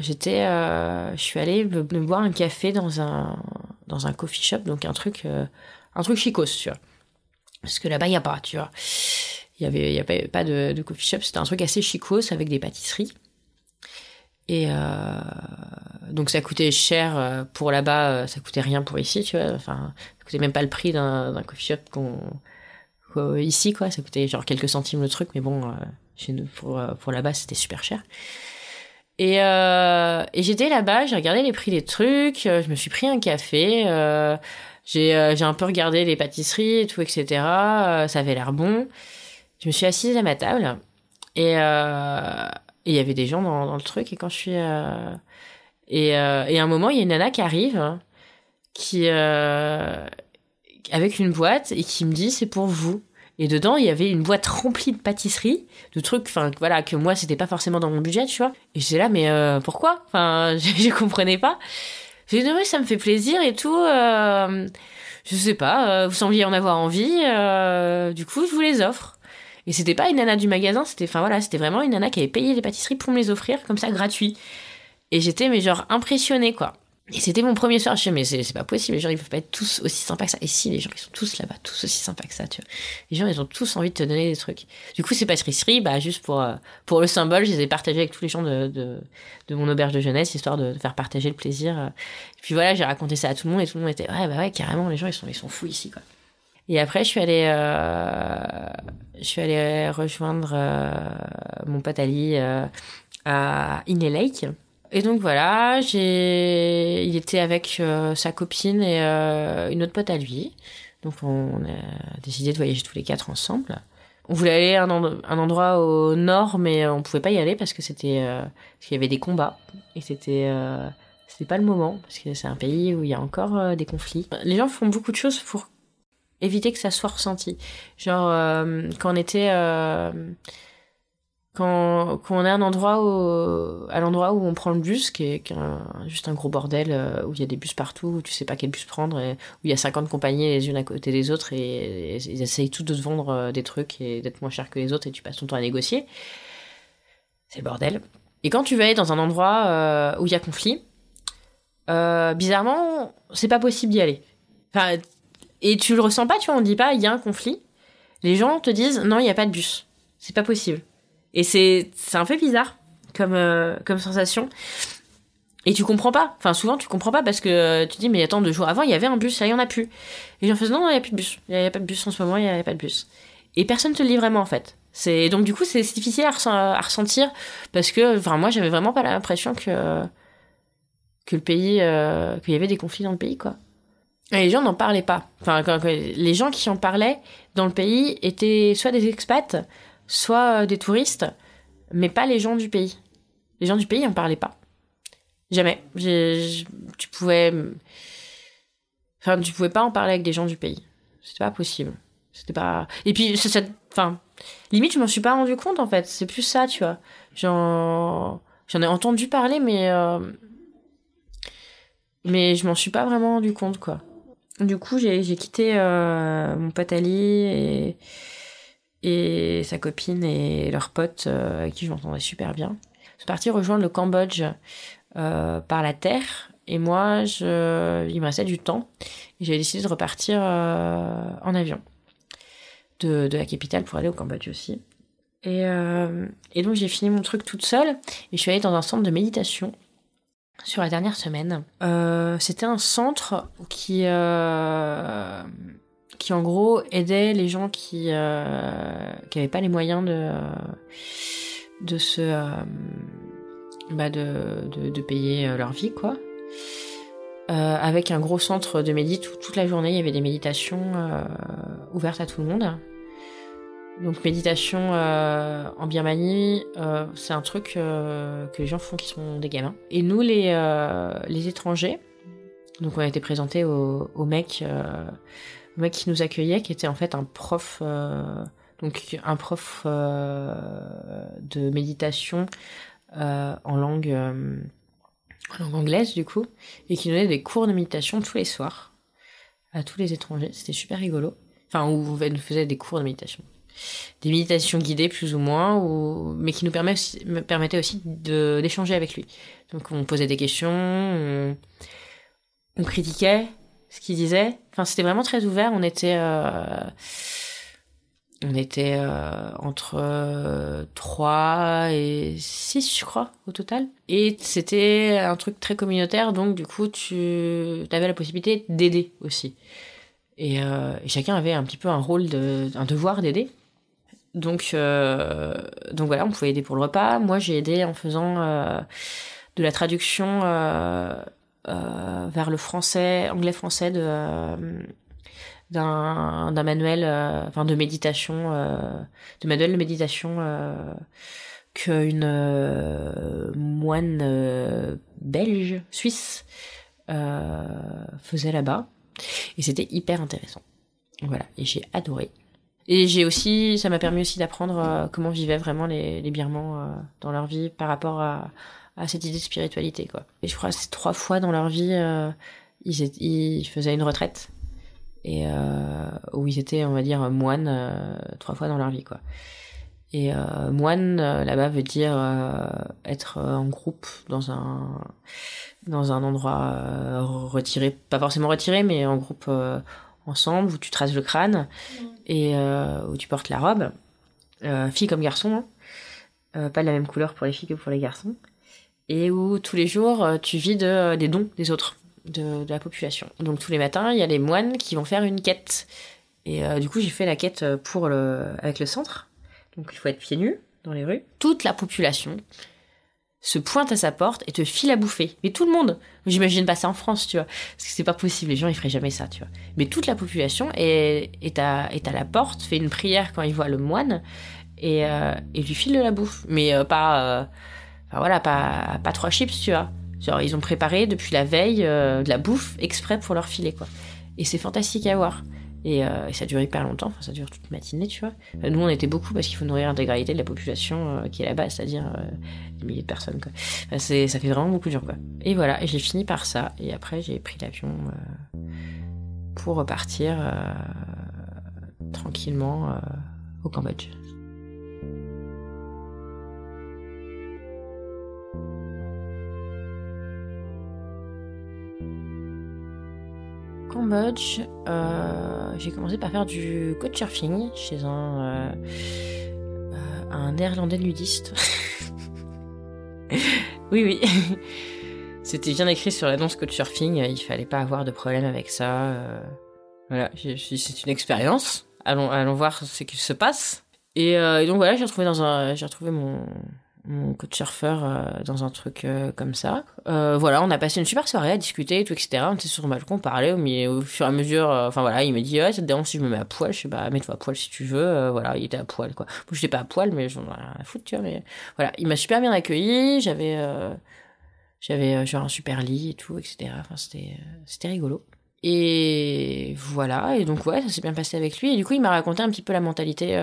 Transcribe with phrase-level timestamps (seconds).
[0.00, 3.38] j'étais, je suis allée me, boire un café dans un
[3.86, 6.78] dans un coffee shop, donc un truc un truc chicos, tu vois.
[7.62, 8.70] Parce que là-bas il y a pas, tu vois.
[9.60, 11.20] Il y avait, y avait pas de, coffee shop.
[11.22, 13.12] C'était un truc assez chicos avec des pâtisseries.
[14.48, 15.20] Et euh,
[16.10, 19.50] donc ça coûtait cher euh, pour là-bas, euh, ça coûtait rien pour ici, tu vois.
[19.52, 22.18] Enfin, ça coûtait même pas le prix d'un coffee shop qu'on
[23.36, 23.90] ici quoi.
[23.90, 25.74] Ça coûtait genre quelques centimes le truc, mais bon,
[26.16, 28.02] chez nous pour pour là-bas c'était super cher.
[29.18, 29.34] Et,
[30.42, 33.82] j'étais là-bas, j'ai regardé les prix des trucs, je me suis pris un café,
[34.84, 37.26] j'ai un peu regardé les pâtisseries et tout, etc.
[38.08, 38.86] ça avait l'air bon.
[39.58, 40.78] Je me suis assise à ma table
[41.34, 41.56] et
[42.88, 44.14] et il y avait des gens dans, le truc.
[44.14, 44.56] Et quand je suis.
[44.56, 45.14] Euh...
[45.88, 46.46] Et, euh...
[46.46, 47.98] et à un moment, il y a une nana qui arrive,
[48.72, 49.02] qui.
[49.08, 50.06] Euh...
[50.90, 53.02] avec une boîte, et qui me dit c'est pour vous.
[53.38, 56.96] Et dedans, il y avait une boîte remplie de pâtisseries, de trucs, enfin voilà, que
[56.96, 58.52] moi, c'était pas forcément dans mon budget, tu vois.
[58.74, 60.02] Et j'étais là, mais euh, pourquoi?
[60.06, 61.58] Enfin, je, je comprenais pas.
[62.26, 63.76] J'ai dit, oui, ça me fait plaisir et tout.
[63.76, 64.66] Euh,
[65.24, 67.22] je sais pas, euh, vous sembliez en avoir envie.
[67.26, 69.17] Euh, du coup, je vous les offre.
[69.68, 72.20] Et c'était pas une nana du magasin, c'était, enfin voilà, c'était vraiment une nana qui
[72.20, 74.34] avait payé les pâtisseries pour me les offrir comme ça gratuit.
[75.10, 76.72] Et j'étais mais genre impressionnée quoi.
[77.12, 77.94] Et c'était mon premier soir.
[77.94, 78.96] Je me mais c'est pas possible.
[78.96, 80.38] Les gens, ils peuvent pas être tous aussi sympas que ça.
[80.40, 82.70] Et si, les gens, ils sont tous là-bas, tous aussi sympas que ça, tu vois.
[83.10, 84.66] Les gens, ils ont tous envie de te donner des trucs.
[84.94, 86.54] Du coup, ces pâtisseries, bah, juste pour, euh,
[86.84, 88.98] pour le symbole, je les ai partagées avec tous les gens de, de,
[89.48, 91.78] de mon auberge de jeunesse, histoire de, faire partager le plaisir.
[91.78, 94.10] Et puis voilà, j'ai raconté ça à tout le monde et tout le monde était,
[94.10, 96.02] ouais, bah ouais, carrément, les gens, ils sont, ils sont fous ici, quoi.
[96.68, 98.68] Et après, je suis allée, euh,
[99.18, 100.90] je suis allée rejoindre euh,
[101.66, 102.66] mon pote Ali euh,
[103.24, 104.46] à Inle Lake.
[104.92, 110.10] Et donc voilà, j'ai, il était avec euh, sa copine et euh, une autre pote
[110.10, 110.54] à lui.
[111.02, 113.80] Donc on a décidé de voyager tous les quatre ensemble.
[114.28, 117.56] On voulait aller à un, un endroit au nord, mais on pouvait pas y aller
[117.56, 118.26] parce que c'était,
[118.80, 119.58] qu'il y avait des combats
[119.96, 120.52] et c'était
[121.26, 123.86] c'était pas le moment parce que c'est un pays où il y a encore des
[123.86, 124.28] conflits.
[124.44, 125.68] Les gens font beaucoup de choses pour
[126.40, 127.58] éviter que ça soit ressenti.
[127.96, 129.48] Genre, euh, quand on était...
[129.50, 130.12] Euh,
[131.54, 135.10] quand, quand, on est à un endroit où, à l'endroit où on prend le bus,
[135.10, 135.52] qui est,
[136.06, 138.44] juste un gros bordel, euh, où il y a des bus partout, où tu sais
[138.44, 141.32] pas quel bus prendre, où il y a 50 compagnies les unes à côté des
[141.32, 144.78] autres, et, ils essayent tous de te vendre des trucs et d'être moins cher que
[144.78, 146.06] les autres, et tu passes ton temps à négocier.
[147.48, 148.02] C'est le bordel.
[148.44, 150.84] Et quand tu vas aller dans un endroit où il y a conflit,
[151.88, 154.22] bizarrement, c'est pas possible d'y aller.
[154.72, 154.98] Enfin,
[155.62, 157.60] et tu le ressens pas, tu vois, on dit pas, il y a un conflit.
[158.22, 159.86] Les gens te disent, non, il n'y a pas de bus.
[160.18, 160.80] C'est pas possible.
[161.34, 162.76] Et c'est, un peu bizarre
[163.14, 164.48] comme, euh, comme sensation.
[165.66, 166.34] Et tu comprends pas.
[166.38, 168.90] Enfin, souvent, tu comprends pas parce que tu dis, mais attends, deux jours avant, il
[168.90, 169.82] y avait un bus, il y en a plus.
[169.82, 169.88] Et
[170.42, 171.38] les gens font, non, non, il n'y a plus de bus.
[171.48, 173.06] Il n'y a, pas de bus en ce moment, il n'y a, pas de bus.
[173.56, 174.76] Et personne te le dit vraiment, en fait.
[174.92, 177.30] C'est, donc, du coup, c'est difficile à, à, ressentir
[177.72, 180.02] parce que, enfin, moi, j'avais vraiment pas l'impression que,
[181.26, 183.56] que le pays, euh, qu'il y avait des conflits dans le pays, quoi.
[184.32, 185.28] Et les gens n'en parlaient pas.
[185.40, 187.18] Enfin, les gens qui en parlaient
[187.54, 189.56] dans le pays étaient soit des expats,
[190.06, 191.26] soit euh, des touristes,
[191.92, 192.98] mais pas les gens du pays.
[193.60, 194.56] Les gens du pays n'en parlaient pas.
[195.50, 195.82] Jamais.
[195.96, 197.52] tu pouvais.
[199.22, 200.84] Enfin, tu pouvais pas en parler avec des gens du pays.
[201.22, 201.92] C'était pas possible.
[202.32, 202.86] C'était pas.
[203.06, 203.34] Et puis,
[203.90, 204.20] enfin,
[204.72, 206.06] limite, je m'en suis pas rendu compte en fait.
[206.06, 206.98] C'est plus ça, tu vois.
[207.34, 210.20] J'en, j'en ai entendu parler, mais euh...
[212.24, 214.02] mais je m'en suis pas vraiment rendu compte, quoi.
[214.60, 217.96] Du coup, j'ai quitté euh, mon pote Ali
[219.02, 222.76] et, sa copine et leurs potes euh, avec qui je m'entendais super bien.
[223.14, 224.42] Je suis partie rejoindre le Cambodge
[225.16, 228.88] euh, par la terre et moi, je, il me restait du temps
[229.40, 231.80] j'ai décidé de repartir en avion
[232.98, 234.82] de, la capitale pour aller au Cambodge aussi.
[235.44, 235.62] Et
[236.62, 237.90] donc j'ai fini mon truc toute seule
[238.32, 239.72] et je suis allée dans un centre de méditation
[240.64, 241.64] sur la dernière semaine.
[241.82, 245.42] Euh, c'était un centre qui, euh,
[246.18, 250.30] qui en gros aidait les gens qui euh, n'avaient pas les moyens de
[251.80, 252.34] de se
[253.92, 256.16] bah de, de, payer leur vie quoi.
[257.46, 260.92] avec un gros centre de médite où toute la journée il y avait des méditations
[261.94, 262.76] ouvertes à tout le monde.
[264.02, 269.08] Donc méditation euh, en Birmanie, euh, c'est un truc euh, que les gens font qui
[269.08, 269.74] sont des gamins.
[269.90, 270.52] Et nous, les,
[271.26, 271.98] les étrangers,
[272.80, 274.64] donc on a été présentés au, mec,
[275.76, 277.82] au mec qui nous accueillait, qui était en fait un prof,
[278.80, 282.46] donc un prof de méditation
[283.12, 286.46] en langue, en langue anglaise du coup,
[286.88, 288.94] et qui donnait des cours de méditation tous les soirs
[289.72, 290.50] à tous les étrangers.
[290.52, 291.34] C'était super rigolo.
[291.66, 293.44] Enfin, où on nous faisait des cours de méditation
[294.22, 298.00] des méditations guidées plus ou moins, ou, mais qui nous permet aussi, me permettaient aussi
[298.04, 299.26] d'échanger avec lui.
[299.72, 301.56] Donc on posait des questions,
[302.76, 303.46] on, critiquait
[303.90, 304.58] ce qu'il disait.
[304.72, 305.72] Enfin, c'était vraiment très ouvert.
[305.74, 306.62] On était, euh,
[308.44, 313.86] On était euh, entre 3 et 6, je crois, au total.
[314.08, 319.54] Et c'était un truc très communautaire, donc du coup, tu avais la possibilité d'aider aussi.
[320.38, 320.60] Et,
[321.06, 323.50] chacun avait un petit peu un rôle, de, un devoir d'aider.
[324.38, 324.74] Donc,
[325.92, 327.18] donc voilà, on pouvait aider pour le repas.
[327.18, 328.34] Moi, j'ai aidé en faisant
[329.56, 330.42] de la traduction
[331.68, 334.82] euh, vers le français, anglais-français de euh,
[335.70, 338.50] d'un d'un manuel, euh, enfin de méditation,
[339.40, 340.38] de manuel de méditation
[341.74, 342.24] qu'une
[343.54, 346.46] moine belge, suisse,
[347.06, 348.88] faisait là-bas.
[349.58, 350.62] Et c'était hyper intéressant.
[351.22, 352.30] Voilà, et j'ai adoré.
[352.88, 357.46] Et j'ai aussi, ça m'a permis aussi d'apprendre comment vivaient vraiment les, Birmans dans leur
[357.46, 358.50] vie par rapport à,
[359.06, 360.24] cette idée de spiritualité, quoi.
[360.42, 362.30] Et je crois que trois fois dans leur vie, euh,
[362.84, 364.48] ils, ils, faisaient une retraite.
[365.24, 369.04] Et euh, où ils étaient, on va dire, moines euh, trois fois dans leur vie,
[369.04, 369.20] quoi.
[370.14, 372.16] Et euh, moine euh, là-bas veut dire
[373.04, 375.02] être en groupe dans un
[375.86, 379.50] dans un endroit retiré, pas forcément retiré, mais en groupe
[380.28, 382.04] ensemble où tu traces le crâne mmh.
[382.26, 382.56] et
[383.08, 383.92] où tu portes la robe,
[384.92, 385.64] fille comme garçon,
[386.54, 386.70] hein.
[386.70, 388.34] pas de la même couleur pour les filles que pour les garçons
[389.08, 392.64] et où tous les jours euh, tu vis de, euh, des dons des autres, de,
[392.64, 393.28] de, la population.
[393.40, 395.86] Donc tous les matins, il y a les moines qui vont faire une quête.
[396.44, 399.28] Et euh, du coup, j'ai fait la quête pour le, avec le centre.
[399.76, 401.22] Donc il faut être pieds nus dans les rues.
[401.38, 402.36] Toute la population
[403.40, 405.36] se pointe à sa porte et te file à bouffer.
[405.44, 405.98] Mais tout le monde.
[406.26, 407.46] J'imagine pas ça en France, tu vois.
[407.46, 409.48] Parce que c'est pas possible, les gens ils feraient jamais ça, tu vois.
[409.76, 413.42] Mais toute la population est, est, à, est à la porte, fait une prière quand
[413.42, 414.22] il voit le moine
[414.76, 416.44] et, et lui file de la bouffe.
[416.48, 417.48] Mais pas
[418.08, 419.90] Enfin voilà, pas, pas trois chips, tu vois.
[420.20, 423.72] Genre, ils ont préparé depuis la veille euh, de la bouffe exprès pour leur filer,
[423.72, 423.86] quoi.
[424.38, 425.42] Et c'est fantastique à voir.
[425.84, 428.32] Et, euh, et, ça dure hyper longtemps, enfin, ça dure toute matinée, tu vois.
[428.68, 431.46] nous, on était beaucoup parce qu'il faut nourrir l'intégralité de la population euh, qui est
[431.46, 432.12] là-bas, c'est-à-dire
[432.78, 433.52] des milliers de personnes, quoi.
[433.98, 435.14] Ça fait vraiment beaucoup dur, quoi.
[435.42, 436.72] Et voilà, et j'ai fini par ça.
[436.78, 437.90] Et après, j'ai pris l'avion
[439.54, 440.36] pour repartir
[442.12, 443.00] tranquillement
[443.64, 444.08] au Cambodge.
[453.98, 458.72] Cambodge, euh, j'ai commencé par faire du couchsurfing chez un, euh,
[459.92, 461.52] euh, un néerlandais nudiste.
[463.90, 464.20] oui, oui.
[465.42, 469.16] C'était bien écrit sur l'annonce couchsurfing, il fallait pas avoir de problème avec ça.
[470.10, 471.88] voilà, c'est une expérience.
[472.04, 473.84] Allons, allons voir ce qu'il se passe.
[474.14, 476.46] Et, et donc voilà, j'ai retrouvé dans un, j'ai retrouvé mon,
[477.08, 479.84] mon coach surfeur euh, dans un truc euh, comme ça.
[480.06, 482.44] Euh, voilà, on a passé une super soirée à discuter et tout, etc.
[482.50, 485.24] On était sur le balcon, on parlait, au, au fur et à mesure, enfin voilà,
[485.24, 486.72] il m'a dit, ouais, ça te dérange si je me mets à poil?
[486.72, 488.30] Je sais pas, mets-toi à poil si tu veux.
[488.30, 489.26] voilà, il était à poil, quoi.
[489.26, 491.42] Moi, j'étais pas à poil, mais j'en ai rien à foutre, tu vois, mais
[491.76, 493.58] voilà, il m'a super bien accueilli, j'avais,
[494.80, 496.70] j'avais genre un super lit et tout, etc.
[496.78, 498.24] Enfin, c'était, c'était rigolo.
[498.62, 502.00] Et voilà, et donc ouais, ça s'est bien passé avec lui, et du coup, il
[502.00, 503.36] m'a raconté un petit peu la mentalité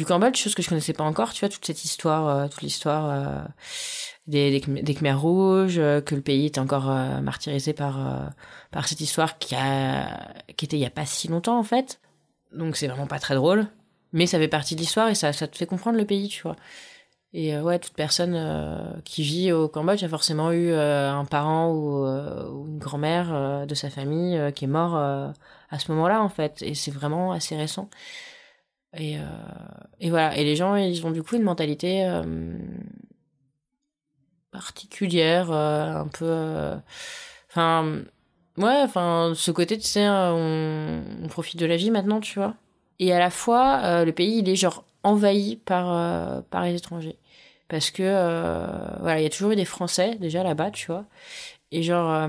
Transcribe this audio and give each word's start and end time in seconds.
du 0.00 0.06
Cambodge, 0.06 0.38
chose 0.38 0.54
que 0.54 0.62
je 0.62 0.68
connaissais 0.70 0.94
pas 0.94 1.04
encore, 1.04 1.34
tu 1.34 1.40
vois, 1.40 1.50
toute 1.50 1.66
cette 1.66 1.84
histoire, 1.84 2.26
euh, 2.26 2.48
toute 2.48 2.62
l'histoire 2.62 3.10
euh, 3.10 3.44
des, 4.26 4.58
des, 4.58 4.94
Khmers 4.94 5.20
rouges, 5.20 5.78
euh, 5.78 6.00
que 6.00 6.14
le 6.14 6.22
pays 6.22 6.46
était 6.46 6.58
encore 6.58 6.86
martyrisé 7.22 7.74
par, 7.74 8.32
par 8.70 8.88
cette 8.88 9.02
histoire 9.02 9.36
qui, 9.36 9.54
a, 9.54 10.32
qui 10.56 10.64
était 10.64 10.78
il 10.78 10.80
y 10.80 10.86
a 10.86 10.90
pas 10.90 11.04
si 11.04 11.28
longtemps, 11.28 11.58
en 11.58 11.64
fait. 11.64 12.00
Donc 12.54 12.78
c'est 12.78 12.86
vraiment 12.86 13.06
pas 13.06 13.18
très 13.18 13.34
drôle, 13.34 13.66
mais 14.14 14.26
ça 14.26 14.38
fait 14.38 14.48
partie 14.48 14.74
de 14.74 14.80
l'histoire 14.80 15.10
et 15.10 15.14
ça, 15.14 15.34
ça 15.34 15.46
te 15.46 15.58
fait 15.58 15.66
comprendre 15.66 15.98
le 15.98 16.06
pays, 16.06 16.28
tu 16.28 16.44
vois. 16.44 16.56
Et 17.34 17.58
ouais, 17.58 17.78
toute 17.78 17.92
personne 17.92 19.02
qui 19.04 19.22
vit 19.22 19.52
au 19.52 19.68
Cambodge 19.68 20.02
a 20.02 20.08
forcément 20.08 20.50
eu 20.50 20.72
un 20.72 21.26
parent 21.26 21.70
ou, 21.72 22.06
ou 22.06 22.66
une 22.68 22.78
grand-mère 22.78 23.66
de 23.66 23.74
sa 23.74 23.90
famille 23.90 24.50
qui 24.54 24.64
est 24.64 24.68
mort 24.68 24.96
à 24.96 25.78
ce 25.78 25.92
moment-là, 25.92 26.22
en 26.22 26.30
fait. 26.30 26.62
Et 26.62 26.74
c'est 26.74 26.90
vraiment 26.90 27.32
assez 27.32 27.54
récent. 27.54 27.90
Et, 28.96 29.18
euh, 29.18 29.22
et 30.00 30.10
voilà. 30.10 30.36
Et 30.36 30.44
les 30.44 30.56
gens, 30.56 30.76
ils 30.76 31.06
ont 31.06 31.10
du 31.10 31.22
coup 31.22 31.36
une 31.36 31.42
mentalité 31.42 32.04
euh, 32.06 32.58
particulière, 34.50 35.50
euh, 35.52 35.94
un 35.94 36.08
peu. 36.08 36.72
Enfin, 37.50 38.02
ouais, 38.58 38.82
enfin, 38.82 39.32
ce 39.34 39.50
côté, 39.50 39.78
tu 39.78 39.86
sais, 39.86 40.06
on, 40.08 41.02
profite 41.28 41.58
de 41.58 41.66
la 41.66 41.76
vie 41.76 41.90
maintenant, 41.90 42.20
tu 42.20 42.38
vois. 42.38 42.54
Et 42.98 43.12
à 43.12 43.18
la 43.18 43.30
fois, 43.30 44.04
le 44.04 44.12
pays, 44.12 44.38
il 44.38 44.48
est 44.48 44.56
genre 44.56 44.84
envahi 45.02 45.56
par, 45.56 46.44
par 46.44 46.64
les 46.64 46.74
étrangers. 46.76 47.16
Parce 47.68 47.90
que, 47.90 48.02
voilà, 49.00 49.20
il 49.20 49.22
y 49.22 49.26
a 49.26 49.30
toujours 49.30 49.52
eu 49.52 49.56
des 49.56 49.64
Français 49.64 50.16
déjà 50.16 50.42
là-bas, 50.42 50.70
tu 50.70 50.86
vois. 50.88 51.06
Et 51.72 51.82
genre, 51.82 52.28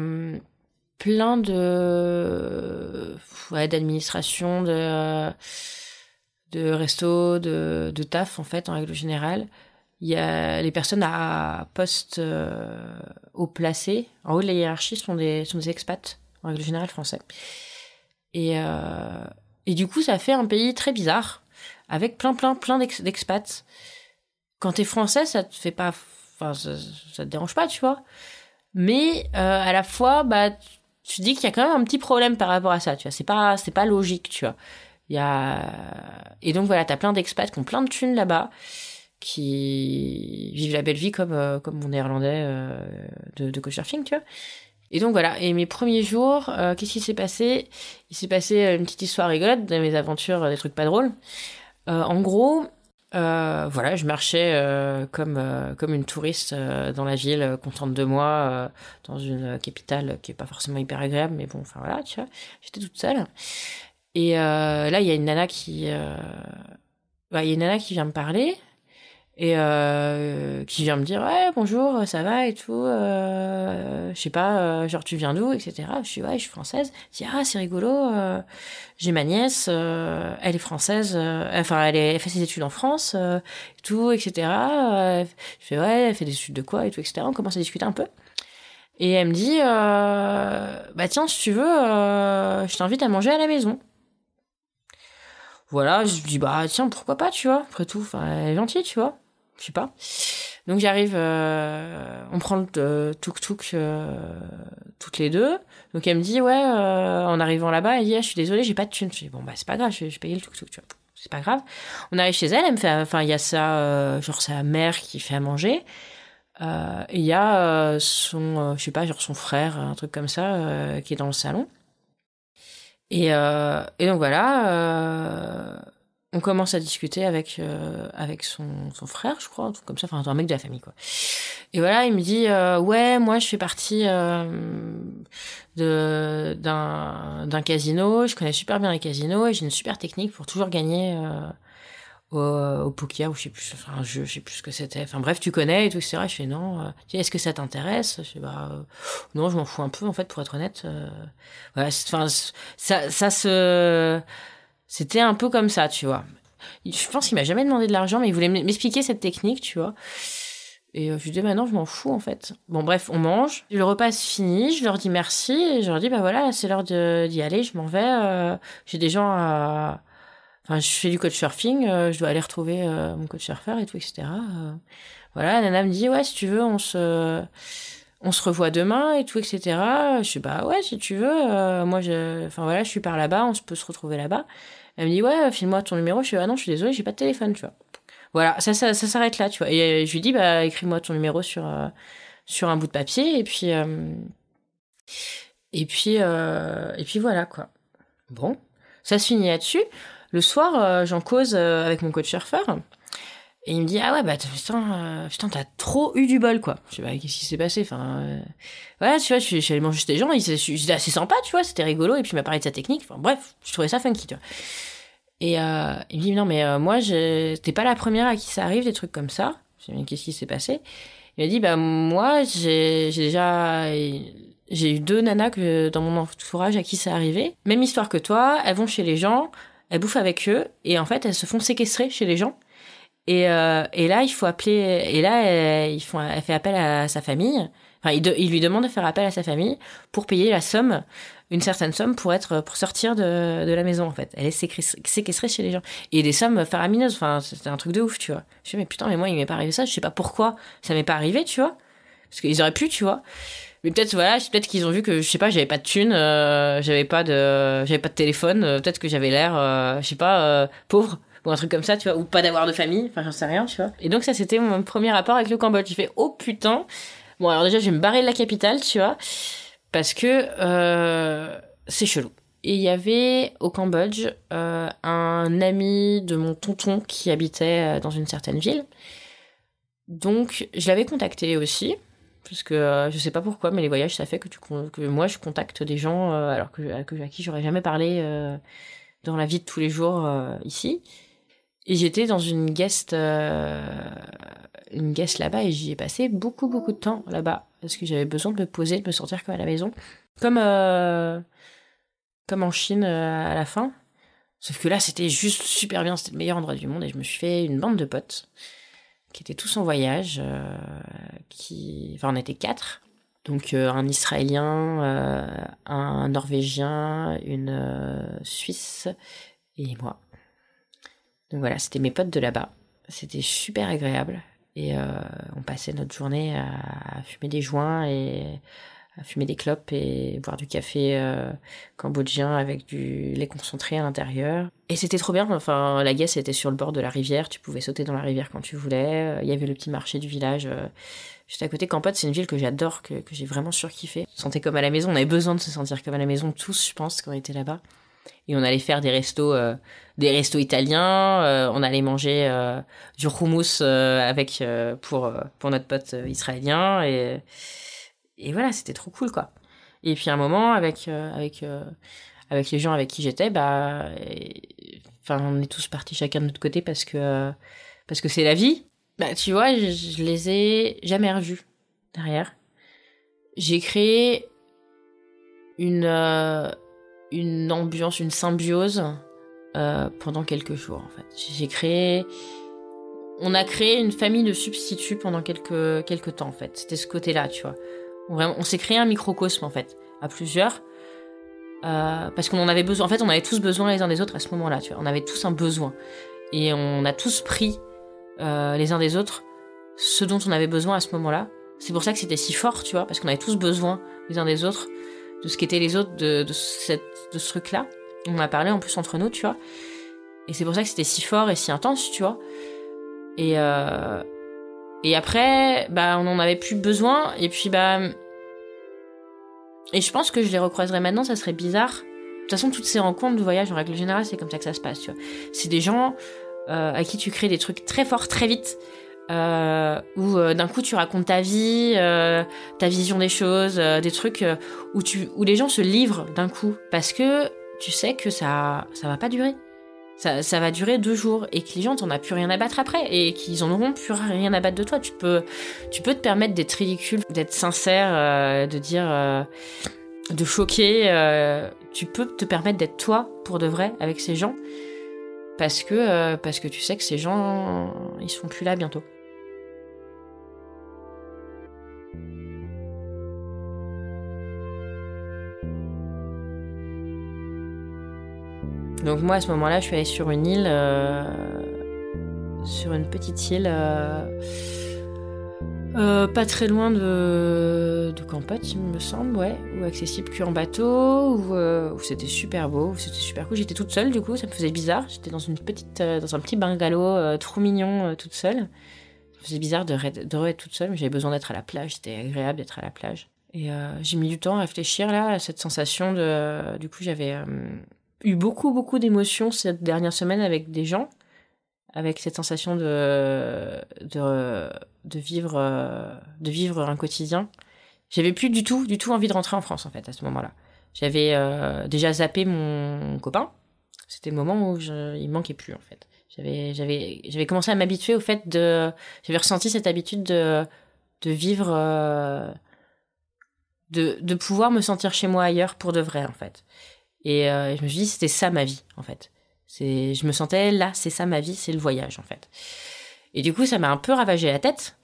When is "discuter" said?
87.62-87.86, 126.80-127.26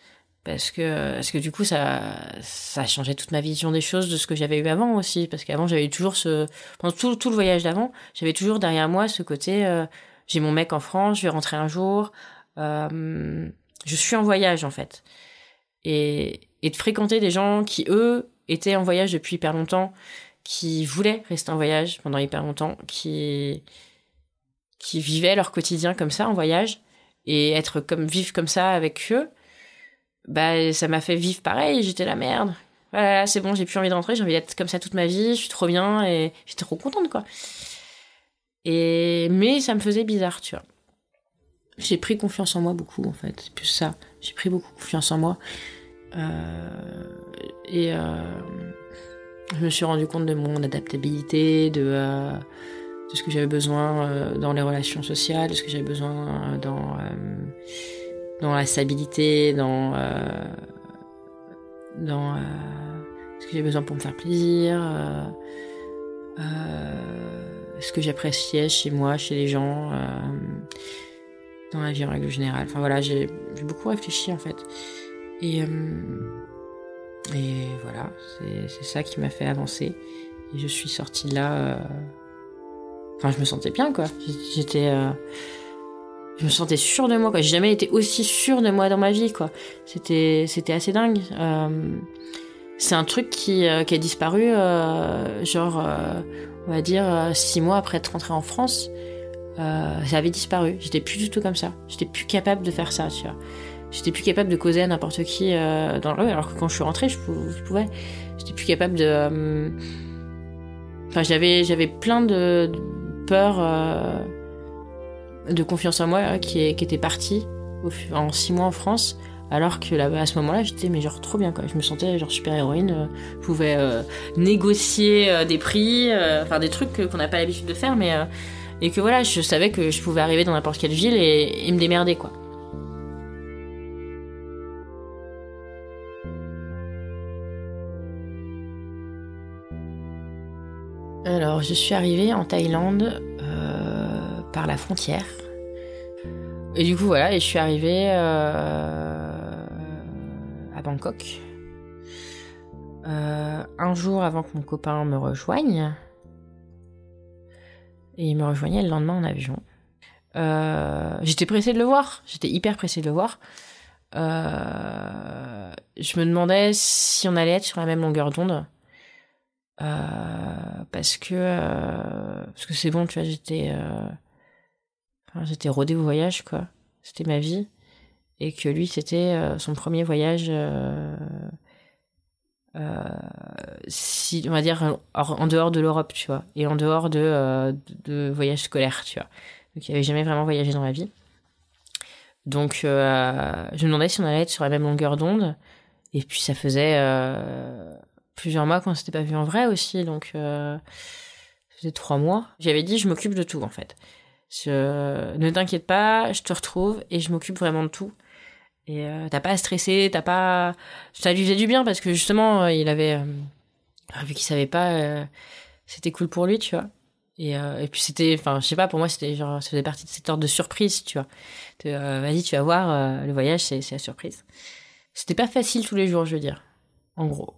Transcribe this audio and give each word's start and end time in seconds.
parce 0.44 0.72
que, 0.72 1.14
parce 1.16 1.32
que 1.32 1.38
du 1.38 1.52
coup, 1.52 1.64
ça, 1.64 2.02
ça 2.42 2.86
changé 2.86 3.16
toute 3.16 3.32
ma 3.32 3.42
vision 3.42 3.72
des 3.72 3.82
choses, 3.82 4.10
de 4.10 4.18
ce 4.18 4.28
que 4.28 4.36
j'avais 4.36 4.58
eu 4.60 4.68
avant 4.68 4.96
aussi. 4.96 5.28
Parce 5.28 5.44
qu'avant, 5.44 5.68
j'avais 5.68 5.90
toujours 5.90 6.16
ce, 6.16 6.48
pendant 6.80 6.94
tout, 6.96 7.16
tout 7.16 7.30
le 7.30 7.36
voyage 7.36 7.64
d'avant, 7.64 7.92
j'avais 8.14 8.34
toujours 8.34 8.60
derrière 8.60 8.88
moi 8.90 9.08
ce 9.08 9.24
côté, 9.24 9.66
euh, 9.66 9.86
j'ai 10.26 10.40
mon 10.40 10.52
mec 10.52 10.74
en 10.74 10.80
France, 10.80 11.18
je 11.18 11.24
vais 11.24 11.30
rentrer 11.30 11.58
un 11.58 11.68
jour, 11.68 12.12
euh, 12.58 13.50
je 13.86 13.96
suis 13.96 14.16
en 14.16 14.24
voyage, 14.24 14.64
en 14.64 14.72
fait. 14.72 15.04
Et, 15.84 16.42
et 16.62 16.70
de 16.70 16.76
fréquenter 16.76 17.20
des 17.20 17.32
gens 17.32 17.64
qui, 17.64 17.86
eux, 17.90 18.30
étaient 18.48 18.76
en 18.76 18.84
voyage 18.84 19.12
depuis 19.12 19.36
hyper 19.36 19.54
longtemps, 19.54 19.94
qui 20.48 20.86
voulaient 20.86 21.24
rester 21.28 21.52
en 21.52 21.58
voyage 21.58 22.00
pendant 22.04 22.20
hyper 22.20 22.42
longtemps, 22.42 22.78
qui, 22.88 23.64
qui 24.80 25.02
vivaient 25.02 25.36
leur 25.36 25.52
quotidien 25.52 25.94
comme 25.94 26.10
ça 26.10 26.30
en 26.30 26.34
voyage 26.34 26.80
et 27.26 27.52
être 27.52 27.82
comme 27.82 28.06
vivre 28.06 28.32
comme 28.32 28.48
ça 28.48 28.70
avec 28.70 29.12
eux, 29.12 29.30
bah 30.26 30.72
ça 30.72 30.88
m'a 30.88 31.02
fait 31.02 31.18
vivre 31.18 31.42
pareil. 31.42 31.84
J'étais 31.84 32.06
la 32.06 32.16
merde. 32.16 32.54
Voilà, 32.94 33.28
c'est 33.28 33.42
bon, 33.42 33.56
j'ai 33.56 33.66
plus 33.66 33.78
envie 33.78 33.90
de 33.90 33.94
rentrer, 33.94 34.16
j'ai 34.16 34.24
envie 34.24 34.32
d'être 34.32 34.56
comme 34.56 34.70
ça 34.70 34.80
toute 34.80 34.94
ma 34.94 35.06
vie, 35.06 35.36
je 35.36 35.42
suis 35.42 35.50
trop 35.50 35.68
bien 35.68 36.06
et 36.06 36.32
j'étais 36.46 36.64
trop 36.64 36.78
contente 36.78 37.10
quoi. 37.10 37.26
Et 38.64 39.28
mais 39.30 39.60
ça 39.60 39.76
me 39.76 39.82
faisait 39.82 40.06
bizarre, 40.06 40.40
tu 40.40 40.56
vois. 40.56 40.64
J'ai 41.78 41.98
pris 41.98 42.18
confiance 42.18 42.56
en 42.56 42.62
moi 42.62 42.72
beaucoup 42.72 43.04
en 43.04 43.12
fait, 43.12 43.38
c'est 43.38 43.54
plus 43.54 43.66
ça. 43.66 43.96
J'ai 44.22 44.34
pris 44.34 44.50
beaucoup 44.50 44.72
confiance 44.76 45.12
en 45.12 45.18
moi. 45.18 45.38
Euh, 46.16 47.04
et 47.66 47.92
euh, 47.94 48.72
je 49.56 49.66
me 49.66 49.70
suis 49.70 49.86
rendu 49.86 50.08
compte 50.08 50.26
de 50.26 50.34
mon 50.34 50.62
adaptabilité, 50.64 51.70
de, 51.70 51.84
euh, 51.86 52.32
ce 53.14 53.24
que 53.24 53.32
j'avais 53.32 53.48
besoin 53.48 54.06
euh, 54.06 54.38
dans 54.38 54.54
les 54.54 54.62
relations 54.62 55.02
sociales, 55.02 55.50
de 55.50 55.56
ce 55.56 55.64
que 55.64 55.70
j'avais 55.70 55.84
besoin 55.84 56.54
euh, 56.54 56.58
dans, 56.58 56.98
dans 58.42 58.54
la 58.54 58.66
stabilité, 58.66 59.54
dans, 59.54 59.94
dans 61.98 62.36
ce 63.40 63.46
que 63.46 63.52
j'avais 63.52 63.64
besoin 63.64 63.84
pour 63.84 63.96
me 63.96 64.02
faire 64.02 64.16
plaisir, 64.16 64.82
ce 67.80 67.92
que 67.94 68.02
j'appréciais 68.02 68.70
chez 68.70 68.92
moi, 68.92 69.18
chez 69.18 69.36
les 69.36 69.48
gens, 69.48 69.92
dans 71.72 71.82
la 71.82 71.92
vie 71.92 72.06
en 72.06 72.10
règle 72.10 72.30
générale. 72.30 72.68
Enfin 72.70 72.80
voilà, 72.80 73.02
j'ai 73.02 73.28
beaucoup 73.64 73.90
réfléchi 73.90 74.32
en 74.32 74.38
fait. 74.38 74.56
Et 75.42 75.64
et 77.36 77.68
voilà, 77.84 78.12
c'est 78.68 78.84
ça 78.84 79.04
qui 79.04 79.20
m'a 79.20 79.30
fait 79.30 79.46
avancer. 79.46 79.96
Et 80.56 80.60
je 80.60 80.68
suis 80.68 80.90
sortie 80.90 81.28
de 81.28 81.36
là. 81.36 81.52
Euh, 81.54 81.76
enfin, 83.18 83.32
je 83.32 83.40
me 83.40 83.46
sentais 83.46 83.72
bien, 83.72 83.92
quoi. 83.92 84.06
J'étais. 84.56 84.88
Euh, 84.88 85.10
je 86.38 86.46
me 86.46 86.50
sentais 86.50 86.78
sûre 86.78 87.08
de 87.08 87.18
moi, 87.18 87.32
quoi. 87.32 87.42
J'ai 87.42 87.50
jamais 87.50 87.72
été 87.72 87.90
aussi 87.90 88.24
sûre 88.24 88.62
de 88.62 88.70
moi 88.70 88.90
dans 88.90 88.98
ma 88.98 89.12
vie, 89.12 89.34
quoi. 89.34 89.50
C'était, 89.86 90.46
assez 90.70 90.92
dingue. 90.94 91.20
Euh, 91.38 91.98
C'est 92.78 92.96
un 92.96 93.04
truc 93.04 93.30
qui, 93.30 93.66
qui 93.88 93.96
a 93.96 93.98
disparu, 93.98 94.52
genre, 95.44 95.84
on 96.68 96.72
va 96.72 96.82
dire, 96.82 97.32
six 97.34 97.60
mois 97.60 97.78
après 97.78 97.98
être 97.98 98.12
rentrée 98.12 98.34
en 98.34 98.44
France. 98.44 98.92
ça 99.58 100.18
avait 100.18 100.30
disparu. 100.30 100.78
J'étais 100.80 101.02
plus 101.02 101.18
du 101.18 101.32
tout 101.32 101.42
comme 101.42 101.56
ça. 101.56 101.74
J'étais 101.88 102.06
plus 102.06 102.26
capable 102.26 102.64
de 102.64 102.70
faire 102.70 102.92
ça, 102.92 103.08
tu 103.08 103.24
vois. 103.24 103.36
J'étais 103.92 104.12
plus 104.12 104.24
capable 104.24 104.50
de 104.50 104.56
causer 104.56 104.82
à 104.82 104.88
n'importe 104.88 105.24
qui 105.24 105.52
dans 105.54 106.14
le 106.16 106.24
rue, 106.24 106.30
alors 106.30 106.54
que 106.54 106.60
quand 106.60 106.68
je 106.68 106.76
suis 106.76 106.84
rentrée, 106.84 107.08
je, 107.10 107.18
pouvais. 107.66 107.86
J'étais 108.38 108.54
plus 108.54 108.66
capable 108.66 108.96
de. 108.96 109.72
Enfin, 111.08 111.24
j'avais, 111.24 111.64
j'avais 111.64 111.88
plein 111.88 112.22
de, 112.22 112.70
peur, 113.28 113.60
de 115.50 115.64
confiance 115.64 116.02
en 116.02 116.08
moi 116.08 116.38
qui, 116.38 116.76
qui 116.76 116.84
était 116.84 116.98
partie 116.98 117.48
en 118.14 118.32
six 118.32 118.54
mois 118.54 118.66
en 118.66 118.72
France. 118.72 119.18
Alors 119.50 119.80
que 119.80 119.96
là, 119.96 120.10
à 120.20 120.26
ce 120.26 120.36
moment-là, 120.40 120.64
j'étais 120.64 120.90
mais 120.90 121.00
genre 121.00 121.22
trop 121.22 121.38
bien 121.38 121.52
quoi. 121.52 121.66
Je 121.68 121.76
me 121.76 121.82
sentais 121.82 122.18
genre 122.20 122.32
super 122.32 122.54
héroïne. 122.54 122.92
Euh, 122.92 123.06
je 123.40 123.46
pouvais 123.46 123.76
euh, 123.78 124.02
négocier 124.36 125.30
euh, 125.30 125.46
des 125.46 125.58
prix, 125.58 126.10
enfin 126.42 126.60
des 126.60 126.70
trucs 126.70 127.10
qu'on 127.10 127.18
n'a 127.18 127.28
pas 127.28 127.38
l'habitude 127.40 127.66
de 127.66 127.74
faire, 127.74 127.96
mais 127.96 128.14
et 128.82 128.92
que 128.92 129.02
voilà, 129.02 129.24
je 129.24 129.42
savais 129.42 129.72
que 129.72 129.90
je 129.90 130.02
pouvais 130.02 130.22
arriver 130.22 130.44
dans 130.44 130.52
n'importe 130.52 130.78
quelle 130.78 130.92
ville 130.92 131.16
et, 131.16 131.68
et, 131.68 131.72
me 131.72 131.80
démerder 131.80 132.16
quoi. 132.16 132.32
Je 141.62 141.74
suis 141.74 141.94
arrivée 141.94 142.34
en 142.34 142.46
Thaïlande 142.46 143.22
par 144.54 144.68
la 144.68 144.78
frontière. 144.78 145.26
Et 146.76 146.84
du 146.84 146.96
coup, 146.96 147.06
voilà, 147.06 147.34
je 147.34 147.40
suis 147.40 147.60
arrivée 147.60 148.12
Bangkok. 150.88 151.42
Euh, 153.06 153.64
un 153.78 153.94
jour 153.94 154.24
avant 154.24 154.44
que 154.44 154.50
mon 154.56 154.62
copain 154.62 155.04
me 155.04 155.18
rejoigne. 155.18 155.94
Et 158.18 158.28
il 158.30 158.36
me 158.36 158.46
rejoignait 158.46 158.84
le 158.84 158.90
lendemain 158.90 159.18
en 159.18 159.24
avion. 159.24 159.58
Euh, 160.38 161.18
j'étais 161.22 161.46
pressée 161.46 161.74
de 161.74 161.80
le 161.80 161.84
voir. 161.84 162.24
J'étais 162.26 162.48
hyper 162.48 162.78
pressée 162.78 163.02
de 163.02 163.08
le 163.08 163.12
voir. 163.12 163.40
Euh, 164.16 165.72
je 165.98 166.20
me 166.20 166.26
demandais 166.26 166.72
si 166.74 167.28
on 167.28 167.36
allait 167.36 167.52
être 167.52 167.66
sur 167.66 167.82
la 167.82 167.86
même 167.86 168.02
longueur 168.02 168.30
d'onde. 168.30 168.66
Parce 169.78 171.18
que 171.18 171.66
parce 172.46 172.66
que 172.66 172.74
c'est 172.74 172.92
bon, 172.92 173.06
tu 173.06 173.20
vois, 173.20 173.28
j'étais 173.28 173.74
j'étais 175.44 175.70
rodée 175.70 175.96
au 175.96 176.04
voyage 176.04 176.44
quoi. 176.44 176.68
C'était 177.04 177.24
ma 177.24 177.40
vie. 177.40 177.68
Et 178.40 178.52
que 178.52 178.70
lui 178.70 178.88
c'était 178.88 179.34
euh, 179.34 179.58
son 179.58 179.74
premier 179.74 180.04
voyage 180.04 180.46
euh, 180.50 181.16
euh, 182.76 183.04
si 183.88 184.46
on 184.48 184.52
va 184.52 184.62
dire 184.62 185.00
en 185.16 185.48
dehors 185.48 185.72
de 185.72 185.80
l'Europe 185.80 186.14
tu 186.14 186.28
vois. 186.28 186.44
Et 186.56 186.68
en 186.68 186.76
dehors 186.76 187.10
de, 187.10 187.76
de, 188.06 188.32
voyage 188.34 188.64
scolaire 188.64 189.04
tu 189.04 189.20
vois. 189.20 189.28
Donc 189.76 189.90
il 189.90 189.94
avait 189.94 190.04
jamais 190.04 190.24
vraiment 190.24 190.44
voyagé 190.44 190.72
dans 190.72 190.84
la 190.84 190.92
vie. 190.92 191.12
Donc 192.46 192.80
je 192.84 192.88
me 192.88 193.84
demandais 193.84 194.10
si 194.10 194.22
on 194.22 194.26
allait 194.26 194.42
être 194.42 194.50
sur 194.50 194.64
la 194.64 194.70
même 194.70 194.84
longueur 194.84 195.18
d'onde. 195.18 195.56
Et 196.14 196.22
puis 196.22 196.40
ça 196.40 196.54
faisait 196.54 196.96
plusieurs 198.38 198.66
mois 198.66 198.80
qu'on 198.80 198.96
s'était 198.96 199.12
pas 199.12 199.24
vu 199.24 199.36
en 199.36 199.44
vrai 199.44 199.66
aussi 199.66 200.06
donc 200.06 200.30
ça 200.34 200.80
faisait 201.78 201.92
trois 201.92 202.18
mois 202.18 202.48
j'avais 202.60 202.84
dit 202.84 202.98
je 202.98 203.10
m'occupe 203.10 203.34
de 203.34 203.44
tout 203.44 203.62
en 203.62 203.70
fait 203.70 203.98
je... 204.50 205.36
ne 205.36 205.50
t'inquiète 205.50 205.86
pas 205.86 206.32
je 206.32 206.42
te 206.42 206.54
retrouve 206.54 207.04
et 207.10 207.20
je 207.20 207.32
m'occupe 207.32 207.60
vraiment 207.60 207.84
de 207.84 207.90
tout 207.90 208.14
et 208.88 209.06
euh, 209.06 209.28
t'as 209.30 209.42
pas 209.42 209.50
à 209.52 209.58
stresser, 209.58 210.10
t'as 210.12 210.22
pas. 210.22 210.74
Ça 211.14 211.34
lui 211.34 211.44
faisait 211.44 211.56
du 211.56 211.68
bien 211.68 211.84
parce 211.84 212.00
que 212.00 212.14
justement, 212.14 212.64
euh, 212.64 212.72
il 212.72 212.88
avait. 212.88 213.16
Euh, 213.16 214.24
vu 214.24 214.34
qu'il 214.34 214.46
savait 214.46 214.68
pas, 214.68 215.28
c'était 215.86 216.12
cool 216.12 216.30
pour 216.30 216.46
lui, 216.46 216.60
tu 216.60 216.76
vois. 216.76 216.88
Et, 217.38 217.52
et 217.52 217.88
puis 217.92 218.02
c'était. 218.02 218.36
Enfin, 218.40 218.62
je 218.62 218.66
sais 218.66 218.78
pas, 218.78 218.88
pour 218.88 219.00
moi, 219.00 219.10
c'était 219.10 219.36
genre. 219.36 219.62
Ça 219.62 219.72
faisait 219.72 219.84
partie 219.84 220.06
de 220.06 220.10
cette 220.10 220.30
ordre 220.30 220.42
de 220.42 220.48
surprise, 220.48 221.04
tu 221.04 221.20
vois. 221.20 221.28
Vas-y, 221.84 222.42
tu 222.44 222.56
vas 222.56 222.64
voir, 222.64 223.26
le 223.26 223.34
voyage, 223.34 223.62
c'est 223.62 223.92
la 223.92 224.00
surprise. 224.00 224.46
C'était 225.14 225.36
pas 225.36 225.48
facile 225.48 225.86
tous 225.86 225.96
les 225.96 226.08
jours, 226.08 226.26
je 226.26 226.36
veux 226.36 226.42
dire. 226.42 226.64
En 227.18 227.26
gros. 227.26 227.54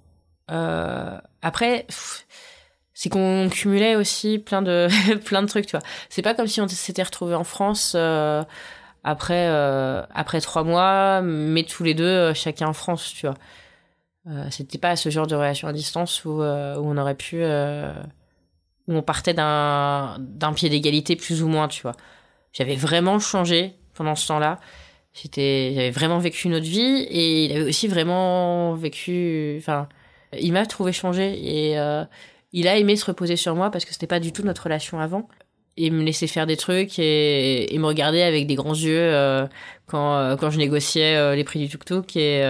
Après. 1.41 1.85
c'est 2.93 3.09
qu'on 3.09 3.49
cumulait 3.49 3.95
aussi 3.95 4.39
plein 4.39 4.61
de 4.61 4.87
plein 5.25 5.41
de 5.41 5.47
trucs, 5.47 5.67
tu 5.67 5.77
vois. 5.77 5.85
C'est 6.09 6.21
pas 6.21 6.33
comme 6.33 6.47
si 6.47 6.61
on 6.61 6.67
s'était 6.67 7.03
retrouvé 7.03 7.35
en 7.35 7.43
France 7.43 7.95
après 9.03 9.47
euh, 9.47 10.03
après 10.11 10.41
trois 10.41 10.63
mois, 10.63 11.21
mais 11.21 11.63
tous 11.63 11.83
les 11.83 11.93
deux 11.93 12.03
euh, 12.03 12.33
chacun 12.33 12.67
en 12.67 12.73
France, 12.73 13.13
tu 13.15 13.25
vois. 13.25 13.35
Euh, 14.27 14.47
c'était 14.51 14.77
pas 14.77 14.95
ce 14.95 15.09
genre 15.09 15.27
de 15.27 15.35
relation 15.35 15.67
à 15.67 15.73
distance 15.73 16.25
où, 16.25 16.41
on 16.41 16.97
aurait 16.97 17.15
pu 17.15 17.43
où 17.43 18.93
on 18.93 19.01
partait 19.01 19.33
d'un 19.33 20.53
pied 20.55 20.69
d'égalité 20.69 21.15
plus 21.15 21.43
ou 21.43 21.47
moins, 21.47 21.67
tu 21.67 21.81
vois. 21.81 21.93
J'avais 22.53 22.75
vraiment 22.75 23.19
changé 23.19 23.75
pendant 23.93 24.15
ce 24.15 24.27
temps-là. 24.27 24.59
J'avais 25.13 25.91
vraiment 25.91 26.19
vécu 26.19 26.47
une 26.47 26.55
autre 26.55 26.65
vie 26.65 27.01
et 27.09 27.45
il 27.45 27.51
avait 27.51 27.69
aussi 27.69 27.87
vraiment 27.87 28.73
vécu 28.73 29.57
enfin 29.59 29.87
il 30.37 30.53
m'a 30.53 30.65
trouvé 30.65 30.91
changé 30.91 31.39
et 31.41 31.77
il 32.51 32.67
a 32.67 32.77
aimé 32.77 32.95
se 32.95 33.05
reposer 33.05 33.35
sur 33.35 33.55
moi 33.55 33.69
parce 33.69 33.85
que 33.85 33.93
c'était 33.93 34.07
pas 34.07 34.19
du 34.19 34.31
tout 34.31 34.43
notre 34.43 34.63
relation 34.63 34.99
avant. 34.99 35.27
Et 35.77 35.91
me 35.91 36.03
laisser 36.03 36.27
faire 36.27 36.45
des 36.45 36.57
trucs 36.57 36.99
et, 36.99 37.73
me 37.77 37.85
regarder 37.85 38.21
avec 38.21 38.47
des 38.47 38.55
grands 38.55 38.73
yeux 38.73 38.99
euh, 38.99 39.47
quand, 39.85 40.17
euh, 40.17 40.35
quand 40.35 40.49
je 40.49 40.57
négociais 40.57 41.15
euh, 41.15 41.35
les 41.35 41.45
prix 41.45 41.59
du 41.59 41.69
tuk-tuk 41.69 42.17
et, 42.17 42.41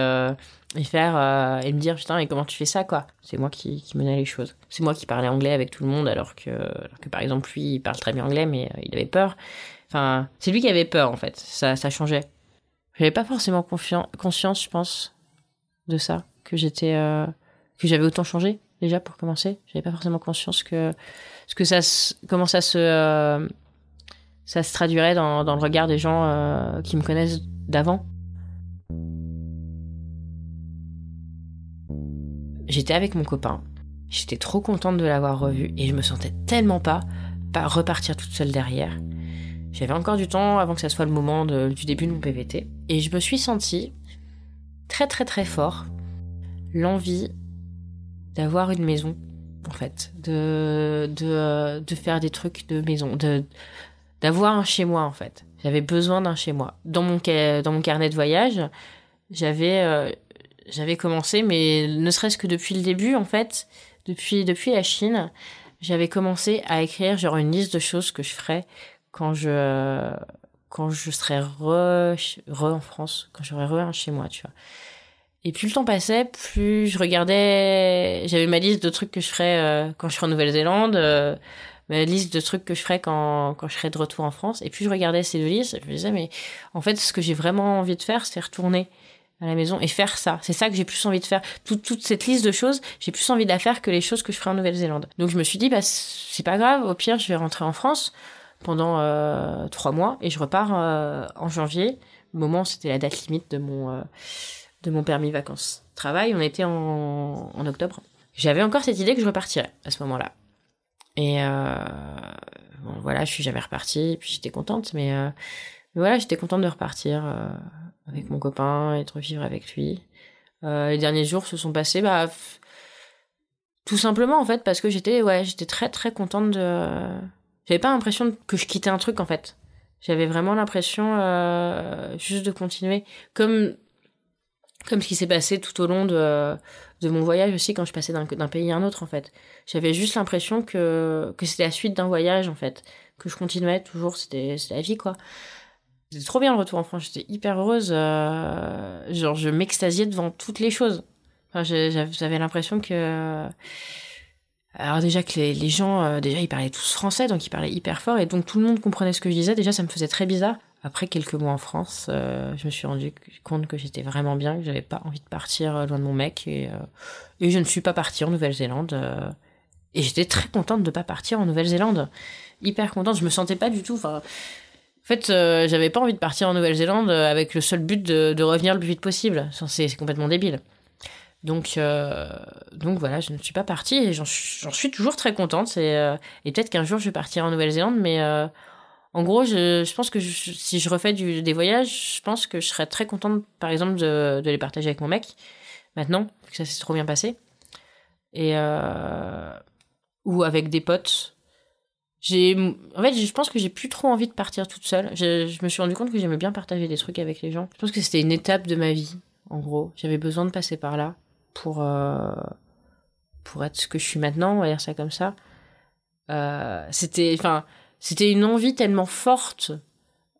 me 0.74 1.70
dire 1.72 1.94
putain 1.94 2.16
mais 2.16 2.26
comment 2.26 2.44
tu 2.44 2.56
fais 2.56 2.64
ça 2.64 2.82
quoi? 2.82 3.06
C'est 3.22 3.38
moi 3.38 3.50
qui, 3.50 3.82
qui 3.82 3.96
menais 3.96 4.16
les 4.16 4.24
choses. 4.24 4.56
C'est 4.68 4.82
moi 4.82 4.94
qui 4.94 5.06
parlais 5.06 5.28
anglais 5.28 5.52
avec 5.52 5.70
tout 5.70 5.84
le 5.84 5.90
monde 5.90 6.08
alors 6.08 6.34
que, 6.34 6.50
alors 6.50 6.98
que 7.00 7.08
par 7.08 7.20
exemple 7.20 7.50
lui 7.54 7.74
il 7.74 7.80
parle 7.80 7.98
très 7.98 8.12
bien 8.12 8.24
anglais 8.24 8.46
mais 8.46 8.68
il 8.82 8.92
avait 8.96 9.06
peur. 9.06 9.36
Enfin 9.88 10.28
c'est 10.40 10.50
lui 10.50 10.60
qui 10.60 10.68
avait 10.68 10.84
peur 10.84 11.12
en 11.12 11.16
fait. 11.16 11.36
Ça 11.36 11.76
ça 11.76 11.88
changeait. 11.88 12.24
J'avais 12.98 13.12
pas 13.12 13.24
forcément 13.24 13.62
conscience 13.62 14.64
je 14.64 14.68
pense 14.68 15.14
de 15.86 15.98
ça 15.98 16.24
que 16.42 16.56
j'étais 16.56 16.96
que 17.80 17.88
j'avais 17.88 18.04
autant 18.04 18.24
changé 18.24 18.60
déjà 18.80 19.00
pour 19.00 19.16
commencer 19.16 19.58
j'avais 19.66 19.82
pas 19.82 19.90
forcément 19.90 20.18
conscience 20.18 20.62
que 20.62 20.92
ce 21.46 21.54
que 21.54 21.64
ça 21.64 21.80
comment 22.28 22.46
ça 22.46 22.60
se 22.60 22.78
euh, 22.78 23.48
ça 24.50 24.64
se 24.64 24.72
traduirait 24.72 25.14
dans, 25.14 25.44
dans, 25.44 25.54
le 25.54 25.60
regard 25.60 25.86
des 25.86 25.96
gens 25.96 26.24
euh, 26.24 26.82
qui 26.82 26.96
me 26.96 27.02
connaissent 27.02 27.40
d'avant. 27.68 28.04
J'étais 32.66 32.94
avec 32.94 33.14
mon 33.14 33.22
copain. 33.22 33.62
J'étais 34.08 34.38
trop 34.38 34.60
contente 34.60 34.96
de 34.96 35.04
l'avoir 35.04 35.38
revu 35.38 35.72
et 35.76 35.86
je 35.86 35.94
me 35.94 36.02
sentais 36.02 36.32
tellement 36.48 36.80
pas 36.80 36.98
pas 37.52 37.68
repartir 37.68 38.16
toute 38.16 38.32
seule 38.32 38.50
derrière. 38.50 38.96
J'avais 39.70 39.92
encore 39.92 40.16
du 40.16 40.26
temps 40.26 40.58
avant 40.58 40.74
que 40.74 40.80
ça 40.80 40.88
soit 40.88 41.04
le 41.04 41.12
moment 41.12 41.46
du 41.46 41.84
début 41.84 42.08
de 42.08 42.12
mon 42.12 42.18
PVT 42.18 42.66
et 42.88 43.00
je 43.00 43.14
me 43.14 43.20
suis 43.20 43.38
sentie 43.38 43.92
très 44.88 45.06
très 45.06 45.24
très 45.24 45.44
fort 45.44 45.86
l'envie 46.74 47.30
d'avoir 48.34 48.70
une 48.70 48.84
maison 48.84 49.16
en 49.68 49.72
fait, 49.72 50.12
de, 50.18 51.08
de, 51.14 51.80
de 51.80 51.94
faire 51.94 52.20
des 52.20 52.30
trucs 52.30 52.66
de 52.68 52.80
maison, 52.80 53.16
de 53.16 53.44
d'avoir 54.20 54.56
un 54.56 54.64
chez 54.64 54.84
moi 54.84 55.02
en 55.02 55.12
fait. 55.12 55.44
J'avais 55.62 55.80
besoin 55.80 56.20
d'un 56.22 56.34
chez 56.34 56.52
moi. 56.52 56.78
Dans 56.84 57.02
mon 57.02 57.18
dans 57.18 57.72
mon 57.72 57.80
carnet 57.82 58.08
de 58.08 58.14
voyage, 58.14 58.60
j'avais 59.30 59.80
euh, 59.82 60.10
j'avais 60.68 60.96
commencé, 60.96 61.42
mais 61.42 61.86
ne 61.88 62.10
serait-ce 62.10 62.38
que 62.38 62.46
depuis 62.46 62.74
le 62.74 62.82
début 62.82 63.14
en 63.14 63.24
fait, 63.24 63.68
depuis 64.06 64.44
depuis 64.44 64.72
la 64.72 64.82
Chine, 64.82 65.30
j'avais 65.80 66.08
commencé 66.08 66.62
à 66.66 66.82
écrire 66.82 67.16
genre 67.18 67.36
une 67.36 67.52
liste 67.52 67.74
de 67.74 67.78
choses 67.78 68.12
que 68.12 68.22
je 68.22 68.34
ferais 68.34 68.66
quand 69.10 69.34
je 69.34 70.12
quand 70.68 70.90
je 70.90 71.10
serais 71.10 71.40
re, 71.40 72.16
re 72.48 72.64
en 72.64 72.80
France, 72.80 73.28
quand 73.32 73.42
j'aurais 73.42 73.66
re 73.66 73.74
un 73.74 73.92
chez 73.92 74.12
moi, 74.12 74.28
tu 74.28 74.42
vois. 74.42 74.52
Et 75.44 75.52
plus 75.52 75.68
le 75.68 75.72
temps 75.72 75.84
passait, 75.84 76.26
plus 76.26 76.86
je 76.86 76.98
regardais. 76.98 78.24
J'avais 78.26 78.46
ma 78.46 78.58
liste 78.58 78.82
de 78.82 78.90
trucs 78.90 79.10
que 79.10 79.20
je 79.20 79.28
ferais 79.28 79.58
euh, 79.58 79.90
quand 79.96 80.08
je 80.10 80.16
serais 80.16 80.26
en 80.26 80.30
Nouvelle-Zélande, 80.30 80.96
euh, 80.96 81.34
ma 81.88 82.04
liste 82.04 82.34
de 82.34 82.40
trucs 82.40 82.64
que 82.64 82.74
je 82.74 82.82
ferais 82.82 83.00
quand, 83.00 83.54
quand 83.54 83.66
je 83.66 83.74
serais 83.74 83.88
de 83.88 83.96
retour 83.96 84.26
en 84.26 84.30
France. 84.30 84.60
Et 84.60 84.68
puis 84.68 84.84
je 84.84 84.90
regardais 84.90 85.22
ces 85.22 85.38
deux 85.38 85.46
listes, 85.46 85.78
je 85.82 85.86
me 85.86 85.92
disais, 85.92 86.12
mais 86.12 86.28
en 86.74 86.82
fait, 86.82 86.96
ce 86.96 87.14
que 87.14 87.22
j'ai 87.22 87.32
vraiment 87.32 87.78
envie 87.80 87.96
de 87.96 88.02
faire, 88.02 88.26
c'est 88.26 88.40
retourner 88.40 88.88
à 89.40 89.46
la 89.46 89.54
maison 89.54 89.80
et 89.80 89.88
faire 89.88 90.18
ça. 90.18 90.38
C'est 90.42 90.52
ça 90.52 90.68
que 90.68 90.76
j'ai 90.76 90.84
plus 90.84 91.06
envie 91.06 91.20
de 91.20 91.24
faire. 91.24 91.40
Toute, 91.64 91.80
toute 91.82 92.02
cette 92.02 92.26
liste 92.26 92.44
de 92.44 92.52
choses, 92.52 92.82
j'ai 92.98 93.10
plus 93.10 93.28
envie 93.30 93.44
de 93.44 93.50
la 93.50 93.58
faire 93.58 93.80
que 93.80 93.90
les 93.90 94.02
choses 94.02 94.22
que 94.22 94.32
je 94.32 94.38
ferais 94.38 94.50
en 94.50 94.54
Nouvelle-Zélande. 94.54 95.08
Donc 95.16 95.30
je 95.30 95.38
me 95.38 95.42
suis 95.42 95.56
dit, 95.58 95.70
bah, 95.70 95.80
c'est 95.80 96.42
pas 96.42 96.58
grave, 96.58 96.84
au 96.84 96.92
pire, 96.94 97.18
je 97.18 97.28
vais 97.28 97.36
rentrer 97.36 97.64
en 97.64 97.72
France 97.72 98.12
pendant 98.62 99.00
euh, 99.00 99.68
trois 99.68 99.92
mois 99.92 100.18
et 100.20 100.28
je 100.28 100.38
repars 100.38 100.70
en 101.34 101.48
janvier. 101.48 101.98
Au 102.34 102.38
moment, 102.38 102.66
c'était 102.66 102.90
la 102.90 102.98
date 102.98 103.26
limite 103.26 103.50
de 103.50 103.56
mon 103.56 104.02
de 104.82 104.90
mon 104.90 105.02
permis 105.02 105.30
vacances 105.30 105.84
travail. 106.00 106.34
On 106.34 106.40
était 106.40 106.64
en, 106.64 107.66
octobre. 107.66 108.00
J'avais 108.34 108.62
encore 108.62 108.82
cette 108.82 108.98
idée 108.98 109.14
que 109.14 109.20
je 109.20 109.26
repartirais 109.26 109.72
à 109.84 109.90
ce 109.90 110.02
moment-là. 110.02 110.32
Et 111.16 111.42
euh, 111.42 111.74
voilà, 113.02 113.24
je 113.24 113.32
suis 113.32 113.42
jamais 113.42 113.60
repartie. 113.60 114.16
Puis 114.20 114.32
j'étais 114.32 114.50
contente, 114.50 114.94
mais, 114.94 115.12
euh, 115.12 115.28
voilà, 115.94 116.18
j'étais 116.18 116.36
contente 116.36 116.62
de 116.62 116.68
repartir 116.68 117.22
euh, 117.24 117.48
avec 118.08 118.30
mon 118.30 118.38
copain 118.38 118.94
et 118.94 119.04
de 119.04 119.12
revivre 119.12 119.42
avec 119.42 119.74
lui. 119.74 120.02
les 120.62 120.98
derniers 120.98 121.24
jours 121.24 121.46
se 121.46 121.56
sont 121.56 121.72
passés 121.72 122.02
bah 122.02 122.28
tout 123.86 123.96
simplement 123.96 124.38
en 124.40 124.44
fait 124.44 124.62
parce 124.62 124.80
que 124.82 124.90
j'étais 124.90 125.22
ouais 125.22 125.42
j'étais 125.42 125.64
très 125.64 125.88
très 125.88 126.12
contente 126.12 126.50
de 126.50 126.86
j'avais 127.64 127.78
pas 127.78 127.90
l'impression 127.90 128.36
que 128.46 128.58
je 128.58 128.66
quittais 128.66 128.90
un 128.90 128.98
truc 128.98 129.20
en 129.20 129.24
fait 129.24 129.56
j'avais 130.02 130.26
vraiment 130.26 130.54
l'impression 130.54 131.16
juste 132.18 132.44
de 132.44 132.50
continuer 132.50 133.04
comme 133.32 133.74
comme 134.88 135.00
ce 135.02 135.08
qui 135.08 135.14
s'est 135.14 135.26
passé 135.26 135.60
tout 135.60 135.80
au 135.80 135.86
long 135.86 136.04
de 136.04 136.56
de 137.00 137.08
mon 137.08 137.20
voyage 137.20 137.54
aussi 137.54 137.72
quand 137.72 137.84
je 137.84 137.92
passais 137.92 138.12
d'un 138.12 138.48
pays 138.48 138.70
à 138.72 138.76
un 138.76 138.82
autre 138.82 139.02
en 139.02 139.06
fait 139.06 139.32
j'avais 139.66 139.94
juste 139.94 140.14
l'impression 140.14 140.62
que 140.62 141.34
c'était 141.42 141.64
la 141.64 141.70
suite 141.70 141.94
d'un 141.96 142.08
voyage 142.08 142.48
en 142.48 142.54
fait 142.54 142.82
que 143.18 143.28
je 143.28 143.36
continuais 143.36 143.82
toujours 143.82 144.16
c'était 144.16 144.56
la 144.70 144.80
vie 144.80 144.96
quoi 144.96 145.16
c'était 146.10 146.24
trop 146.24 146.40
bien 146.40 146.52
le 146.52 146.58
retour 146.58 146.78
en 146.78 146.84
France 146.84 147.10
j'étais 147.12 147.32
hyper 147.32 147.58
heureuse 147.58 147.90
euh, 147.92 149.12
genre 149.12 149.34
je 149.34 149.48
m'extasiais 149.48 150.06
devant 150.06 150.30
toutes 150.30 150.58
les 150.58 150.70
choses 150.70 151.04
j'avais 151.54 152.38
l'impression 152.38 152.80
que 152.80 153.48
alors 154.74 155.00
déjà 155.00 155.22
que 155.22 155.34
les, 155.34 155.68
gens, 155.68 156.02
euh, 156.02 156.20
déjà 156.20 156.38
ils 156.38 156.48
parlaient 156.48 156.70
tous 156.70 156.92
français, 156.92 157.26
donc 157.26 157.44
ils 157.44 157.50
parlaient 157.50 157.72
hyper 157.72 158.00
fort, 158.00 158.18
et 158.18 158.26
donc 158.26 158.46
tout 158.46 158.60
le 158.60 158.66
monde 158.66 158.80
comprenait 158.80 159.12
ce 159.12 159.20
que 159.20 159.28
je 159.28 159.34
disais. 159.34 159.54
Déjà 159.54 159.72
ça 159.72 159.82
me 159.82 159.88
faisait 159.88 160.08
très 160.08 160.26
bizarre. 160.26 160.56
Après 160.82 161.06
quelques 161.06 161.34
mois 161.34 161.52
en 161.52 161.58
France, 161.58 162.06
euh, 162.08 162.56
je 162.56 162.64
me 162.66 162.70
suis 162.70 162.86
rendu 162.86 163.12
compte 163.44 163.66
que 163.66 163.76
j'étais 163.76 164.02
vraiment 164.02 164.36
bien, 164.36 164.58
que 164.58 164.64
j'avais 164.64 164.82
pas 164.82 165.02
envie 165.04 165.20
de 165.20 165.28
partir 165.28 165.76
euh, 165.76 165.86
loin 165.86 165.98
de 165.98 166.04
mon 166.04 166.14
mec, 166.14 166.46
et, 166.46 166.70
et 167.40 167.50
je 167.50 167.58
ne 167.58 167.64
suis 167.64 167.80
pas 167.82 167.92
partie 167.92 168.24
en 168.24 168.30
Nouvelle-Zélande. 168.30 168.98
et 169.94 170.02
j'étais 170.02 170.24
très 170.24 170.48
contente 170.48 170.82
de 170.82 170.90
pas 170.90 171.04
partir 171.04 171.40
en 171.40 171.46
Nouvelle-Zélande, 171.46 172.08
hyper 172.62 172.92
contente. 172.92 173.18
Je 173.18 173.24
me 173.24 173.30
sentais 173.30 173.56
pas 173.56 173.70
du 173.70 173.82
tout. 173.82 173.94
Enfin, 173.94 174.18
en 174.18 175.04
fait, 175.04 175.26
j'avais 175.26 175.90
pas 175.90 176.00
envie 176.00 176.14
de 176.14 176.18
partir 176.18 176.48
en 176.48 176.54
Nouvelle-Zélande 176.54 177.10
avec 177.10 177.54
le 177.54 177.60
seul 177.60 177.80
but 177.80 178.02
de, 178.02 178.32
de 178.32 178.42
revenir 178.42 178.74
le 178.74 178.80
plus 178.80 178.88
vite 178.88 179.00
possible. 179.00 179.50
C'est 179.50 179.96
complètement 179.96 180.28
débile. 180.28 180.60
Donc, 181.42 181.78
euh, 181.78 182.28
donc 182.72 182.98
voilà, 182.98 183.20
je 183.20 183.32
ne 183.32 183.38
suis 183.38 183.54
pas 183.54 183.64
partie 183.64 183.96
et 183.96 184.12
j'en 184.12 184.24
suis 184.24 184.90
toujours 184.90 185.16
très 185.16 185.32
contente. 185.32 185.76
Et, 185.76 185.96
euh, 185.96 186.16
peut-être 186.44 186.70
qu'un 186.70 186.84
jour 186.84 186.98
je 186.98 187.06
vais 187.06 187.12
partir 187.12 187.44
en 187.44 187.50
Nouvelle-Zélande, 187.50 187.96
mais 187.98 188.20
euh, 188.20 188.46
en 189.12 189.22
gros, 189.24 189.44
je, 189.44 189.94
pense 189.94 190.10
que 190.10 190.20
si 190.20 190.78
je 190.78 190.88
refais 190.88 191.12
du, 191.12 191.42
des 191.42 191.52
voyages, 191.52 192.16
je 192.16 192.22
pense 192.22 192.46
que 192.46 192.60
je 192.60 192.68
serais 192.68 192.86
très 192.86 193.06
contente, 193.06 193.44
par 193.58 193.70
exemple, 193.70 193.96
de, 193.96 194.42
les 194.44 194.58
partager 194.58 194.88
avec 194.88 195.00
mon 195.00 195.08
mec 195.08 195.34
maintenant, 195.96 196.26
que 196.48 196.56
ça 196.56 196.64
s'est 196.64 196.80
trop 196.80 196.94
bien 196.94 197.04
passé, 197.04 197.36
et 198.32 198.54
ou 200.24 200.42
avec 200.42 200.68
des 200.68 200.80
potes. 200.80 201.34
J'ai, 202.20 202.54
en 202.94 203.02
fait, 203.02 203.14
je 203.14 203.32
pense 203.32 203.48
que 203.48 203.58
j'ai 203.58 203.70
plus 203.70 203.88
trop 203.88 204.08
envie 204.08 204.28
de 204.28 204.32
partir 204.32 204.68
toute 204.68 204.84
seule. 204.84 205.10
Je, 205.16 205.46
je 205.46 205.64
me 205.64 205.68
suis 205.68 205.80
rendu 205.80 205.94
compte 205.94 206.12
que 206.12 206.18
j'aimais 206.18 206.36
bien 206.36 206.52
partager 206.52 206.86
des 206.86 206.98
trucs 206.98 207.18
avec 207.18 207.40
les 207.40 207.50
gens. 207.50 207.68
Je 207.74 207.78
pense 207.78 207.90
que 207.90 208.00
c'était 208.02 208.20
une 208.20 208.32
étape 208.32 208.66
de 208.66 208.76
ma 208.76 208.92
vie, 208.92 209.16
en 209.48 209.58
gros. 209.58 209.92
J'avais 209.96 210.18
besoin 210.18 210.44
de 210.44 210.50
passer 210.50 210.76
par 210.76 210.98
là 210.98 211.14
pour, 211.54 211.82
euh, 211.82 212.34
pour 213.42 213.64
être 213.64 213.76
ce 213.76 213.88
que 213.88 213.98
je 213.98 214.04
suis 214.04 214.20
maintenant, 214.20 214.56
on 214.56 214.60
va 214.60 214.66
dire 214.68 214.80
ça 214.82 214.92
comme 214.92 215.10
ça. 215.10 215.34
Euh, 216.30 216.86
c'était, 216.90 217.34
enfin, 217.38 217.64
c'était 218.00 218.30
une 218.30 218.44
envie 218.44 218.74
tellement 218.74 219.06
forte 219.06 219.72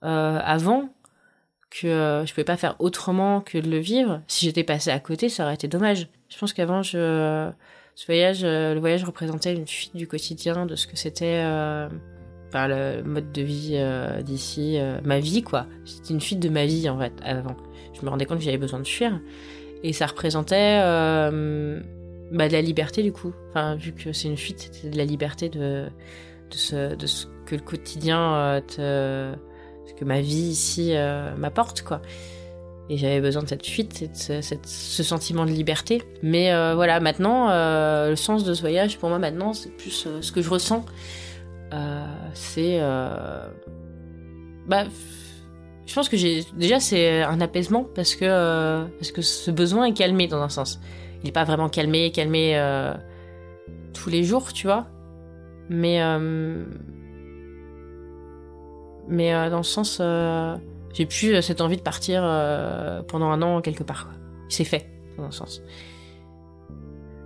euh, 0.02 0.38
avant 0.42 0.88
que 1.70 2.24
je 2.26 2.30
pouvais 2.32 2.44
pas 2.44 2.56
faire 2.56 2.74
autrement 2.80 3.40
que 3.40 3.56
de 3.56 3.70
le 3.70 3.78
vivre. 3.78 4.22
Si 4.26 4.44
j'étais 4.44 4.64
passé 4.64 4.90
à 4.90 4.98
côté, 4.98 5.28
ça 5.28 5.44
aurait 5.44 5.54
été 5.54 5.68
dommage. 5.68 6.08
Je 6.28 6.36
pense 6.36 6.52
qu'avant, 6.52 6.82
ce 6.82 7.52
voyage, 8.06 8.42
le 8.42 8.78
voyage 8.80 9.04
représentait 9.04 9.54
une 9.54 9.68
fuite 9.68 9.94
du 9.94 10.08
quotidien, 10.08 10.66
de 10.66 10.74
ce 10.74 10.88
que 10.88 10.96
c'était, 10.96 11.44
enfin, 12.48 12.66
le 12.66 13.02
mode 13.04 13.30
de 13.30 13.42
vie 13.42 13.80
d'ici, 14.24 14.80
ma 15.04 15.20
vie, 15.20 15.42
quoi. 15.42 15.66
C'était 15.84 16.12
une 16.12 16.20
fuite 16.20 16.40
de 16.40 16.48
ma 16.48 16.66
vie, 16.66 16.88
en 16.88 16.98
fait, 16.98 17.12
avant. 17.22 17.56
Je 17.94 18.04
me 18.04 18.10
rendais 18.10 18.26
compte 18.26 18.38
que 18.38 18.44
j'avais 18.44 18.58
besoin 18.58 18.80
de 18.80 18.88
fuir. 18.88 19.20
Et 19.82 19.92
ça 19.92 20.06
représentait 20.06 20.80
euh, 20.82 21.80
bah, 22.32 22.48
de 22.48 22.52
la 22.52 22.62
liberté 22.62 23.02
du 23.02 23.12
coup. 23.12 23.32
Enfin, 23.50 23.76
vu 23.76 23.92
que 23.92 24.12
c'est 24.12 24.28
une 24.28 24.36
fuite, 24.36 24.70
c'était 24.72 24.90
de 24.90 24.96
la 24.96 25.04
liberté 25.04 25.48
de, 25.48 25.86
de 26.50 27.06
ce 27.06 27.26
que 27.50 27.56
le 27.56 27.62
quotidien 27.62 28.34
euh, 28.78 29.34
ce 29.86 29.94
que 29.94 30.04
ma 30.04 30.20
vie 30.20 30.50
ici 30.50 30.92
euh, 30.94 31.34
m'apporte 31.36 31.82
quoi. 31.82 32.00
Et 32.88 32.96
j'avais 32.96 33.20
besoin 33.20 33.44
de 33.44 33.48
cette 33.48 33.66
fuite, 33.66 34.10
cette, 34.14 34.66
ce 34.66 35.02
sentiment 35.04 35.44
de 35.44 35.52
liberté. 35.52 36.02
Mais 36.24 36.52
euh, 36.52 36.74
voilà, 36.74 36.98
maintenant, 36.98 37.46
le 37.48 38.16
sens 38.16 38.42
de 38.42 38.52
ce 38.52 38.60
voyage 38.62 38.98
pour 38.98 39.08
moi 39.10 39.20
maintenant, 39.20 39.52
c'est 39.52 39.70
plus 39.70 40.08
ce 40.20 40.32
que 40.32 40.42
je 40.42 40.50
ressens. 40.50 40.84
c'est 42.34 42.80
bah 44.66 44.84
je 45.86 45.94
pense 45.94 46.08
que 46.08 46.16
j'ai 46.16 46.44
déjà 46.56 46.78
c'est 46.78 47.22
un 47.22 47.40
apaisement 47.40 47.84
parce 47.94 48.14
que 48.14 48.84
parce 48.98 49.12
que 49.12 49.22
ce 49.22 49.50
besoin 49.52 49.84
est 49.86 49.94
calmé 49.94 50.26
dans 50.26 50.42
un 50.42 50.48
sens. 50.48 50.80
Il 51.22 51.26
n'est 51.26 51.32
pas 51.32 51.44
vraiment 51.44 51.68
calmé, 51.68 52.10
calmé 52.10 52.60
tous 53.92 54.10
les 54.10 54.24
jours, 54.24 54.52
tu 54.52 54.66
vois. 54.66 54.88
Mais 55.68 56.00
mais 59.10 59.32
dans 59.50 59.58
le 59.58 59.62
sens 59.62 60.00
j'ai 60.92 61.06
plus 61.06 61.42
cette 61.42 61.60
envie 61.60 61.76
de 61.76 61.82
partir 61.82 62.22
pendant 63.08 63.30
un 63.30 63.42
an 63.42 63.60
quelque 63.60 63.82
part. 63.82 64.08
C'est 64.48 64.64
fait 64.64 64.88
dans 65.16 65.24
un 65.24 65.30
sens. 65.30 65.62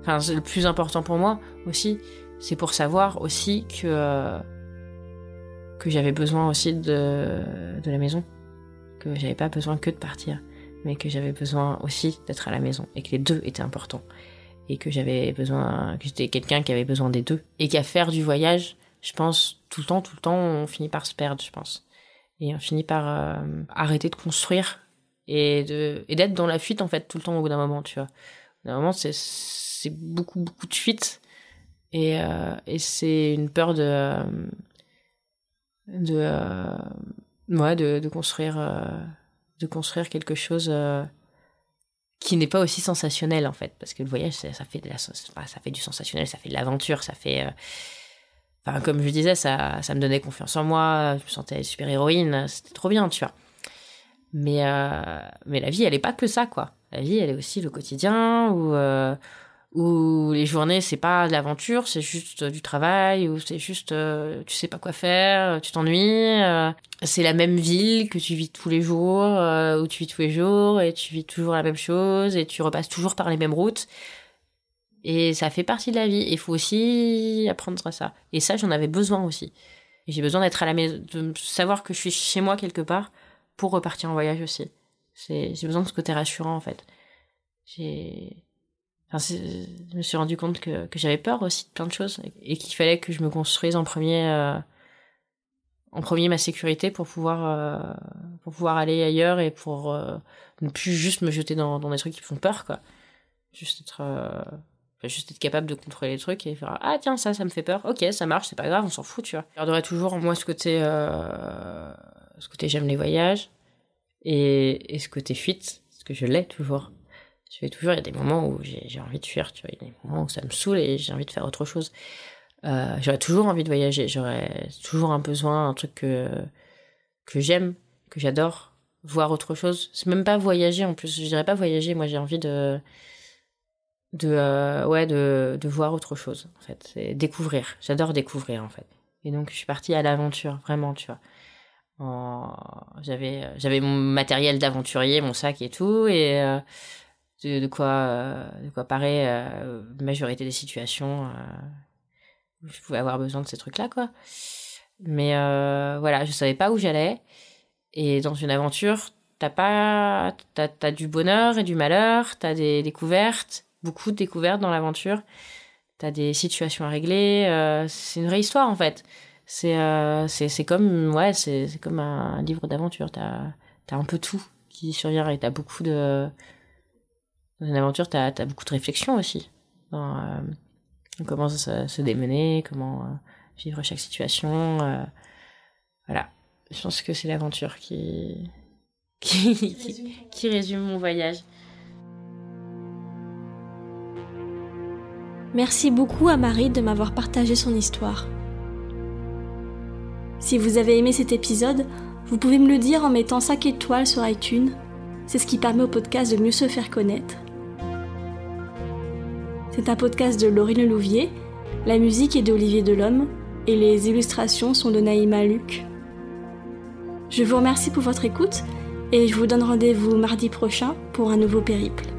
Enfin, 0.01 0.19
le 0.35 0.41
plus 0.41 0.67
important 0.67 1.03
pour 1.03 1.17
moi 1.17 1.39
aussi, 1.67 1.99
c'est 2.39 2.57
pour 2.57 2.75
savoir 2.75 3.21
aussi 3.23 3.67
que 3.67 4.39
que 5.79 5.91
j'avais 5.91 6.13
besoin 6.13 6.49
aussi 6.49 6.75
de 6.75 7.41
de 7.83 7.91
la 7.91 7.99
maison 7.99 8.25
que 9.05 9.15
j'avais 9.15 9.35
pas 9.35 9.49
besoin 9.49 9.77
que 9.77 9.91
de 9.91 9.97
partir, 9.97 10.41
mais 10.85 10.97
que 10.97 11.09
j'avais 11.09 11.33
besoin 11.33 11.79
aussi 11.83 12.19
d'être 12.27 12.49
à 12.49 12.51
la 12.51 12.59
maison 12.59 12.87
et 12.97 13.03
que 13.03 13.11
les 13.11 13.19
deux 13.19 13.41
étaient 13.45 13.63
importants 13.63 14.03
et 14.69 14.79
que 14.79 14.91
j'avais 14.91 15.33
besoin, 15.33 15.97
que 15.99 16.07
j'étais 16.07 16.29
quelqu'un 16.29 16.63
qui 16.63 16.73
avait 16.73 16.87
besoin 16.87 17.11
des 17.11 17.23
deux 17.23 17.43
et 17.59 17.69
qu'à 17.69 17.83
faire 17.83 18.11
du 18.11 18.23
voyage, 18.23 18.77
je 19.05 19.13
pense 19.13 19.61
tout 19.69 19.83
le 19.83 19.87
temps, 19.87 20.01
tout 20.01 20.17
le 20.17 20.21
temps, 20.21 20.35
on 20.35 20.67
finit 20.67 20.89
par 20.89 21.05
se 21.05 21.15
perdre, 21.15 21.45
je 21.45 21.51
pense, 21.51 21.87
et 22.41 22.55
on 22.55 22.59
finit 22.59 22.85
par 22.85 23.07
euh, 23.07 23.63
arrêter 23.69 24.09
de 24.09 24.17
construire 24.17 24.81
et 25.29 25.63
d'être 26.09 26.33
dans 26.33 26.47
la 26.47 26.59
fuite 26.59 26.83
en 26.83 26.89
fait 26.89 27.07
tout 27.07 27.19
le 27.19 27.23
temps 27.23 27.37
au 27.37 27.43
bout 27.43 27.51
d'un 27.51 27.59
moment, 27.59 27.83
tu 27.83 27.95
vois. 27.95 28.05
Au 28.05 28.07
bout 28.07 28.69
d'un 28.69 28.77
moment, 28.77 28.93
c'est 28.93 29.91
beaucoup 29.91 30.41
beaucoup 30.41 30.67
de 30.67 30.75
fuite. 30.75 31.21
Et 31.93 32.21
euh, 32.21 32.57
c'est 32.79 33.35
une 33.35 33.51
peur 33.51 33.75
de 33.75 33.83
euh, 33.83 34.25
de, 35.87 36.79
de 37.99 38.09
construire, 38.09 38.57
de 39.61 39.67
construire 39.67 40.09
quelque 40.09 40.35
chose 40.35 40.73
qui 42.21 42.39
n'est 42.39 42.47
pas 42.47 42.61
aussi 42.61 42.81
sensationnel 42.81 43.47
en 43.47 43.53
fait, 43.53 43.75
parce 43.79 43.93
que 43.93 44.03
le 44.03 44.09
voyage, 44.09 44.33
ça, 44.33 44.65
fait 44.65 44.81
du 45.71 45.81
sensationnel, 45.81 46.27
ça 46.27 46.39
fait 46.39 46.49
de 46.49 46.55
l'aventure, 46.55 47.03
ça 47.03 47.13
fait, 47.13 47.47
enfin 48.67 48.81
comme 48.81 49.03
je 49.03 49.09
disais, 49.09 49.35
ça, 49.35 49.83
ça 49.83 49.95
me 49.95 50.01
donnait 50.01 50.21
confiance 50.21 50.57
en 50.57 50.65
moi, 50.65 51.17
je 51.19 51.25
me 51.25 51.29
sentais 51.29 51.63
super 51.63 51.89
héroïne, 51.89 52.47
c'était 52.49 52.75
trop 52.75 52.89
bien, 52.89 53.09
tu 53.09 53.25
vois. 53.25 53.33
Mais 54.33 54.63
mais 55.47 55.61
la 55.61 55.71
vie, 55.71 55.85
elle 55.85 55.95
est 55.95 55.99
pas 55.99 56.13
que 56.13 56.27
ça 56.27 56.47
quoi. 56.47 56.73
La 56.93 57.01
vie, 57.01 57.19
elle 57.19 57.31
est 57.31 57.35
aussi 57.35 57.61
le 57.61 57.71
quotidien 57.71 58.51
où 58.51 58.75
où 59.75 60.31
les 60.33 60.47
journées 60.47 60.81
c'est 60.81 60.97
pas 60.97 61.27
de 61.27 61.33
l'aventure, 61.33 61.89
c'est 61.89 62.01
juste 62.01 62.45
du 62.45 62.63
travail, 62.63 63.29
ou 63.29 63.41
c'est 63.41 63.59
juste 63.59 63.91
euh, 63.93 64.43
tu 64.47 64.55
sais 64.55 64.69
pas 64.69 64.79
quoi 64.79 64.93
faire, 64.93 65.61
tu 65.61 65.73
t'ennuies. 65.73 66.43
Euh, 66.43 66.71
c'est 67.03 67.25
la 67.25 67.33
même 67.33 67.57
ville 67.57 68.09
que 68.09 68.19
tu 68.19 68.35
vis 68.35 68.51
tous 68.51 68.69
les 68.69 68.81
jours, 68.83 69.23
euh, 69.23 69.81
où 69.81 69.89
tu 69.89 69.99
vis 70.05 70.07
tous 70.07 70.23
les 70.23 70.31
jours 70.31 70.81
et 70.81 70.93
tu 70.93 71.13
vis 71.13 71.25
toujours 71.25 71.55
la 71.55 71.65
même 71.65 71.77
chose 71.77 72.37
et 72.37 72.47
tu 72.47 72.63
repasses 72.63 72.89
toujours 72.89 73.17
par 73.17 73.29
les 73.31 73.37
mêmes 73.37 73.55
routes. 73.55 73.89
Et 75.05 75.35
ça 75.35 75.51
fait 75.51 75.63
partie 75.65 75.91
de 75.91 75.97
la 75.97 76.09
vie. 76.09 76.27
Il 76.29 76.39
faut 76.39 76.53
aussi 76.53 77.47
apprendre 77.51 77.91
ça. 77.93 78.15
Et 78.33 78.41
ça, 78.41 78.57
j'en 78.57 78.71
avais 78.71 78.89
besoin 78.89 79.23
aussi. 79.25 79.53
J'ai 80.09 80.23
besoin 80.23 80.41
d'être 80.41 80.63
à 80.63 80.67
la 80.67 80.75
maison, 80.75 81.03
de 81.13 81.33
savoir 81.37 81.83
que 81.83 81.95
je 81.95 82.01
suis 82.01 82.11
chez 82.11 82.41
moi 82.41 82.57
quelque 82.57 82.81
part 82.83 83.13
pour 83.57 83.71
repartir 83.71 84.11
en 84.11 84.15
voyage 84.15 84.41
aussi. 84.41 84.71
J'ai 85.29 85.55
besoin 85.67 85.83
de 85.83 85.89
ce 85.89 85.93
côté 85.93 86.13
rassurant 86.13 86.57
en 86.57 86.61
fait. 86.61 86.85
J'ai 87.67 88.45
je 89.19 89.97
me 89.97 90.03
suis 90.03 90.17
rendu 90.17 90.37
compte 90.37 90.61
que, 90.61 90.87
que 90.87 90.99
j'avais 90.99 91.19
peur 91.19 91.43
aussi 91.43 91.67
de 91.67 91.71
plein 91.71 91.87
de 91.87 91.93
choses 91.93 92.21
et 92.43 92.57
qu'il 92.57 92.75
fallait 92.75 92.99
que 92.99 93.13
je 93.13 93.23
me 93.23 93.31
construise 93.31 93.77
en 93.77 93.85
premier, 93.85 94.27
euh, 94.29 94.59
en 95.93 96.01
premier 96.01 96.29
ma 96.29 96.39
sécurité 96.39 96.91
pour 96.91 97.07
pouvoir, 97.07 97.45
euh, 97.45 97.95
pour 98.43 98.53
pouvoir 98.53 98.77
aller 98.77 99.03
ailleurs 99.03 99.41
et 99.41 99.51
pour 99.51 99.93
euh, 99.93 100.17
ne 100.63 100.69
plus 100.69 100.93
juste 100.93 101.23
me 101.23 101.31
jeter 101.31 101.55
dans 101.55 101.79
des 101.79 101.97
trucs 101.99 102.15
qui 102.15 102.21
me 102.21 102.27
font 102.27 102.37
peur, 102.37 102.65
quoi. 102.65 102.81
Juste 103.53 103.83
être, 103.83 104.03
juste 105.09 105.31
être 105.31 105.39
capable 105.39 105.67
de 105.67 105.75
contrôler 105.75 106.13
les 106.13 106.19
trucs 106.19 106.47
et 106.47 106.55
faire 106.55 106.79
ah 106.81 106.99
tiens 107.01 107.17
ça 107.17 107.35
ça 107.35 107.45
me 107.45 107.51
fait 107.51 107.63
peur, 107.63 107.81
ok 107.85 108.05
ça 108.13 108.27
marche, 108.27 108.49
c'est 108.49 108.57
pas 108.57 108.69
grave, 108.69 108.85
on 108.85 108.91
s'en 108.91 109.03
fout, 109.03 109.25
tu 109.25 109.37
vois. 109.37 109.45
Garderai 109.57 109.83
toujours 109.83 110.15
en 110.15 110.19
moi 110.19 110.35
ce 110.35 110.45
côté, 110.45 110.81
ce 110.81 112.49
côté 112.49 112.69
j'aime 112.69 112.87
les 112.87 112.97
voyages 112.97 113.51
et, 114.23 114.95
et 114.95 114.99
ce 114.99 115.09
côté 115.09 115.35
fuite, 115.35 115.83
parce 115.91 116.05
que 116.05 116.15
je 116.15 116.27
l'ai 116.27 116.47
toujours 116.47 116.91
je 117.55 117.61
fais 117.61 117.69
toujours, 117.69 117.93
il 117.93 117.97
y 117.97 117.99
a 118.01 118.03
des 118.03 118.11
moments 118.11 118.49
où 118.49 118.59
j'ai 118.63 118.99
envie 118.99 119.21
de 119.21 119.27
fuir, 119.27 119.53
tu 119.53 119.63
vois, 119.63 119.71
il 119.73 119.79
y 119.81 119.85
a 119.85 119.89
des 119.89 119.97
moments 120.03 120.25
où 120.25 120.29
ça 120.29 120.43
me 120.43 120.51
saoule 120.51 120.79
et 120.79 120.99
j'ai 120.99 121.13
envie 121.13 121.25
de 121.25 121.31
faire 121.31 121.45
autre 121.45 121.65
chose. 121.65 121.93
Euh, 122.65 122.97
j'aurais 123.01 123.19
toujours 123.19 123.47
envie 123.47 123.63
de 123.63 123.69
voyager, 123.69 124.09
j'aurais 124.09 124.69
toujours 124.83 125.13
un 125.13 125.21
besoin, 125.21 125.69
un 125.69 125.75
truc 125.75 125.95
que, 125.95 126.29
que 127.27 127.39
j'aime, 127.39 127.75
que 128.11 128.19
j'adore, 128.19 128.73
voir 129.05 129.31
autre 129.31 129.55
chose. 129.55 129.91
C'est 129.93 130.07
même 130.07 130.25
pas 130.25 130.37
voyager 130.37 130.85
en 130.85 130.95
plus. 130.95 131.21
Je 131.21 131.27
dirais 131.27 131.45
pas 131.45 131.55
voyager. 131.55 131.95
Moi, 131.95 132.09
j'ai 132.09 132.19
envie 132.19 132.41
de 132.41 132.81
de 134.15 134.29
euh, 134.31 134.87
ouais 134.87 135.07
de, 135.07 135.59
de 135.61 135.69
voir 135.69 135.93
autre 135.93 136.15
chose 136.15 136.49
en 136.59 136.63
fait. 136.63 136.91
C'est 136.95 137.15
découvrir. 137.15 137.77
J'adore 137.81 138.13
découvrir 138.13 138.65
en 138.65 138.69
fait. 138.69 138.87
Et 139.25 139.31
donc 139.31 139.51
je 139.51 139.57
suis 139.57 139.67
partie 139.67 139.95
à 139.95 140.03
l'aventure 140.03 140.61
vraiment, 140.63 140.95
tu 140.95 141.07
vois. 141.07 141.19
J'avais 143.03 143.49
j'avais 143.57 143.81
mon 143.81 143.95
matériel 143.97 144.59
d'aventurier, 144.59 145.21
mon 145.21 145.33
sac 145.33 145.63
et 145.63 145.71
tout 145.71 146.07
et 146.07 146.41
euh, 146.43 146.59
de, 147.45 147.67
quoi 147.67 148.47
de 148.63 148.71
quoi 148.71 148.87
la 148.91 149.51
majorité 150.01 150.45
des 150.45 150.51
situations 150.51 151.31
où 152.63 152.69
je 152.69 152.81
pouvais 152.81 152.99
avoir 152.99 153.19
besoin 153.19 153.43
de 153.43 153.47
ces 153.47 153.57
trucs 153.57 153.79
là 153.79 153.89
quoi. 153.89 154.11
Mais 155.01 155.35
voilà, 155.99 156.25
je 156.25 156.33
savais 156.33 156.55
pas 156.55 156.71
où 156.71 156.79
j'allais 156.79 157.21
et 157.95 158.21
dans 158.21 158.35
une 158.35 158.51
aventure, 158.51 159.11
t'as 159.39 159.51
pas, 159.51 160.37
t'as, 160.55 160.69
as 160.83 160.91
du 160.91 161.07
bonheur 161.07 161.59
et 161.59 161.65
du 161.65 161.77
malheur, 161.77 162.37
t'as 162.39 162.55
des 162.55 162.83
découvertes, 162.83 163.65
beaucoup 163.85 164.11
de 164.11 164.17
découvertes 164.17 164.61
dans 164.61 164.71
l'aventure, 164.71 165.23
t'as 165.99 166.11
des 166.11 166.35
situations 166.35 166.85
à 166.85 166.89
régler. 166.89 167.47
Euh, 167.49 167.87
c'est 167.89 168.21
une 168.21 168.27
vraie 168.27 168.41
histoire 168.41 168.69
en 168.69 168.75
fait. 168.75 169.05
C'est, 169.47 169.77
euh, 169.77 170.27
comme, 170.67 171.15
ouais, 171.15 171.33
c'est, 171.33 171.69
comme 171.81 172.01
un, 172.01 172.43
livre 172.43 172.67
d'aventure. 172.67 173.11
T'as, 173.11 173.53
t'as 173.87 173.97
un 173.97 174.05
peu 174.05 174.19
tout 174.19 174.43
qui 174.71 174.93
survient 174.93 175.29
et 175.29 175.39
t'as 175.39 175.51
beaucoup 175.51 175.83
de, 175.83 176.27
dans 177.61 177.67
une 177.67 177.77
aventure, 177.77 178.09
t'as, 178.09 178.33
t'as 178.33 178.47
beaucoup 178.47 178.65
de 178.65 178.71
réflexion 178.71 179.17
aussi. 179.17 179.51
Euh, 179.93 180.41
comment 181.27 181.49
se 181.49 182.03
démener, 182.03 182.65
comment 182.69 183.21
vivre 183.57 183.83
chaque 183.83 184.01
situation. 184.01 184.79
voilà 186.09 186.29
je 186.71 186.83
pense 186.83 187.03
que 187.03 187.13
c'est 187.13 187.29
l'aventure 187.29 187.77
qui... 187.77 188.51
Qui, 189.21 190.49
résume 190.51 190.81
mon 190.81 190.99
voyage. 190.99 191.39
Merci 195.55 195.93
beaucoup 195.93 196.29
à 196.29 196.37
Marie 196.37 196.69
de 196.69 196.81
m'avoir 196.81 197.15
partagé 197.15 197.55
son 197.55 197.73
histoire. 197.77 198.27
Si 200.41 200.59
vous 200.59 200.79
avez 200.79 200.99
aimé 200.99 201.13
cet 201.13 201.31
épisode, 201.31 201.87
vous 202.27 202.39
pouvez 202.39 202.59
me 202.59 202.67
le 202.67 202.79
dire 202.79 203.05
en 203.05 203.11
mettant 203.11 203.39
5 203.39 203.65
étoiles 203.67 204.07
sur 204.07 204.27
iTunes. 204.27 204.73
C'est 205.27 205.39
ce 205.39 205.47
qui 205.47 205.59
permet 205.59 205.85
au 205.85 205.89
podcast 205.89 206.37
de 206.37 206.43
mieux 206.43 206.51
se 206.51 206.67
faire 206.67 206.91
connaître. 206.91 207.37
C'est 209.71 209.89
un 209.89 209.95
podcast 209.95 210.41
de 210.41 210.49
Laurine 210.49 210.89
Louvier, 210.89 211.31
la 211.87 211.99
musique 211.99 212.35
est 212.35 212.43
d'Olivier 212.43 212.83
Delhomme 212.83 213.29
et 213.69 213.77
les 213.77 214.09
illustrations 214.09 214.75
sont 214.75 214.91
de 214.91 215.01
Naïma 215.01 215.45
Luc. 215.45 215.85
Je 217.31 217.45
vous 217.45 217.57
remercie 217.57 217.91
pour 217.91 218.03
votre 218.03 218.25
écoute 218.25 218.65
et 219.13 219.29
je 219.29 219.35
vous 219.37 219.47
donne 219.47 219.63
rendez-vous 219.63 220.17
mardi 220.17 220.49
prochain 220.49 220.95
pour 221.13 221.31
un 221.31 221.37
nouveau 221.37 221.61
périple. 221.61 222.14